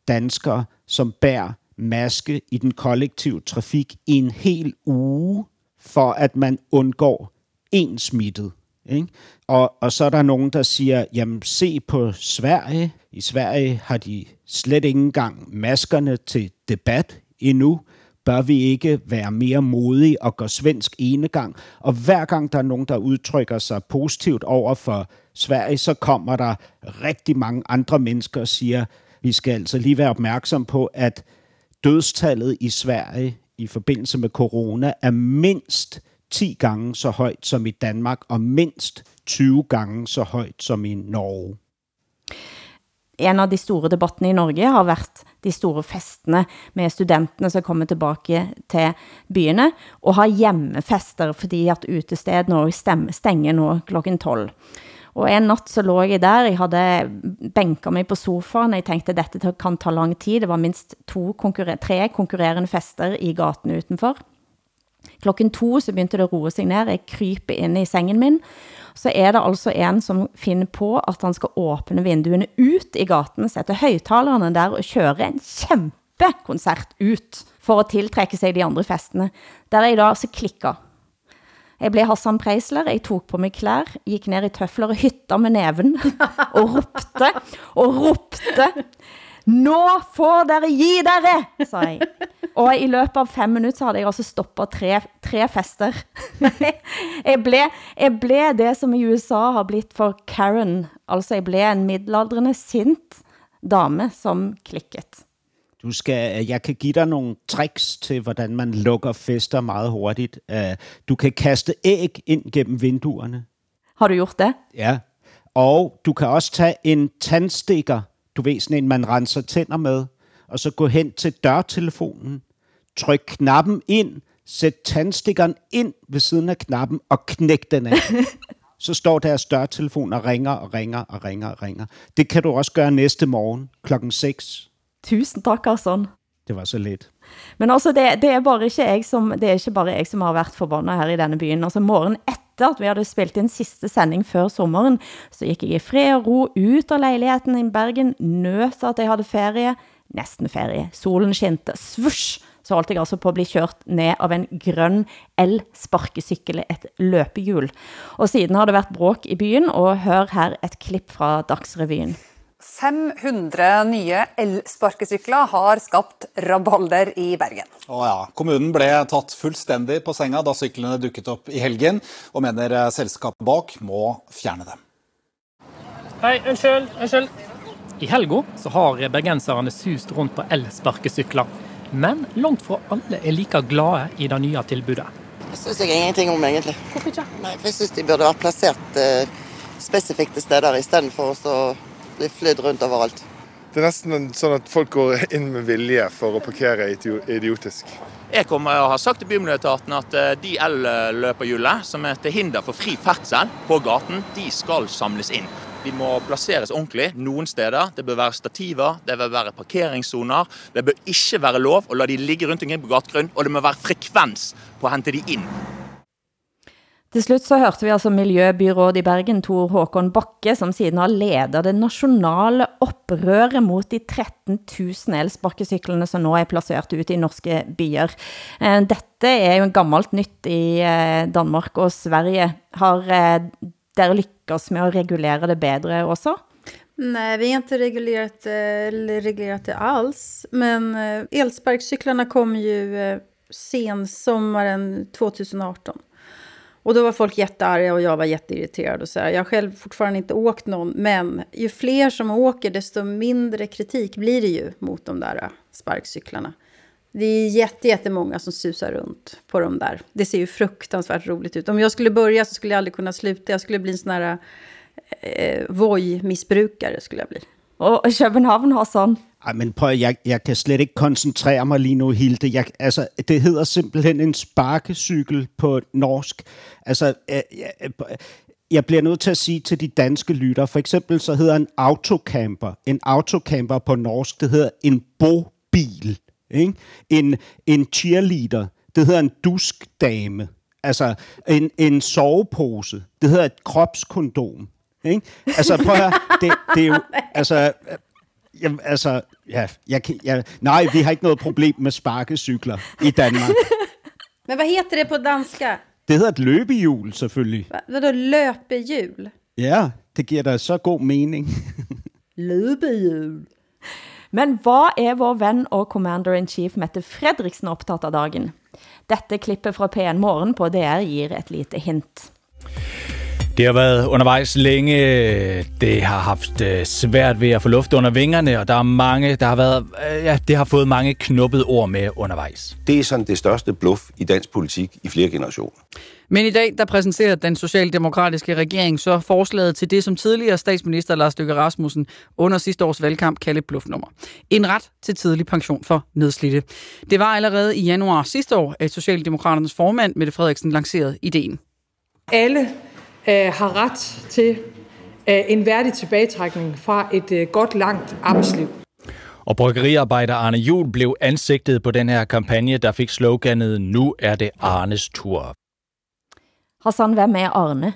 danskere, 0.08 0.66
som 0.86 1.14
bærer 1.22 1.52
maske 1.78 2.42
i 2.52 2.58
den 2.58 2.72
kollektive 2.72 3.42
trafik 3.42 3.96
i 4.08 4.14
en 4.14 4.32
hel 4.32 4.74
uge 4.86 5.46
for 5.80 6.12
at 6.12 6.36
man 6.36 6.60
undgår 6.72 7.34
en 7.72 7.98
smittet. 7.98 8.52
Ikke? 8.86 9.08
Og, 9.48 9.74
og 9.82 9.92
så 9.92 10.06
er 10.06 10.10
der 10.10 10.22
nogen, 10.22 10.50
der 10.50 10.64
siger, 10.64 11.06
jamen 11.14 11.42
se 11.42 11.80
på 11.80 12.12
Sverige. 12.12 12.94
I 13.12 13.22
Sverige 13.22 13.82
har 13.84 13.98
de 13.98 14.26
slet 14.46 14.86
ikke 14.86 15.00
engang 15.00 15.56
maskerne 15.56 16.18
til 16.18 16.52
debat 16.68 17.20
endnu. 17.40 17.82
Bør 18.26 18.42
vi 18.42 18.60
ikke 18.60 19.00
være 19.06 19.32
mere 19.32 19.62
modige 19.62 20.22
og 20.22 20.38
gå 20.38 20.48
svensk 20.48 20.96
enegang? 20.98 21.56
Og 21.80 21.94
hver 21.94 22.26
gang 22.26 22.52
der 22.52 22.58
er 22.58 22.64
nogen, 22.64 22.86
der 22.86 22.98
udtrykker 22.98 23.60
sig 23.60 23.84
positivt 23.84 24.44
over 24.44 24.76
for 24.76 25.10
Sverige, 25.34 25.78
så 25.78 25.94
kommer 25.94 26.36
der 26.36 26.56
rigtig 26.84 27.38
mange 27.38 27.64
andre 27.70 28.00
mennesker 28.00 28.42
og 28.42 28.48
siger, 28.48 28.86
vi 29.22 29.32
skal 29.32 29.52
altså 29.52 29.78
lige 29.78 29.98
være 29.98 30.10
opmærksom 30.10 30.66
på, 30.66 30.86
at 30.86 31.24
dødstallet 31.84 32.58
i 32.60 32.70
Sverige 32.70 33.38
i 33.58 33.68
forbindelse 33.68 34.18
med 34.18 34.30
corona 34.30 34.94
er 35.02 35.12
mindst 35.12 36.02
10 36.32 36.54
gange 36.60 36.96
så 36.96 37.10
højt 37.10 37.46
som 37.46 37.66
i 37.66 37.72
Danmark 37.72 38.20
og 38.28 38.42
mindst 38.42 39.04
20 39.26 39.64
gange 39.64 40.08
så 40.08 40.24
højt 40.24 40.56
som 40.60 40.86
i 40.86 40.94
Norge. 40.94 41.58
En 43.20 43.40
av 43.40 43.50
de 43.52 43.58
store 43.60 43.92
debattene 43.92 44.32
i 44.32 44.36
Norge 44.38 44.70
har 44.72 44.88
vært 44.88 45.24
de 45.44 45.52
store 45.52 45.84
festene 45.84 46.46
med 46.80 46.92
studentene 46.94 47.52
som 47.52 47.64
kommer 47.66 47.90
tilbake 47.90 48.46
til 48.72 48.94
byene, 49.28 49.70
og 50.04 50.16
har 50.20 50.32
hjemmefester, 50.32 51.34
fordi 51.36 51.66
at 51.72 51.88
utestedene 51.88 52.64
stenger 53.16 53.58
nå 53.58 53.74
klokken 53.90 54.20
12. 54.20 54.48
Og 55.20 55.28
en 55.28 55.50
natt 55.50 55.68
så 55.68 55.84
lå 55.84 55.98
jeg 56.08 56.22
der, 56.24 56.48
jeg 56.48 56.60
hadde 56.60 56.82
bænket 57.56 57.92
mig 57.92 58.08
på 58.08 58.16
sofaen, 58.16 58.76
jeg 58.78 58.86
tænkte, 58.88 59.18
dette 59.18 59.54
kan 59.60 59.78
ta 59.78 59.92
lang 59.92 60.14
tid, 60.16 60.44
det 60.44 60.52
var 60.52 60.62
minst 60.62 60.96
to 61.10 61.34
tre 61.36 62.02
konkurrerende 62.14 62.70
fester 62.72 63.18
i 63.20 63.34
gaten 63.34 63.74
utenfor. 63.76 64.22
Klokken 65.22 65.52
to 65.56 65.80
så 65.80 65.92
begyndte 65.92 66.18
det 66.18 66.30
roe 66.34 66.52
sig 66.52 66.66
ned, 66.66 66.90
jeg 66.90 67.06
kryper 67.08 67.54
ind 67.54 67.78
i 67.78 67.86
sengen 67.86 68.20
min, 68.20 68.40
så 68.96 69.12
er 69.16 69.32
det 69.32 69.42
altså 69.44 69.72
en 69.72 70.02
som 70.02 70.28
finner 70.36 70.66
på, 70.66 70.98
at 71.00 71.22
han 71.22 71.34
skal 71.34 71.56
åbne 71.56 72.04
vinduene 72.04 72.48
ut 72.58 72.96
i 72.96 73.06
gaten, 73.06 73.50
sætte 73.50 73.74
højtalerne 73.74 74.54
der 74.56 74.76
og 74.76 74.84
køre 74.84 75.28
en 75.28 75.40
kæmpekoncert 75.40 76.96
ut, 77.02 77.46
for 77.60 77.80
at 77.80 77.92
tiltrække 77.92 78.38
sig 78.38 78.56
de 78.56 78.64
andre 78.66 78.84
festene. 78.84 79.30
Der 79.72 79.78
er 79.78 79.94
i 79.94 79.96
dag 79.96 80.18
så 80.18 80.28
klikker 80.28 80.74
jeg 81.80 81.94
blev 81.96 82.10
Hassan 82.10 82.38
Preisler, 82.38 82.90
jeg 82.92 83.04
tog 83.04 83.24
på 83.24 83.38
mig 83.40 83.54
klær, 83.56 83.88
gik 84.06 84.28
ned 84.28 84.44
i 84.44 84.52
tøfler 84.52 84.92
og 84.92 85.00
hytta 85.00 85.38
med 85.40 85.54
neven, 85.56 85.94
og 86.58 86.74
ropte, 86.76 87.30
og 87.80 88.02
ropte, 88.02 88.68
nå 89.48 89.84
får 90.16 90.50
dere 90.50 90.72
gi 90.74 90.92
dere, 91.08 91.38
sa 91.64 91.86
jeg. 91.88 92.10
Og 92.56 92.76
i 92.78 92.88
løbet 92.90 93.18
av 93.22 93.30
fem 93.30 93.50
minutter 93.56 93.78
så 93.78 93.90
hadde 93.90 94.02
jeg 94.02 94.10
altså 94.10 94.26
stoppet 94.26 94.74
tre, 94.74 95.00
tre 95.24 95.48
fester. 95.52 95.96
jeg, 97.30 97.38
ble, 97.46 97.64
jeg 98.00 98.18
ble 98.22 98.44
det 98.58 98.74
som 98.78 98.94
i 98.94 99.04
USA 99.06 99.50
har 99.60 99.68
blitt 99.70 99.94
for 99.96 100.18
Karen, 100.28 100.86
altså 101.08 101.40
jeg 101.40 101.48
ble 101.48 101.64
en 101.72 101.86
middelaldrende 101.88 102.54
sint 102.58 103.22
dame 103.62 104.10
som 104.16 104.54
klikket. 104.66 105.26
Du 105.84 105.92
skal, 105.92 106.46
jeg 106.46 106.62
kan 106.62 106.76
give 106.76 106.94
dig 106.94 107.06
nogle 107.08 107.36
tricks 107.48 107.98
til, 107.98 108.22
hvordan 108.22 108.56
man 108.56 108.74
lukker 108.74 109.12
fester 109.12 109.62
meget 109.62 109.92
hurtigt. 109.92 110.40
Uh, 110.52 110.76
du 111.08 111.16
kan 111.16 111.32
kaste 111.32 111.74
æg 111.84 112.20
ind 112.26 112.52
gennem 112.52 112.82
vinduerne. 112.82 113.46
Har 113.96 114.08
du 114.08 114.14
gjort 114.14 114.40
det? 114.40 114.54
Ja. 114.74 114.98
Og 115.56 116.00
du 116.06 116.14
kan 116.14 116.28
også 116.28 116.52
tage 116.52 116.76
en 116.84 117.10
tandstikker, 117.22 118.02
du 118.36 118.42
ved 118.42 118.60
sådan 118.60 118.78
en, 118.78 118.88
man 118.88 119.08
renser 119.08 119.42
tænder 119.42 119.78
med, 119.78 120.06
og 120.52 120.60
så 120.60 120.72
gå 120.72 120.88
hen 120.88 121.12
til 121.12 121.32
dørtelefonen, 121.44 122.42
tryk 122.98 123.24
knappen 123.28 123.82
ind, 123.88 124.22
sæt 124.46 124.74
tandstikkeren 124.86 125.56
ind 125.72 125.94
ved 126.08 126.20
siden 126.20 126.50
af 126.50 126.58
knappen 126.58 127.00
og 127.10 127.26
knæk 127.26 127.72
den 127.72 127.88
af. 127.88 127.96
så 128.86 128.94
står 128.94 129.20
deres 129.20 129.46
dørtelefon 129.46 130.14
og 130.14 130.26
ringer 130.26 130.52
og 130.52 130.74
ringer 130.74 131.00
og 131.00 131.26
ringer 131.26 131.48
og 131.48 131.62
ringer. 131.62 131.86
Det 132.18 132.30
kan 132.30 132.44
du 132.44 132.52
også 132.52 132.72
gøre 132.72 132.92
næste 132.92 133.26
morgen 133.26 133.70
klokken 133.84 134.12
6. 134.12 134.70
Tusen 135.04 135.42
takk, 135.42 135.68
Arsson. 135.68 136.08
Det 136.48 136.56
var 136.56 136.66
så 136.66 136.80
litt. 136.82 137.12
Men 137.58 137.70
altså, 137.70 137.92
det, 137.92 138.22
det, 138.22 138.30
er 138.34 138.40
bare 138.42 138.66
ikke 138.66 138.82
jeg 138.82 139.06
som, 139.06 139.34
det 139.38 139.50
er 139.50 139.60
ikke 139.60 139.72
bare 139.72 139.94
jeg 139.94 140.08
som 140.08 140.22
har 140.26 140.34
vært 140.34 140.56
forbannet 140.58 140.98
her 140.98 141.14
i 141.14 141.20
denne 141.20 141.38
byen. 141.38 141.64
Altså, 141.64 141.80
morgen 141.80 142.18
etter 142.26 142.72
at 142.74 142.82
vi 142.82 142.90
hadde 142.90 143.06
spilt 143.06 143.38
inn 143.38 143.52
siste 143.52 143.88
sending 143.92 144.26
før 144.26 144.50
sommeren, 144.50 144.98
så 145.32 145.46
gikk 145.46 145.68
jeg 145.68 145.78
i 145.78 145.84
fred 145.84 146.16
og 146.16 146.26
ro 146.28 146.40
ut 146.56 146.92
av 146.92 147.04
leiligheten 147.04 147.60
i 147.60 147.68
Bergen, 147.70 148.16
nøt 148.20 148.84
at 148.84 149.00
jeg 149.00 149.12
hadde 149.12 149.28
ferie, 149.30 149.76
nesten 150.18 150.50
ferie, 150.52 150.88
solen 150.96 151.34
skinte, 151.38 151.76
svusj, 151.78 152.40
så 152.66 152.78
holdt 152.78 152.92
jeg 152.94 153.02
altså 153.02 153.18
på 153.18 153.32
å 153.32 153.36
bli 153.36 153.46
kjørt 153.50 153.86
ned 153.90 154.20
av 154.22 154.34
en 154.36 154.46
grønn 154.62 155.04
elsparkesykkel, 155.42 156.64
et 156.70 156.90
løpehjul. 157.02 157.70
Og 158.22 158.30
siden 158.30 158.58
har 158.60 158.70
det 158.70 158.78
vært 158.78 158.94
bråk 158.94 159.26
i 159.26 159.38
byen, 159.40 159.70
og 159.72 160.04
hør 160.06 160.30
her 160.36 160.58
et 160.66 160.78
klipp 160.82 161.10
fra 161.16 161.40
Dagsrevyen. 161.50 162.18
500 162.60 163.86
nye 163.88 164.26
elsparkesykler 164.38 165.48
har 165.54 165.80
skapt 165.80 166.28
rabalder 166.44 167.14
i 167.16 167.32
Bergen. 167.40 167.70
Å 167.88 168.02
ja, 168.04 168.18
Kommunen 168.36 168.74
ble 168.76 168.90
tatt 169.10 169.32
fullstendig 169.40 170.02
på 170.04 170.14
senga 170.16 170.44
da 170.44 170.54
syklene 170.58 171.00
dukket 171.00 171.32
opp 171.32 171.50
i 171.50 171.64
helgen, 171.64 172.04
og 172.36 172.44
mener 172.44 172.76
selskapet 172.94 173.40
bak 173.48 173.78
må 173.80 174.18
fjerne 174.36 174.68
dem. 174.68 174.84
Hei, 176.20 176.36
unnskyld, 176.44 176.92
unnskyld. 177.00 177.49
I 178.00 178.08
helga 178.08 178.44
så 178.58 178.70
har 178.70 179.10
bergenserne 179.10 179.72
sust 179.72 180.12
rundt 180.12 180.36
på 180.36 180.44
elsparkesykler. 180.50 181.46
Men 181.92 182.26
langt 182.34 182.62
fra 182.62 182.78
alle 182.88 183.20
er 183.20 183.36
like 183.36 183.60
glade 183.68 184.08
i 184.18 184.28
det 184.32 184.40
nye 184.40 184.64
tilbudet. 184.64 185.08
Det 185.50 185.58
syns 185.58 185.80
jeg 185.82 185.98
ingenting 185.98 186.30
om, 186.30 186.44
egentlig. 186.44 186.76
Hvorfor 186.94 187.12
ikke? 187.12 187.26
Nei, 187.44 187.56
for 187.58 187.68
Jeg 187.68 187.76
syns 187.76 187.96
de 187.98 188.06
burde 188.06 188.30
vært 188.30 188.40
plassert 188.40 189.00
eh, 189.02 189.32
spesifikke 189.82 190.44
steder 190.44 190.78
istedenfor 190.80 191.34
å 191.50 191.58
bli 192.20 192.30
flydd 192.32 192.62
rundt 192.64 192.86
overalt. 192.88 193.24
Det 193.74 193.82
er 193.82 193.90
nesten 193.90 194.30
sånn 194.34 194.56
at 194.60 194.70
folk 194.70 194.94
går 194.96 195.28
inn 195.36 195.52
med 195.54 195.68
vilje 195.68 196.08
for 196.14 196.38
å 196.38 196.44
parkere 196.44 196.88
idiotisk. 196.94 197.90
Jeg 198.30 198.46
kommer 198.46 198.78
og 198.78 198.92
har 198.92 199.00
sagt 199.02 199.24
til 199.24 199.30
Bymiljøetaten 199.32 199.94
at 199.98 200.14
eh, 200.14 200.36
de 200.38 200.52
elløperhjulene 200.62 201.82
som 201.88 202.04
er 202.06 202.20
til 202.22 202.36
hinder 202.36 202.62
for 202.62 202.78
fri 202.78 202.94
ferdsel 202.94 203.50
på 203.66 203.80
gaten, 203.82 204.22
de 204.36 204.46
skal 204.54 204.86
samles 204.94 205.32
inn. 205.34 205.48
De 205.82 205.90
må 205.98 206.12
plasseres 206.28 206.70
ordentlig 206.70 207.08
noen 207.18 207.50
steder. 207.50 207.90
Det 207.98 208.06
bør 208.06 208.20
være 208.22 208.38
stativer, 208.38 209.02
det 209.08 209.18
bør 209.18 209.34
være 209.34 209.56
parkeringssoner. 209.58 210.46
Det 210.76 210.86
bør 210.86 211.02
ikke 211.10 211.42
være 211.42 211.64
lov 211.64 211.90
å 211.90 211.98
la 211.98 212.06
de 212.06 212.20
ligge 212.22 212.46
rundt 212.46 212.68
omkring 212.68 212.86
på 212.86 212.94
gategrunn, 212.94 213.34
og 213.34 213.48
det 213.48 213.56
må 213.56 213.66
være 213.66 213.82
frekvens 213.88 214.52
på 214.78 214.86
å 214.86 214.94
hente 214.94 215.16
de 215.16 215.26
inn. 215.34 215.50
Till 217.10 217.24
slut 217.26 217.42
så 217.42 217.58
hørte 217.58 217.88
vi 217.88 217.90
altså 217.90 218.12
Miljøbyrådet 218.14 219.00
i 219.02 219.06
Bergen, 219.08 219.40
Tor 219.42 219.72
Håkon 219.74 220.12
Bakke, 220.14 220.54
som 220.54 220.70
siden 220.76 221.00
har 221.02 221.10
ledet 221.10 221.64
det 221.66 221.72
nationella 221.74 222.68
opprøret 222.86 223.64
mot 223.66 223.88
de 223.90 223.98
13 223.98 224.60
000 224.62 225.16
elsparkcyklarna 225.18 226.06
som 226.06 226.22
nu 226.22 226.36
är 226.38 226.46
placerade 226.46 227.00
ute 227.00 227.16
i 227.16 227.18
norska 227.18 227.64
byer. 227.66 228.14
Eh, 228.62 228.82
Detta 228.86 229.28
är 229.28 229.56
ju 229.56 229.58
jo 229.58 229.64
en 229.64 229.72
gammelt 229.72 230.12
nytt 230.12 230.46
i 230.46 230.82
eh, 230.86 231.26
Danmark 231.34 231.78
och 231.78 231.94
Sverige. 231.94 232.52
Har 232.78 233.02
eh, 233.02 233.42
dere 233.98 234.24
med 234.70 234.84
att 234.84 234.96
reglera 234.96 235.48
det 235.48 235.56
bättre 235.56 236.04
också? 236.06 236.38
Nej, 236.96 237.38
vi 237.38 237.52
har 237.52 237.58
inte 237.58 237.78
reglerat, 237.78 238.46
eh, 238.46 239.22
reglerat 239.22 239.66
det 239.66 239.76
alls. 239.76 240.46
Men 240.52 240.96
elsparkcyklarna 241.32 242.26
kom 242.26 242.56
ju 242.56 243.20
sensommaren 243.50 245.08
2018. 245.18 246.00
Och 246.84 246.94
då 246.94 247.04
var 247.04 247.12
folk 247.12 247.38
jättearga 247.38 247.94
och 247.94 248.02
jag 248.02 248.18
var 248.18 248.26
jätteirriterad. 248.26 249.02
Och 249.02 249.10
så 249.10 249.20
här. 249.20 249.30
Jag 249.30 249.40
har 249.40 249.46
själv 249.46 249.76
fortfarande 249.76 250.18
inte 250.18 250.34
åkt 250.34 250.66
någon, 250.66 250.90
men 250.90 251.42
ju 251.52 251.70
fler 251.70 252.10
som 252.10 252.32
åker, 252.32 252.70
desto 252.70 253.04
mindre 253.04 253.68
kritik 253.68 254.18
blir 254.18 254.42
det 254.42 254.48
ju 254.48 254.72
mot 254.80 255.06
de 255.06 255.20
där 255.20 255.36
äh, 255.36 255.50
sparkcyklarna. 255.72 256.54
Det 257.12 257.26
är 257.26 257.50
jätte, 257.50 257.88
jättemånga 257.88 258.40
som 258.40 258.54
susar 258.54 258.92
runt 258.92 259.40
på 259.48 259.60
de 259.60 259.80
där. 259.80 260.02
Det 260.14 260.26
ser 260.26 260.38
ju 260.38 260.48
fruktansvärt 260.48 261.28
roligt 261.28 261.56
ut. 261.56 261.70
Om 261.70 261.80
jag 261.80 261.92
skulle 261.92 262.12
börja 262.12 262.46
så 262.46 262.54
skulle 262.54 262.74
jag 262.74 262.78
aldrig 262.78 262.94
kunna 262.94 263.14
sluta. 263.14 263.52
Jag 263.52 263.62
skulle 263.62 263.80
bli 263.80 263.92
en 263.92 263.98
sån 263.98 264.12
här 264.12 264.22
äh, 264.22 264.38
äh, 265.22 265.44
eh, 265.44 265.66
Voi-missbrukare 265.70 267.00
skulle 267.02 267.22
jag 267.22 267.30
bli. 267.30 267.40
Och 267.80 268.14
København 268.18 268.72
har 268.72 268.84
sådan. 268.84 269.18
Ej, 269.46 269.54
men 269.54 269.74
prøv, 269.74 269.98
jeg, 269.98 270.16
jeg 270.26 270.44
kan 270.44 270.56
slet 270.56 270.80
ikke 270.80 270.94
koncentrere 270.94 271.66
mig 271.66 271.80
lige 271.80 271.96
nu, 271.96 272.10
Hilde. 272.10 272.50
Jeg, 272.54 272.66
altså, 272.80 273.08
det 273.28 273.42
hedder 273.42 273.64
simpelthen 273.64 274.22
en 274.22 274.34
sparkecykel 274.34 275.48
på 275.58 275.82
norsk. 275.94 276.44
Altså, 276.86 277.14
jeg, 277.30 277.44
jeg, 277.58 277.92
jeg 278.72 278.86
bliver 278.86 279.02
nødt 279.02 279.20
til 279.20 279.32
at 279.32 279.38
sige 279.38 279.60
til 279.60 279.80
de 279.80 279.88
danske 279.88 280.34
lytter, 280.34 280.66
for 280.66 280.80
eksempel 280.80 281.20
så 281.20 281.36
hedder 281.36 281.56
en 281.56 281.68
autocamper, 281.78 282.74
en 282.86 283.00
autocamper 283.04 283.80
på 283.80 283.96
norsk, 283.96 284.42
det 284.42 284.50
hedder 284.50 284.70
en 284.84 285.04
bobil. 285.20 286.20
Ikke? 286.52 286.74
En, 287.10 287.36
en 287.68 287.88
cheerleader, 287.94 288.68
det 288.96 289.06
hedder 289.06 289.20
en 289.20 289.32
duskdame. 289.44 290.48
Altså, 290.84 291.16
en, 291.48 291.70
en 291.78 292.02
sovepose, 292.02 293.04
det 293.22 293.30
hedder 293.30 293.46
et 293.46 293.64
kropskondom. 293.64 294.70
Ikke? 295.04 295.28
Altså, 295.58 295.78
prøv 295.78 295.94
at 295.94 296.00
høre, 296.02 296.14
det, 296.42 296.52
det 296.76 296.84
er 296.84 296.88
jo, 296.88 297.00
altså, 297.40 297.74
Jamen, 298.62 298.80
altså, 298.84 299.22
ja, 299.50 299.68
jeg, 299.88 300.02
jeg, 300.24 300.44
nej, 300.62 300.88
vi 300.94 301.00
har 301.00 301.12
ikke 301.12 301.24
noget 301.24 301.40
problem 301.40 301.76
med 301.78 301.92
sparkecykler 301.92 302.78
i 303.02 303.12
Danmark. 303.12 303.50
Men 304.48 304.58
hvad 304.58 304.66
heter 304.66 304.98
det 304.98 305.08
på 305.08 305.18
danska? 305.18 305.76
Det 306.08 306.16
hedder 306.16 306.32
et 306.32 306.40
løbehjul, 306.40 307.14
selvfølgelig. 307.14 307.68
Hvad 307.88 308.02
då 308.02 308.12
løbehjul? 308.12 309.30
Ja, 309.58 309.90
det 310.18 310.26
giver 310.26 310.44
dig 310.44 310.60
så 310.60 310.78
god 310.78 311.02
mening. 311.02 311.48
løbehjul. 312.50 313.46
Men 314.32 314.60
hva 314.64 314.90
er 314.98 315.16
vår 315.18 315.34
venn 315.42 315.66
og 315.72 315.88
commander-in-chief 315.90 316.76
Mette 316.78 317.02
Fredriksen 317.02 317.68
opptatt 317.68 318.04
av 318.06 318.14
dagen? 318.14 318.52
Dette 319.10 319.38
klippet 319.38 319.76
fra 319.76 319.90
P1 319.96 320.22
Morgen 320.22 320.54
på 320.54 320.70
DR 320.70 321.02
gir 321.02 321.34
et 321.38 321.50
lite 321.52 321.82
hint. 321.82 322.30
Det 323.60 323.66
har 323.66 323.74
været 323.74 324.08
undervejs 324.08 324.56
længe. 324.56 324.96
Det 325.82 326.02
har 326.02 326.20
haft 326.20 326.62
øh, 326.62 326.86
svært 326.86 327.42
ved 327.42 327.50
at 327.50 327.62
få 327.62 327.70
luft 327.70 327.94
under 327.94 328.10
vingerne, 328.10 328.60
og 328.60 328.68
der 328.68 328.74
er 328.74 328.84
mange, 328.84 329.36
der 329.36 329.46
har 329.46 329.56
været, 329.56 329.86
øh, 330.12 330.24
ja, 330.24 330.40
det 330.48 330.56
har 330.56 330.64
fået 330.64 330.88
mange 330.88 331.14
knuppede 331.14 331.64
ord 331.64 331.90
med 331.90 332.10
undervejs. 332.16 332.78
Det 332.88 333.00
er 333.00 333.04
sådan 333.04 333.26
det 333.26 333.38
største 333.38 333.74
bluff 333.74 334.02
i 334.18 334.24
dansk 334.24 334.52
politik 334.52 334.98
i 335.04 335.10
flere 335.10 335.30
generationer. 335.30 335.72
Men 336.30 336.46
i 336.46 336.50
dag, 336.50 336.74
der 336.78 336.86
præsenterer 336.86 337.36
den 337.36 337.56
socialdemokratiske 337.56 338.56
regering 338.56 339.00
så 339.00 339.20
forslaget 339.20 339.76
til 339.76 339.92
det, 339.92 340.04
som 340.04 340.16
tidligere 340.16 340.58
statsminister 340.58 341.16
Lars 341.16 341.38
Løkke 341.38 341.56
Rasmussen 341.56 342.08
under 342.38 342.58
sidste 342.58 342.86
års 342.86 343.02
valgkamp 343.02 343.40
kaldte 343.40 343.62
bluffnummer. 343.62 344.08
En 344.50 344.68
ret 344.68 344.90
til 345.04 345.16
tidlig 345.16 345.46
pension 345.46 345.84
for 345.84 346.06
nedslidte. 346.14 346.64
Det 347.10 347.20
var 347.20 347.26
allerede 347.36 347.78
i 347.78 347.82
januar 347.82 348.24
sidste 348.24 348.56
år, 348.56 348.76
at 348.80 348.92
Socialdemokraternes 348.92 349.74
formand 349.74 350.14
Mette 350.16 350.32
Frederiksen 350.32 350.72
lancerede 350.72 351.18
ideen. 351.22 351.60
Alle 352.32 352.68
øh, 353.28 353.54
har 353.54 353.76
ret 353.76 354.26
til 354.30 354.50
øh, 355.30 355.42
en 355.48 355.66
værdig 355.66 355.94
tilbagetrækning 355.94 356.80
fra 356.80 357.10
et 357.14 357.32
øh, 357.32 357.48
godt 357.48 357.76
langt 357.76 358.16
arbejdsliv. 358.24 358.68
Og 359.46 359.56
bryggeriarbejder 359.56 360.36
Arne 360.36 360.58
Jul 360.58 360.92
blev 360.92 361.16
ansigtet 361.22 361.84
på 361.84 361.92
den 361.92 362.10
her 362.10 362.26
kampagne, 362.26 362.78
der 362.78 362.92
fik 362.92 363.10
sloganet 363.10 363.82
Nu 363.82 364.16
er 364.20 364.36
det 364.36 364.50
Arnes 364.60 365.10
tur. 365.10 365.56
Hassan, 366.84 367.14
hvem 367.14 367.36
er 367.36 367.50
Arne? 367.50 367.94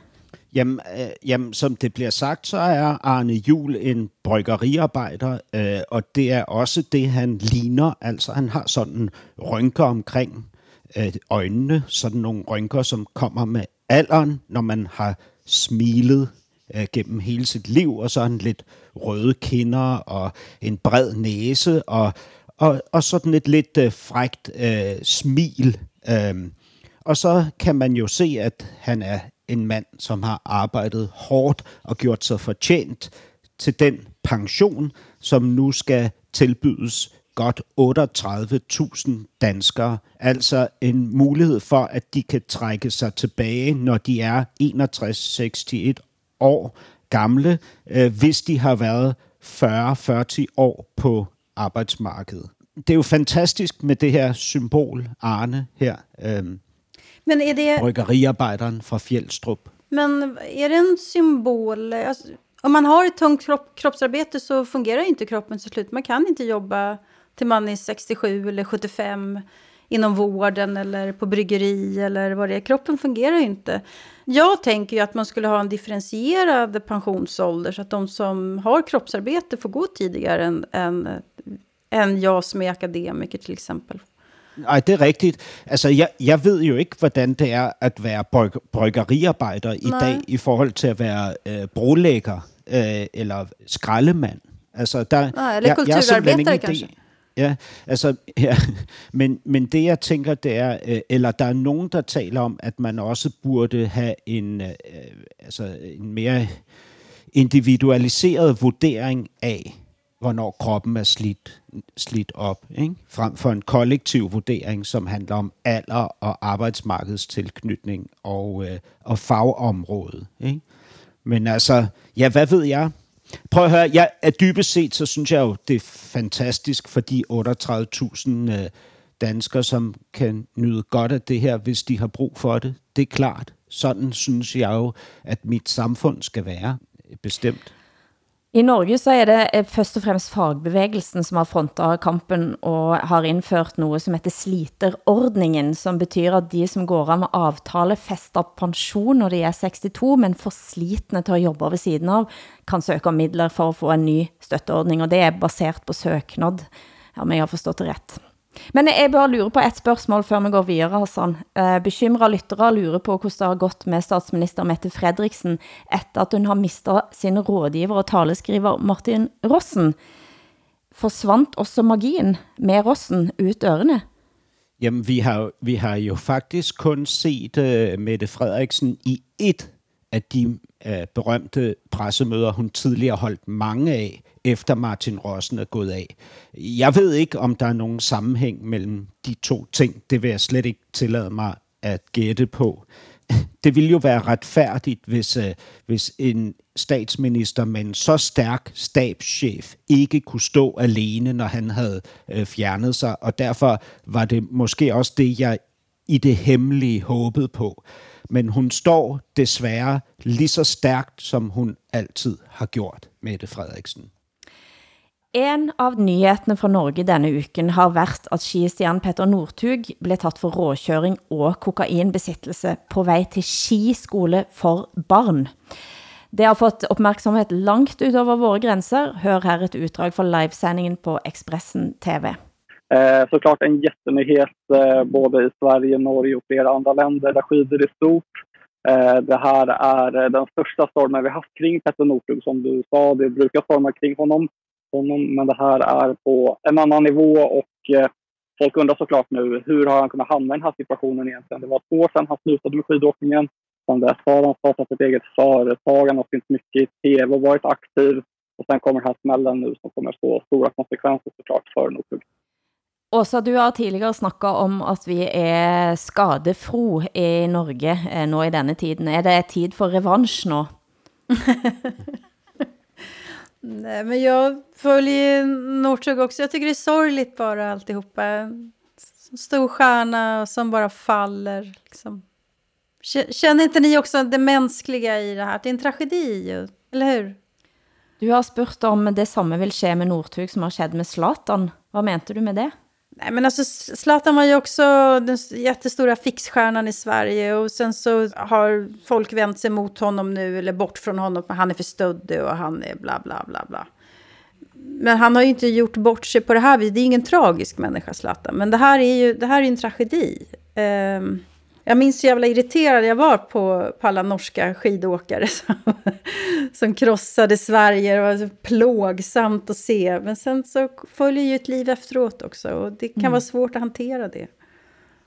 Jamen, 0.56 0.80
øh, 1.00 1.30
jamen, 1.30 1.54
som 1.54 1.76
det 1.76 1.94
bliver 1.94 2.10
sagt, 2.10 2.48
så 2.48 2.58
er 2.58 2.98
Arne 3.08 3.34
Jul 3.34 3.76
en 3.80 4.10
bryggeriarbejder, 4.24 5.40
øh, 5.56 5.80
og 5.92 6.04
det 6.16 6.32
er 6.32 6.44
også 6.44 6.84
det, 6.92 7.10
han 7.10 7.38
ligner. 7.38 7.94
Altså, 8.02 8.32
han 8.32 8.50
har 8.50 8.64
sådan 8.68 9.10
rynker 9.42 9.84
omkring 9.84 10.52
øh, 10.98 11.14
øjnene, 11.30 11.84
sådan 11.88 12.22
nogle 12.22 12.44
rynker, 12.48 12.82
som 12.82 13.08
kommer 13.14 13.46
med 13.46 13.64
alderen, 13.94 14.41
når 14.50 14.62
man 14.62 14.88
har 14.91 15.20
smilet 15.46 16.30
øh, 16.76 16.86
gennem 16.94 17.20
hele 17.20 17.46
sit 17.46 17.70
liv, 17.70 17.98
og 17.98 18.12
så 18.12 18.38
lidt 18.41 18.66
røde 18.96 19.34
kinder 19.34 19.96
og 19.96 20.32
en 20.62 20.78
bred 20.78 21.14
næse, 21.14 21.89
og, 21.89 22.14
og, 22.58 22.82
og 22.91 23.04
sådan 23.04 23.34
et 23.34 23.48
lidt 23.48 23.78
øh, 23.78 23.91
frægt 23.91 24.52
øh, 24.56 24.96
smil. 25.04 25.78
Øh, 26.10 26.36
og 27.02 27.18
så 27.18 27.46
kan 27.60 27.76
man 27.76 27.94
jo 27.94 28.08
se, 28.08 28.38
at 28.39 28.76
han 28.80 29.02
er 29.02 29.20
en 29.48 29.66
mand, 29.68 29.86
som 30.00 30.24
har 30.24 30.41
arbejdet 30.46 31.10
hårdt 31.14 31.64
og 31.84 31.98
gjort 31.98 32.26
sig 32.26 32.39
fortjent 32.39 33.10
til 33.60 33.80
den 33.80 34.08
pension, 34.24 34.91
som 35.20 35.44
nu 35.44 35.72
skal 35.72 36.12
tilbydes 36.34 37.14
godt 37.36 37.62
38.000 37.80 39.12
danskere. 39.42 39.98
Altså 40.20 40.68
en 40.82 41.18
mulighed 41.18 41.60
for, 41.60 41.84
at 41.84 42.14
de 42.14 42.24
kan 42.24 42.42
trække 42.48 42.92
sig 42.92 43.16
tilbage, 43.16 43.74
når 43.74 43.98
de 43.98 44.22
er 44.22 44.46
61-61 46.00 46.38
år 46.40 46.78
gamle, 47.10 47.60
øh, 47.90 48.20
hvis 48.20 48.42
de 48.42 48.60
har 48.60 48.76
været 48.76 49.16
40-40 49.44 50.46
år 50.58 50.94
på 50.96 51.26
arbejdsmarkedet. 51.56 52.50
Det 52.76 52.90
er 52.90 52.96
jo 52.96 53.02
fantastisk 53.02 53.84
med 53.84 53.96
det 53.96 54.12
her 54.12 54.34
symbol, 54.34 55.10
Arne 55.22 55.68
her. 55.76 55.96
Øh, 56.22 56.44
men 57.26 57.42
är 57.42 57.54
det... 57.54 57.80
Bryggeriarbejderen 57.80 58.82
fra 58.82 58.98
Fjällstrup. 58.98 59.70
Men 59.90 60.38
är 60.42 60.68
det 60.68 60.78
en 60.78 60.98
symbol? 60.98 61.94
Alltså, 61.94 62.28
om 62.64 62.72
man 62.72 62.86
har 62.86 63.04
ett 63.04 63.18
tungt 63.18 63.46
kropp, 63.46 63.76
kroppsarbete 63.76 64.40
så 64.40 64.66
fungerar 64.66 65.02
inte 65.02 65.26
kroppen 65.26 65.60
till 65.60 65.72
slut. 65.72 65.92
Man 65.92 66.04
kan 66.04 66.26
inte 66.30 66.44
jobba 66.44 66.98
till 67.36 67.48
man 67.48 67.70
är 67.70 67.76
67 67.76 68.50
eller 68.50 68.64
75 68.64 69.40
inom 69.90 70.16
vården 70.16 70.78
eller 70.78 71.12
på 71.12 71.26
bryggeri 71.26 72.00
eller 72.00 72.32
vad 72.32 72.50
det 72.50 72.56
är. 72.56 72.60
Kroppen 72.60 72.98
fungerar 72.98 73.36
ju 73.36 73.44
inte. 73.44 73.82
Jag 74.26 74.64
tänker 74.64 74.98
ju 74.98 75.04
att 75.04 75.14
man 75.14 75.26
skulle 75.26 75.48
ha 75.48 75.60
en 75.60 75.70
differentierad 75.70 76.86
pensionsålder 76.86 77.72
så 77.72 77.82
att 77.82 77.90
de 77.90 78.08
som 78.08 78.60
har 78.60 78.88
kroppsarbete 78.88 79.58
får 79.58 79.70
gå 79.70 79.88
tidigare 79.88 80.46
än, 80.46 80.66
än, 80.72 81.10
än 81.90 82.22
jag 82.22 82.44
som 82.44 82.62
är 82.62 82.72
akademiker 82.72 83.38
till 83.38 83.54
exempel. 83.54 84.00
Nej, 84.56 84.82
det 84.88 84.94
er 84.94 85.02
rigtigt. 85.02 85.38
Altså, 85.66 85.90
jeg, 85.90 86.08
jeg 86.20 86.46
ved 86.46 86.62
jo 86.62 86.76
ikke, 86.76 86.96
hvordan 87.00 87.34
det 87.34 87.54
er 87.54 87.72
at 87.82 88.04
være 88.04 88.24
bryg, 88.24 88.52
bryggeriarbejder 88.72 89.74
i 89.74 89.90
Nej. 89.90 90.00
dag 90.00 90.22
i 90.28 90.38
forhold 90.38 90.72
til 90.72 90.88
at 90.88 91.00
være 91.00 91.34
øh, 91.46 91.68
brolægger 91.68 92.40
øh, 92.68 93.06
eller 93.14 93.46
skraldemand. 93.66 94.40
Altså, 94.74 95.04
der, 95.04 95.32
Nej, 95.32 95.58
eller 95.58 95.76
kulturarbetare 95.76 96.58
kanske. 96.58 96.90
Ja, 97.38 97.56
altså, 97.88 98.16
ja, 98.38 98.58
men, 99.14 99.40
men 99.46 99.66
det 99.66 99.84
jeg 99.84 100.00
tænker, 100.00 100.34
det 100.34 100.58
er, 100.58 100.80
øh, 100.86 101.00
eller 101.10 101.32
der 101.32 101.46
er 101.46 101.54
nogen, 101.54 101.88
der 101.88 102.02
taler 102.02 102.42
om, 102.42 102.60
at 102.64 102.80
man 102.80 103.00
også 103.00 103.30
burde 103.44 103.88
have 103.88 104.16
en, 104.26 104.62
øh, 104.62 104.70
altså 105.40 105.78
en 105.82 106.14
mere 106.14 106.48
individualiseret 107.34 108.62
vurdering 108.62 109.30
af, 109.42 109.80
hvornår 110.20 110.56
kroppen 110.60 110.98
er 110.98 111.04
slidt, 111.04 111.62
slidt 111.98 112.32
op, 112.36 112.66
ikke? 112.76 112.96
frem 113.08 113.36
for 113.36 113.52
en 113.52 113.62
kollektiv 113.62 114.32
vurdering, 114.32 114.86
som 114.86 115.08
handler 115.08 115.36
om 115.36 115.54
alder 115.66 116.08
og 116.20 116.38
arbejdsmarkedstilknytning 116.48 118.10
og, 118.24 118.66
øh, 118.66 118.80
og 119.02 119.20
fagområde. 119.20 120.26
Ikke? 120.40 120.62
Men 121.24 121.48
altså, 121.48 121.86
ja, 122.18 122.30
hvad 122.30 122.48
ved 122.48 122.64
jeg? 122.64 122.92
Prøv 123.52 123.64
at 123.64 123.70
høre, 123.70 123.90
jeg, 123.94 124.10
at 124.22 124.40
dybest 124.40 124.72
set, 124.72 124.96
så 124.96 125.06
synes 125.06 125.32
jeg 125.32 125.40
jo, 125.40 125.56
det 125.68 125.76
er 125.76 125.80
fantastisk 125.84 126.88
for 126.88 127.00
de 127.00 127.24
38.000 127.32 128.30
øh, 128.30 128.70
danskere, 129.22 129.64
som 129.64 129.96
kan 130.14 130.48
nyde 130.56 130.84
godt 130.84 131.12
af 131.12 131.22
det 131.22 131.42
her, 131.42 131.58
hvis 131.58 131.84
de 131.84 132.00
har 132.00 132.08
brug 132.08 132.34
for 132.38 132.60
det. 132.60 132.76
Det 132.96 133.02
er 133.02 133.06
klart. 133.06 133.54
Sådan 133.70 134.14
synes 134.14 134.56
jeg 134.56 134.72
jo, 134.72 134.94
at 135.24 135.46
mit 135.46 135.70
samfund 135.70 136.22
skal 136.22 136.46
være 136.46 136.78
øh, 137.10 137.16
bestemt. 137.22 137.74
I 138.54 138.62
Norge 138.62 138.99
så 139.01 139.10
er 139.18 139.26
det 139.26 139.38
först 139.51 139.70
først 139.74 139.95
og 139.97 140.04
fremmest 140.04 140.30
fagbevægelsen 140.30 141.24
som 141.26 141.39
har 141.39 141.47
frontet 141.49 142.01
kampen 142.04 142.51
og 142.62 142.99
har 143.10 143.26
indført 143.26 143.80
noget 143.82 144.04
som 144.04 144.14
heter 144.14 144.30
sliterordningen, 144.30 145.72
som 145.74 145.97
betyder 145.97 146.38
at 146.38 146.51
de 146.51 146.68
som 146.70 146.86
går 146.86 147.10
av 147.10 147.24
med 147.24 147.34
avtalefestet 147.34 148.51
pension 148.62 149.18
når 149.18 149.34
de 149.34 149.39
er 149.41 149.58
62, 149.58 150.20
men 150.22 150.38
for 150.38 150.54
slitne 150.54 151.24
til 151.26 151.34
at 151.39 151.41
jobbe 151.47 151.72
ved 151.74 151.82
siden 151.82 152.14
av, 152.14 152.28
kan 152.70 152.86
søge 152.86 153.10
om 153.10 153.18
midler 153.18 153.49
for 153.49 153.74
at 153.74 153.80
få 153.80 153.89
en 153.95 154.06
ny 154.06 154.20
støtteordning, 154.38 155.01
og 155.01 155.10
det 155.10 155.24
er 155.26 155.34
baseret 155.41 155.82
på 155.82 155.97
søknad, 155.97 156.62
om 157.18 157.32
jeg 157.34 157.41
har 157.41 157.49
forstået 157.49 157.82
det 157.82 157.89
ret. 157.89 158.20
Men 158.74 158.88
jeg 158.88 159.12
bare 159.12 159.32
lurer 159.32 159.49
på 159.54 159.62
et 159.64 159.78
spørsmål 159.78 160.24
før 160.24 160.43
vi 160.45 160.51
går 160.54 160.66
videre, 160.68 160.99
Hassan. 160.99 161.36
Eh, 161.58 161.80
bekymrede 161.84 162.32
lyttere 162.36 162.72
lurer 162.76 163.01
på 163.04 163.18
hvordan 163.18 163.38
det 163.39 163.47
har 163.47 163.62
gått 163.62 163.86
med 163.88 164.06
statsminister 164.06 164.64
Mette 164.64 164.89
Fredriksen 164.89 165.60
efter 165.93 166.22
at 166.22 166.34
hun 166.34 166.45
har 166.45 166.60
mistet 166.60 167.01
sin 167.12 167.39
rådgiver 167.39 167.95
og 167.95 168.08
taleskriver 168.08 168.78
Martin 168.78 169.30
Rossen. 169.43 169.93
Forsvant 170.93 171.56
også 171.58 171.82
magien 171.82 172.38
med 172.58 172.86
Rossen 172.86 173.32
ut 173.41 173.64
ørene? 173.64 174.01
Jamen, 174.82 175.08
vi 175.08 175.20
har, 175.20 175.51
vi 175.62 175.76
har 175.76 175.95
jo 175.95 176.16
faktisk 176.16 176.78
kun 176.78 177.06
set 177.06 177.58
uh, 177.58 177.99
Mette 177.99 178.28
Frederiksen 178.28 178.97
i 179.06 179.24
et 179.39 179.70
af 180.12 180.22
de 180.22 180.60
uh, 180.86 180.91
berømte 181.16 181.76
pressemøder, 181.91 182.51
hun 182.51 182.70
tidligere 182.70 183.16
holdt 183.16 183.47
mange 183.47 183.93
af, 183.93 184.22
efter 184.46 184.76
Martin 184.76 185.20
Rossen 185.20 185.60
er 185.60 185.66
gået 185.66 185.91
af. 185.91 186.16
Jeg 186.58 186.96
ved 186.96 187.14
ikke, 187.14 187.39
om 187.39 187.56
der 187.56 187.66
er 187.66 187.74
nogen 187.74 188.00
sammenhæng 188.00 188.66
mellem 188.66 189.08
de 189.26 189.34
to 189.34 189.66
ting. 189.72 190.04
Det 190.10 190.22
vil 190.24 190.30
jeg 190.30 190.41
slet 190.41 190.66
ikke 190.66 190.80
tillade 190.94 191.30
mig 191.30 191.56
at 191.82 192.12
gætte 192.12 192.48
på. 192.48 192.86
Det 193.64 193.76
ville 193.76 193.89
jo 193.89 193.98
være 193.98 194.22
retfærdigt, 194.22 195.00
hvis, 195.08 195.38
øh, 195.38 195.54
hvis 195.86 196.12
en 196.18 196.54
statsminister 196.76 197.66
med 197.66 197.82
en 197.82 197.94
så 197.94 198.18
stærk 198.18 198.72
stabschef 198.74 199.76
ikke 199.89 200.22
kunne 200.22 200.41
stå 200.41 200.78
alene, 200.78 201.34
når 201.34 201.46
han 201.46 201.70
havde 201.70 202.02
uh, 202.36 202.46
fjernet 202.46 202.96
sig, 202.96 203.24
og 203.24 203.39
derfor 203.39 203.82
var 204.06 204.26
det 204.26 204.52
måske 204.52 204.96
også 204.96 205.14
det, 205.18 205.39
jeg 205.39 205.58
i 206.08 206.18
det 206.18 206.36
hemmelige 206.36 207.02
håbede 207.02 207.48
på. 207.48 207.84
Men 208.30 208.50
hun 208.50 208.72
står 208.72 209.20
desværre 209.38 210.00
lige 210.24 210.48
så 210.48 210.64
stærkt, 210.64 211.22
som 211.22 211.50
hun 211.50 211.78
altid 211.94 212.38
har 212.48 212.66
gjort, 212.66 213.10
Mette 213.22 213.48
Frederiksen. 213.48 214.04
En 215.36 215.72
av 215.82 215.96
nyhetene 215.98 216.54
fra 216.54 216.70
Norge 216.70 217.02
denne 217.10 217.32
uken 217.34 217.72
har 217.74 217.96
varit 217.96 218.28
at 218.36 218.44
skistjern 218.46 219.00
Petter 219.02 219.26
Northug 219.26 219.88
blev 219.98 220.20
tagen 220.22 220.38
for 220.38 220.54
råkörning 220.54 221.16
og 221.34 221.56
kokainbesittelse 221.66 222.76
på 222.94 223.04
väg 223.08 223.32
til 223.34 223.46
skiskole 223.48 224.44
for 224.54 224.92
barn. 225.10 225.48
Det 226.30 226.46
har 226.46 226.54
fått 226.56 226.86
uppmärksamhet 226.86 227.52
langt 227.52 228.02
utöver 228.02 228.36
våra 228.36 228.60
gränser. 228.60 229.14
Hör 229.14 229.42
här 229.42 229.64
ett 229.64 229.76
utdrag 229.76 230.14
från 230.14 230.32
livesändningen 230.32 230.98
på 230.98 231.20
Expressen 231.24 231.94
TV. 231.94 232.36
Eh, 232.94 233.30
såklart 233.30 233.62
en 233.64 233.82
jättenyhet 233.82 234.58
eh, 234.74 235.04
både 235.04 235.46
i 235.46 235.50
Sverige, 235.60 235.98
Norge 235.98 236.36
och 236.36 236.44
flera 236.48 236.70
andra 236.70 236.94
länder 236.94 237.34
där 237.34 237.42
skidor 237.42 237.84
är 237.84 237.92
stort. 237.96 238.34
Eh, 238.90 239.22
det 239.22 239.38
här 239.38 239.68
är 239.68 240.24
eh, 240.24 240.30
den 240.30 240.46
största 240.52 240.88
stormen 240.88 241.24
vi 241.24 241.30
haft 241.30 241.54
kring 241.54 241.82
Petter 241.82 242.06
Northug 242.06 242.44
som 242.44 242.64
du 242.64 242.84
sa. 242.90 243.16
Det 243.16 243.30
brukar 243.30 243.62
storma 243.62 243.92
kring 243.92 244.16
honom, 244.16 244.48
honom 244.98 245.36
men 245.36 245.48
det 245.48 245.56
här 245.58 245.80
är 245.80 246.14
på 246.14 246.58
en 246.70 246.80
annan 246.80 247.04
nivå 247.04 247.34
och 247.39 247.96
eh, 247.96 248.08
folk 248.58 248.78
undrar 248.78 248.96
såklart 248.96 249.28
nu 249.30 249.64
hur 249.66 249.86
har 249.86 250.00
han 250.00 250.10
kunnat 250.10 250.30
hamna 250.30 250.56
i 250.56 250.58
den 250.58 250.64
här 250.64 250.74
situationen 250.78 251.28
egentligen. 251.28 251.62
Det 251.62 251.68
var 251.68 251.82
två 251.89 251.96
år 251.96 252.12
sedan 252.14 252.28
han 252.30 252.38
slutade 252.44 252.76
med 252.76 252.86
skidåkningen. 252.86 253.50
Sedan 253.86 254.00
dess 254.00 254.18
har 254.26 254.44
han 254.44 254.56
startat 254.56 254.91
ett 254.91 255.02
eget 255.02 255.24
företag, 255.36 256.08
han 256.08 256.18
har 256.18 256.28
synts 256.32 256.50
mycket 256.50 256.82
i 256.82 256.88
tv 257.02 257.36
och 257.36 257.41
varit 257.41 257.66
aktiv. 257.66 258.22
Och 258.58 258.66
sen 258.66 258.80
kommer 258.80 259.00
den 259.02 259.08
här 259.08 259.16
smällen 259.22 259.60
nu 259.60 259.76
som 259.82 259.89
kommer 259.89 260.16
få 260.22 260.44
stora 260.46 260.70
konsekvenser 260.70 261.32
såklart 261.38 261.64
för 261.74 261.89
Northug. 261.89 262.22
Åsa, 263.16 263.41
du 263.41 263.56
har 263.56 263.72
tidligere 263.72 264.14
snakket 264.14 264.50
om 264.50 264.82
at 264.82 265.08
vi 265.08 265.20
er 265.34 265.96
skadefro 265.96 267.02
i 267.14 267.48
Norge 267.48 267.98
eh, 268.12 268.28
nå 268.30 268.44
i 268.44 268.50
denne 268.50 268.76
tiden. 268.76 269.08
Er 269.08 269.22
det 269.22 269.50
tid 269.54 269.74
for 269.74 269.94
revansch 269.94 270.46
nå? 270.50 270.66
Nej, 273.66 274.03
men 274.03 274.22
jag 274.22 274.64
följer 274.76 275.45
Northug 275.82 276.20
också. 276.20 276.41
Jag 276.41 276.51
tycker 276.51 276.66
det 276.66 276.72
är 276.72 276.76
sorgligt 276.76 277.38
bara 277.38 277.72
alltihopa. 277.72 278.24
En 278.24 278.72
Stor 279.38 279.68
stjärna 279.68 280.45
som 280.45 280.72
bara 280.72 280.89
faller. 280.89 281.74
Liksom. 281.84 282.22
Känner 283.30 283.64
inte 283.64 283.80
ni 283.80 283.97
också 283.97 284.24
det 284.24 284.38
mänskliga 284.38 285.22
i 285.22 285.36
det 285.36 285.43
här? 285.43 285.59
Det 285.64 285.70
är 285.70 285.74
en 285.74 285.80
tragedi 285.80 286.51
eller 286.91 287.05
hur? 287.11 287.36
Du 288.20 288.32
har 288.32 288.43
spurt 288.43 288.84
om 288.84 289.16
det 289.16 289.26
samme 289.26 289.57
vil 289.57 289.72
ske 289.72 289.95
med 289.95 290.07
Northug 290.07 290.49
som 290.49 290.64
har 290.64 290.70
skett 290.70 290.93
med 290.93 291.07
Zlatan. 291.07 291.72
Vad 291.91 292.03
mente 292.03 292.34
du 292.34 292.41
med 292.41 292.55
det? 292.55 292.72
Nej, 293.16 293.32
men 293.32 293.45
alltså 293.45 293.64
Zlatan 293.95 294.36
var 294.36 294.43
ju 294.43 294.55
också 294.55 294.84
den 295.20 295.38
jättestora 295.51 296.16
fixstjärnan 296.16 296.88
i 296.88 296.93
Sverige 296.93 297.55
och 297.55 297.72
sen 297.72 297.93
så 297.93 298.28
har 298.28 298.88
folk 299.05 299.34
vänt 299.34 299.59
sig 299.59 299.70
mot 299.70 299.99
honom 299.99 300.34
nu 300.34 300.59
eller 300.59 300.74
bort 300.74 300.97
från 300.97 301.20
honom. 301.20 301.43
Han 301.47 301.70
är 301.70 301.76
för 301.76 301.84
stöddig 301.84 302.43
och 302.43 302.55
han 302.55 302.84
är 302.84 302.95
bla 302.95 303.22
bla 303.24 303.43
bla 303.47 303.66
bla. 303.70 303.88
Men 304.74 305.18
han 305.18 305.36
har 305.36 305.43
ju 305.43 305.49
inte 305.49 305.68
gjort 305.68 305.97
bort 305.97 306.26
sig 306.26 306.41
på 306.41 306.53
det 306.53 306.59
här 306.59 306.78
viset. 306.78 306.93
Det 306.93 306.99
är 306.99 307.05
ingen 307.05 307.24
tragisk 307.24 307.78
människa, 307.78 308.14
Zlatan. 308.14 308.55
Men 308.55 308.72
det 308.72 308.78
här 308.78 308.99
är 308.99 309.16
ju 309.16 309.34
det 309.34 309.45
här 309.45 309.61
är 309.61 309.68
en 309.68 309.78
tragedi. 309.78 310.45
Um, 310.76 311.43
jag 311.84 311.98
minns 311.98 312.24
hur 312.24 312.30
jävla 312.30 312.48
irriterad 312.48 313.06
jag 313.06 313.16
var 313.16 313.38
på, 313.38 313.92
på 314.02 314.08
alla 314.08 314.24
norska 314.24 314.74
skidåkare 314.74 315.48
som, 315.48 315.76
som 316.74 316.94
krossade 316.94 317.58
Sverige. 317.58 318.16
Det 318.16 318.22
var 318.22 318.38
så 318.38 318.50
plågsamt 318.62 319.70
att 319.70 319.78
se. 319.78 320.20
Men 320.20 320.36
sen 320.36 320.64
så 320.64 320.90
följer 321.14 321.44
ju 321.44 321.56
ett 321.56 321.68
liv 321.68 321.90
efteråt 321.90 322.42
också. 322.42 322.70
Och 322.70 322.92
det 322.92 323.08
kan 323.08 323.22
Mm. 323.24 323.32
vara 323.32 323.42
svårt 323.42 323.76
att 323.76 323.82
hantera 323.82 324.28
det. 324.28 324.48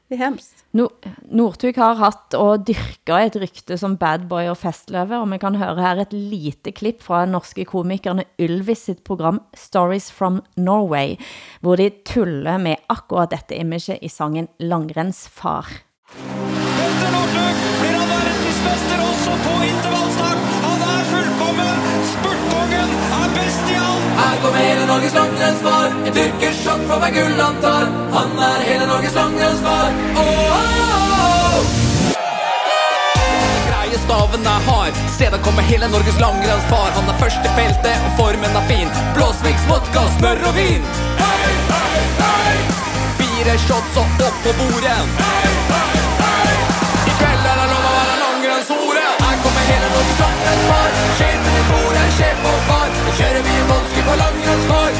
Det 0.09 0.15
är 0.15 0.19
hemskt. 0.19 0.65
No 0.71 0.89
Northug 1.31 1.77
har 1.77 1.95
hatt 1.99 2.35
og 2.39 2.63
dyrket 2.69 3.11
et 3.27 3.37
rykte 3.43 3.79
som 3.79 3.97
bad 3.99 4.29
boy 4.31 4.47
og 4.53 4.59
festløve, 4.61 5.19
og 5.19 5.27
vi 5.33 5.39
kan 5.43 5.59
høre 5.59 5.83
her 5.83 5.99
et 6.05 6.13
lite 6.15 6.71
klipp 6.73 7.03
fra 7.03 7.25
norske 7.27 7.65
komikerne 7.67 8.23
Ylvis 8.39 8.85
sitt 8.87 9.03
program 9.05 9.41
Stories 9.59 10.07
from 10.11 10.43
Norway, 10.55 11.17
hvor 11.61 11.77
de 11.83 11.91
tuller 12.07 12.59
med 12.63 12.77
akkurat 12.87 13.35
dette 13.35 13.59
imaget 13.59 13.99
i 13.99 14.09
sangen 14.09 14.47
Langrennsfar. 14.63 15.67
Alt! 24.57 24.65
Her 24.65 24.65
kommer 24.65 24.65
hele 24.65 24.87
Norges 24.87 25.15
langrennsfar. 25.15 25.91
En 26.07 26.13
tyrkersjokk 26.13 26.83
for 26.89 26.99
hver 27.01 27.11
gull 27.11 27.41
han 27.41 27.57
tar. 27.63 27.87
Han 28.13 28.39
er 28.39 28.61
hele 28.65 28.87
Norges 28.87 29.15
langrennsfar. 29.15 29.91
Oh, 30.17 30.23
oh, 30.23 30.63
oh. 31.21 31.65
Greie 33.69 33.99
staven 33.99 34.47
er 34.47 34.61
hard. 34.71 34.95
Se, 35.19 35.31
da 35.31 35.39
kommer 35.39 35.63
hele 35.63 35.89
Norges 35.89 36.21
langrennsfar. 36.21 36.91
Han 36.97 37.09
er 37.09 37.19
først 37.21 37.45
i 37.45 37.55
feltet, 37.59 37.97
og 38.07 38.17
formen 38.21 38.57
er 38.57 38.69
fin. 38.71 38.93
Blåsviks 39.17 39.69
vodka, 39.69 40.07
smør 40.19 40.43
og 40.49 40.55
vin. 40.57 40.83
Hei, 41.21 41.53
hei, 41.73 42.03
hei. 42.23 42.57
Fire 43.21 43.59
shots 43.67 44.01
og 44.01 44.27
opp 44.29 44.43
på 44.45 44.57
bordet. 44.61 45.01
Hei, 45.23 45.55
hei, 45.73 46.05
hei. 46.23 46.55
I 47.07 47.19
kveld 47.21 47.51
er 47.53 47.57
det 47.63 47.73
lov 47.73 47.83
å 47.83 47.97
være 47.99 48.21
langrennshore. 48.25 48.96
Her 49.97 50.17
kommer 50.19 50.47
hele 50.47 50.61
Norges 50.67 50.77
langrennsfar. 50.77 50.91
Sjefen 52.17 52.49
i 52.49 52.65
far. 52.69 52.89
Nå 53.07 53.13
kjører 53.17 53.45
vi 53.47 53.55
en 53.61 53.69
voldske 53.71 54.03
på 54.07 54.17
langrennsfar. 54.21 54.97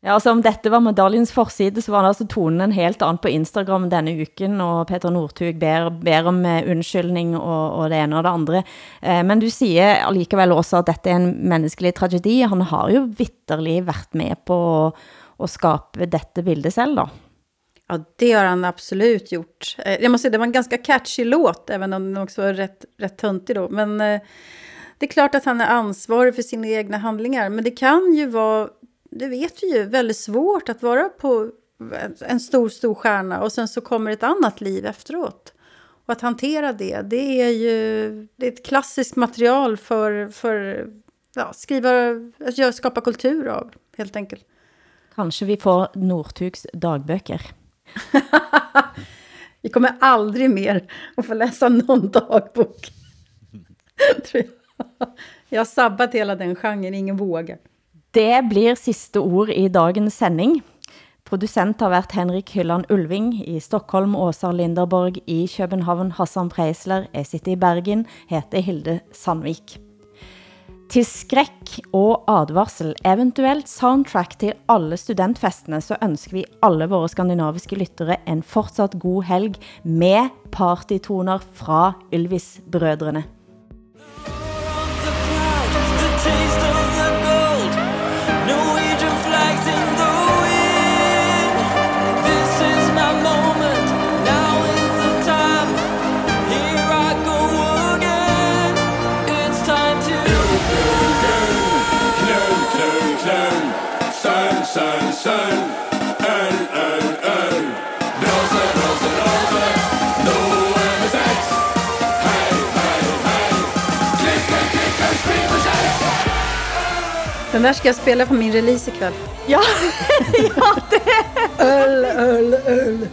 Ja, 0.00 0.14
altså 0.14 0.32
om 0.32 0.40
dette 0.40 0.70
var 0.72 0.80
medaljens 0.80 1.28
forside, 1.36 1.82
så 1.84 1.92
var 1.92 2.02
det 2.02 2.14
altså 2.14 2.24
tonen 2.32 2.64
en 2.64 2.72
helt 2.72 3.02
annen 3.04 3.20
på 3.20 3.28
Instagram 3.28 3.90
denne 3.92 4.14
uken, 4.16 4.56
og 4.64 4.88
Peter 4.88 5.12
Northug 5.12 5.58
ber, 5.60 5.90
ber 6.00 6.30
om 6.30 6.40
eh, 6.48 6.64
unnskyldning 6.72 7.34
og, 7.36 7.64
og 7.76 7.90
det 7.92 7.98
ene 8.00 8.16
og 8.16 8.24
det 8.24 8.32
andre. 8.32 8.62
Eh, 9.04 9.20
men 9.28 9.42
du 9.44 9.50
sier 9.52 10.00
allikevel 10.06 10.56
også 10.56 10.80
at 10.80 10.88
dette 10.88 11.12
er 11.12 11.20
en 11.20 11.34
menneskelig 11.52 11.92
tragedi. 12.00 12.38
Han 12.48 12.64
har 12.72 12.88
jo 12.94 13.04
vitterlig 13.18 13.82
vært 13.90 14.16
med 14.16 14.40
på 14.48 14.56
å, 14.56 14.86
å 15.36 15.50
skape 15.52 16.08
dette 16.08 16.46
bildet 16.48 16.72
selv, 16.80 17.02
da. 17.02 17.29
Ja, 17.90 18.04
det 18.16 18.32
har 18.32 18.44
han 18.44 18.64
absolut 18.64 19.32
gjort. 19.32 19.76
Eh, 19.78 20.02
jag 20.02 20.10
måste 20.10 20.22
säga, 20.22 20.30
det 20.30 20.38
var 20.38 20.46
en 20.46 20.52
ganska 20.52 20.78
catchy 20.78 21.24
låt, 21.24 21.70
även 21.70 21.92
om 21.92 22.14
den 22.14 22.22
också 22.22 22.42
var 22.42 22.52
rätt, 22.52 22.84
rätt 22.98 23.18
töntig 23.18 23.56
då. 23.56 23.68
Men 23.68 24.00
eh, 24.00 24.20
det 24.98 25.06
är 25.06 25.10
klart 25.10 25.34
att 25.34 25.44
han 25.44 25.60
är 25.60 25.66
ansvarig 25.66 26.34
för 26.34 26.42
sina 26.42 26.68
egna 26.68 26.98
handlingar. 26.98 27.48
Men 27.48 27.64
det 27.64 27.70
kan 27.70 28.14
ju 28.14 28.26
vara, 28.26 28.68
det 29.10 29.26
vet 29.26 29.62
vi 29.62 29.76
ju, 29.76 29.84
väldigt 29.84 30.16
svårt 30.16 30.68
att 30.68 30.82
vara 30.82 31.08
på 31.08 31.50
en 32.20 32.40
stor, 32.40 32.68
stor 32.68 32.94
stjärna 32.94 33.42
och 33.42 33.52
sen 33.52 33.68
så 33.68 33.80
kommer 33.80 34.10
ett 34.10 34.22
annat 34.22 34.60
liv 34.60 34.86
efteråt. 34.86 35.52
Och 36.06 36.12
att 36.12 36.20
hantera 36.20 36.72
det, 36.72 37.02
det 37.02 37.42
är 37.42 37.50
ju 37.50 38.08
det 38.36 38.46
är 38.46 38.52
ett 38.52 38.66
klassiskt 38.66 39.16
material 39.16 39.76
för, 39.76 40.28
för 40.28 40.86
ja, 41.34 41.52
skriva, 41.52 41.90
att 42.68 42.74
skapa 42.74 43.00
kultur 43.00 43.46
av, 43.46 43.70
helt 43.96 44.16
enkelt. 44.16 44.44
Kanske 45.14 45.44
vi 45.44 45.56
får 45.56 45.88
Northugs 45.94 46.66
dagböcker. 46.72 47.59
Vi 49.62 49.68
kommer 49.68 49.96
aldrig 50.00 50.50
mer 50.50 50.86
att 51.16 51.26
få 51.26 51.34
läsa 51.34 51.68
någon 51.68 52.10
dagbok. 52.10 52.92
Tror 54.30 54.44
jag. 54.76 55.08
jag 55.48 55.60
har 55.60 55.64
sabbat 55.64 56.14
hela 56.14 56.36
den 56.36 56.56
genren, 56.56 56.94
ingen 56.94 57.16
vågar. 57.16 57.58
Det 58.10 58.44
blir 58.44 58.74
sista 58.74 59.20
ord 59.20 59.50
i 59.50 59.68
dagens 59.68 60.16
sändning. 60.16 60.62
Producent 61.24 61.80
har 61.80 61.90
varit 61.90 62.12
Henrik 62.12 62.50
Hylland 62.50 62.86
Ulving 62.88 63.44
i 63.46 63.60
Stockholm, 63.60 64.16
Åsa 64.16 64.52
Linderborg 64.52 65.20
i 65.26 65.48
Köpenhamn, 65.48 66.10
Hassan 66.10 66.50
Preisler, 66.50 67.08
jag 67.12 67.26
sitter 67.26 67.52
i 67.52 67.56
Bergen, 67.56 68.04
heter 68.28 68.58
Hilde 68.60 69.00
Sandvik. 69.12 69.89
Til 70.90 71.04
skrekk 71.06 71.76
og 71.94 72.24
advarsel, 72.26 72.96
eventuelt 73.06 73.68
soundtrack 73.70 74.32
til 74.40 74.56
alle 74.66 74.96
studentfestene, 74.98 75.78
så 75.78 75.94
ønsker 76.02 76.40
vi 76.40 76.42
alle 76.66 76.88
våre 76.90 77.06
skandinaviske 77.12 77.78
lyttere 77.78 78.16
en 78.26 78.42
fortsatt 78.42 78.96
god 78.98 79.28
helg 79.28 79.60
med 79.86 80.34
partytoner 80.50 81.46
fra 81.54 81.92
Ylvis-brødrene. 82.10 83.22
Den 117.60 117.64
där 117.64 117.72
ska 117.72 117.88
jag 117.88 117.96
spela 117.96 118.26
på 118.26 118.34
min 118.34 118.52
release 118.52 118.90
ikväll. 118.90 119.12
Ja, 119.46 119.60
ja 120.56 120.76
det! 120.90 121.62
Öl, 121.64 122.04
öl, 122.04 122.54
öl. 122.54 123.08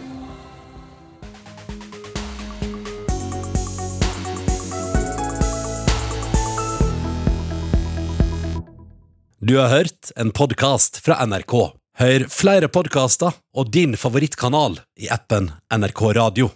Du 9.38 9.56
har 9.56 9.68
hørt 9.68 10.10
en 10.16 10.30
podcast 10.30 10.96
fra 10.96 11.26
NRK. 11.26 11.52
Hør 11.98 12.24
flere 12.28 12.68
podcaster 12.68 13.32
og 13.56 13.68
din 13.72 13.96
favorittkanal 13.96 14.80
i 15.00 15.10
appen 15.12 15.50
NRK 15.76 16.02
Radio. 16.02 16.50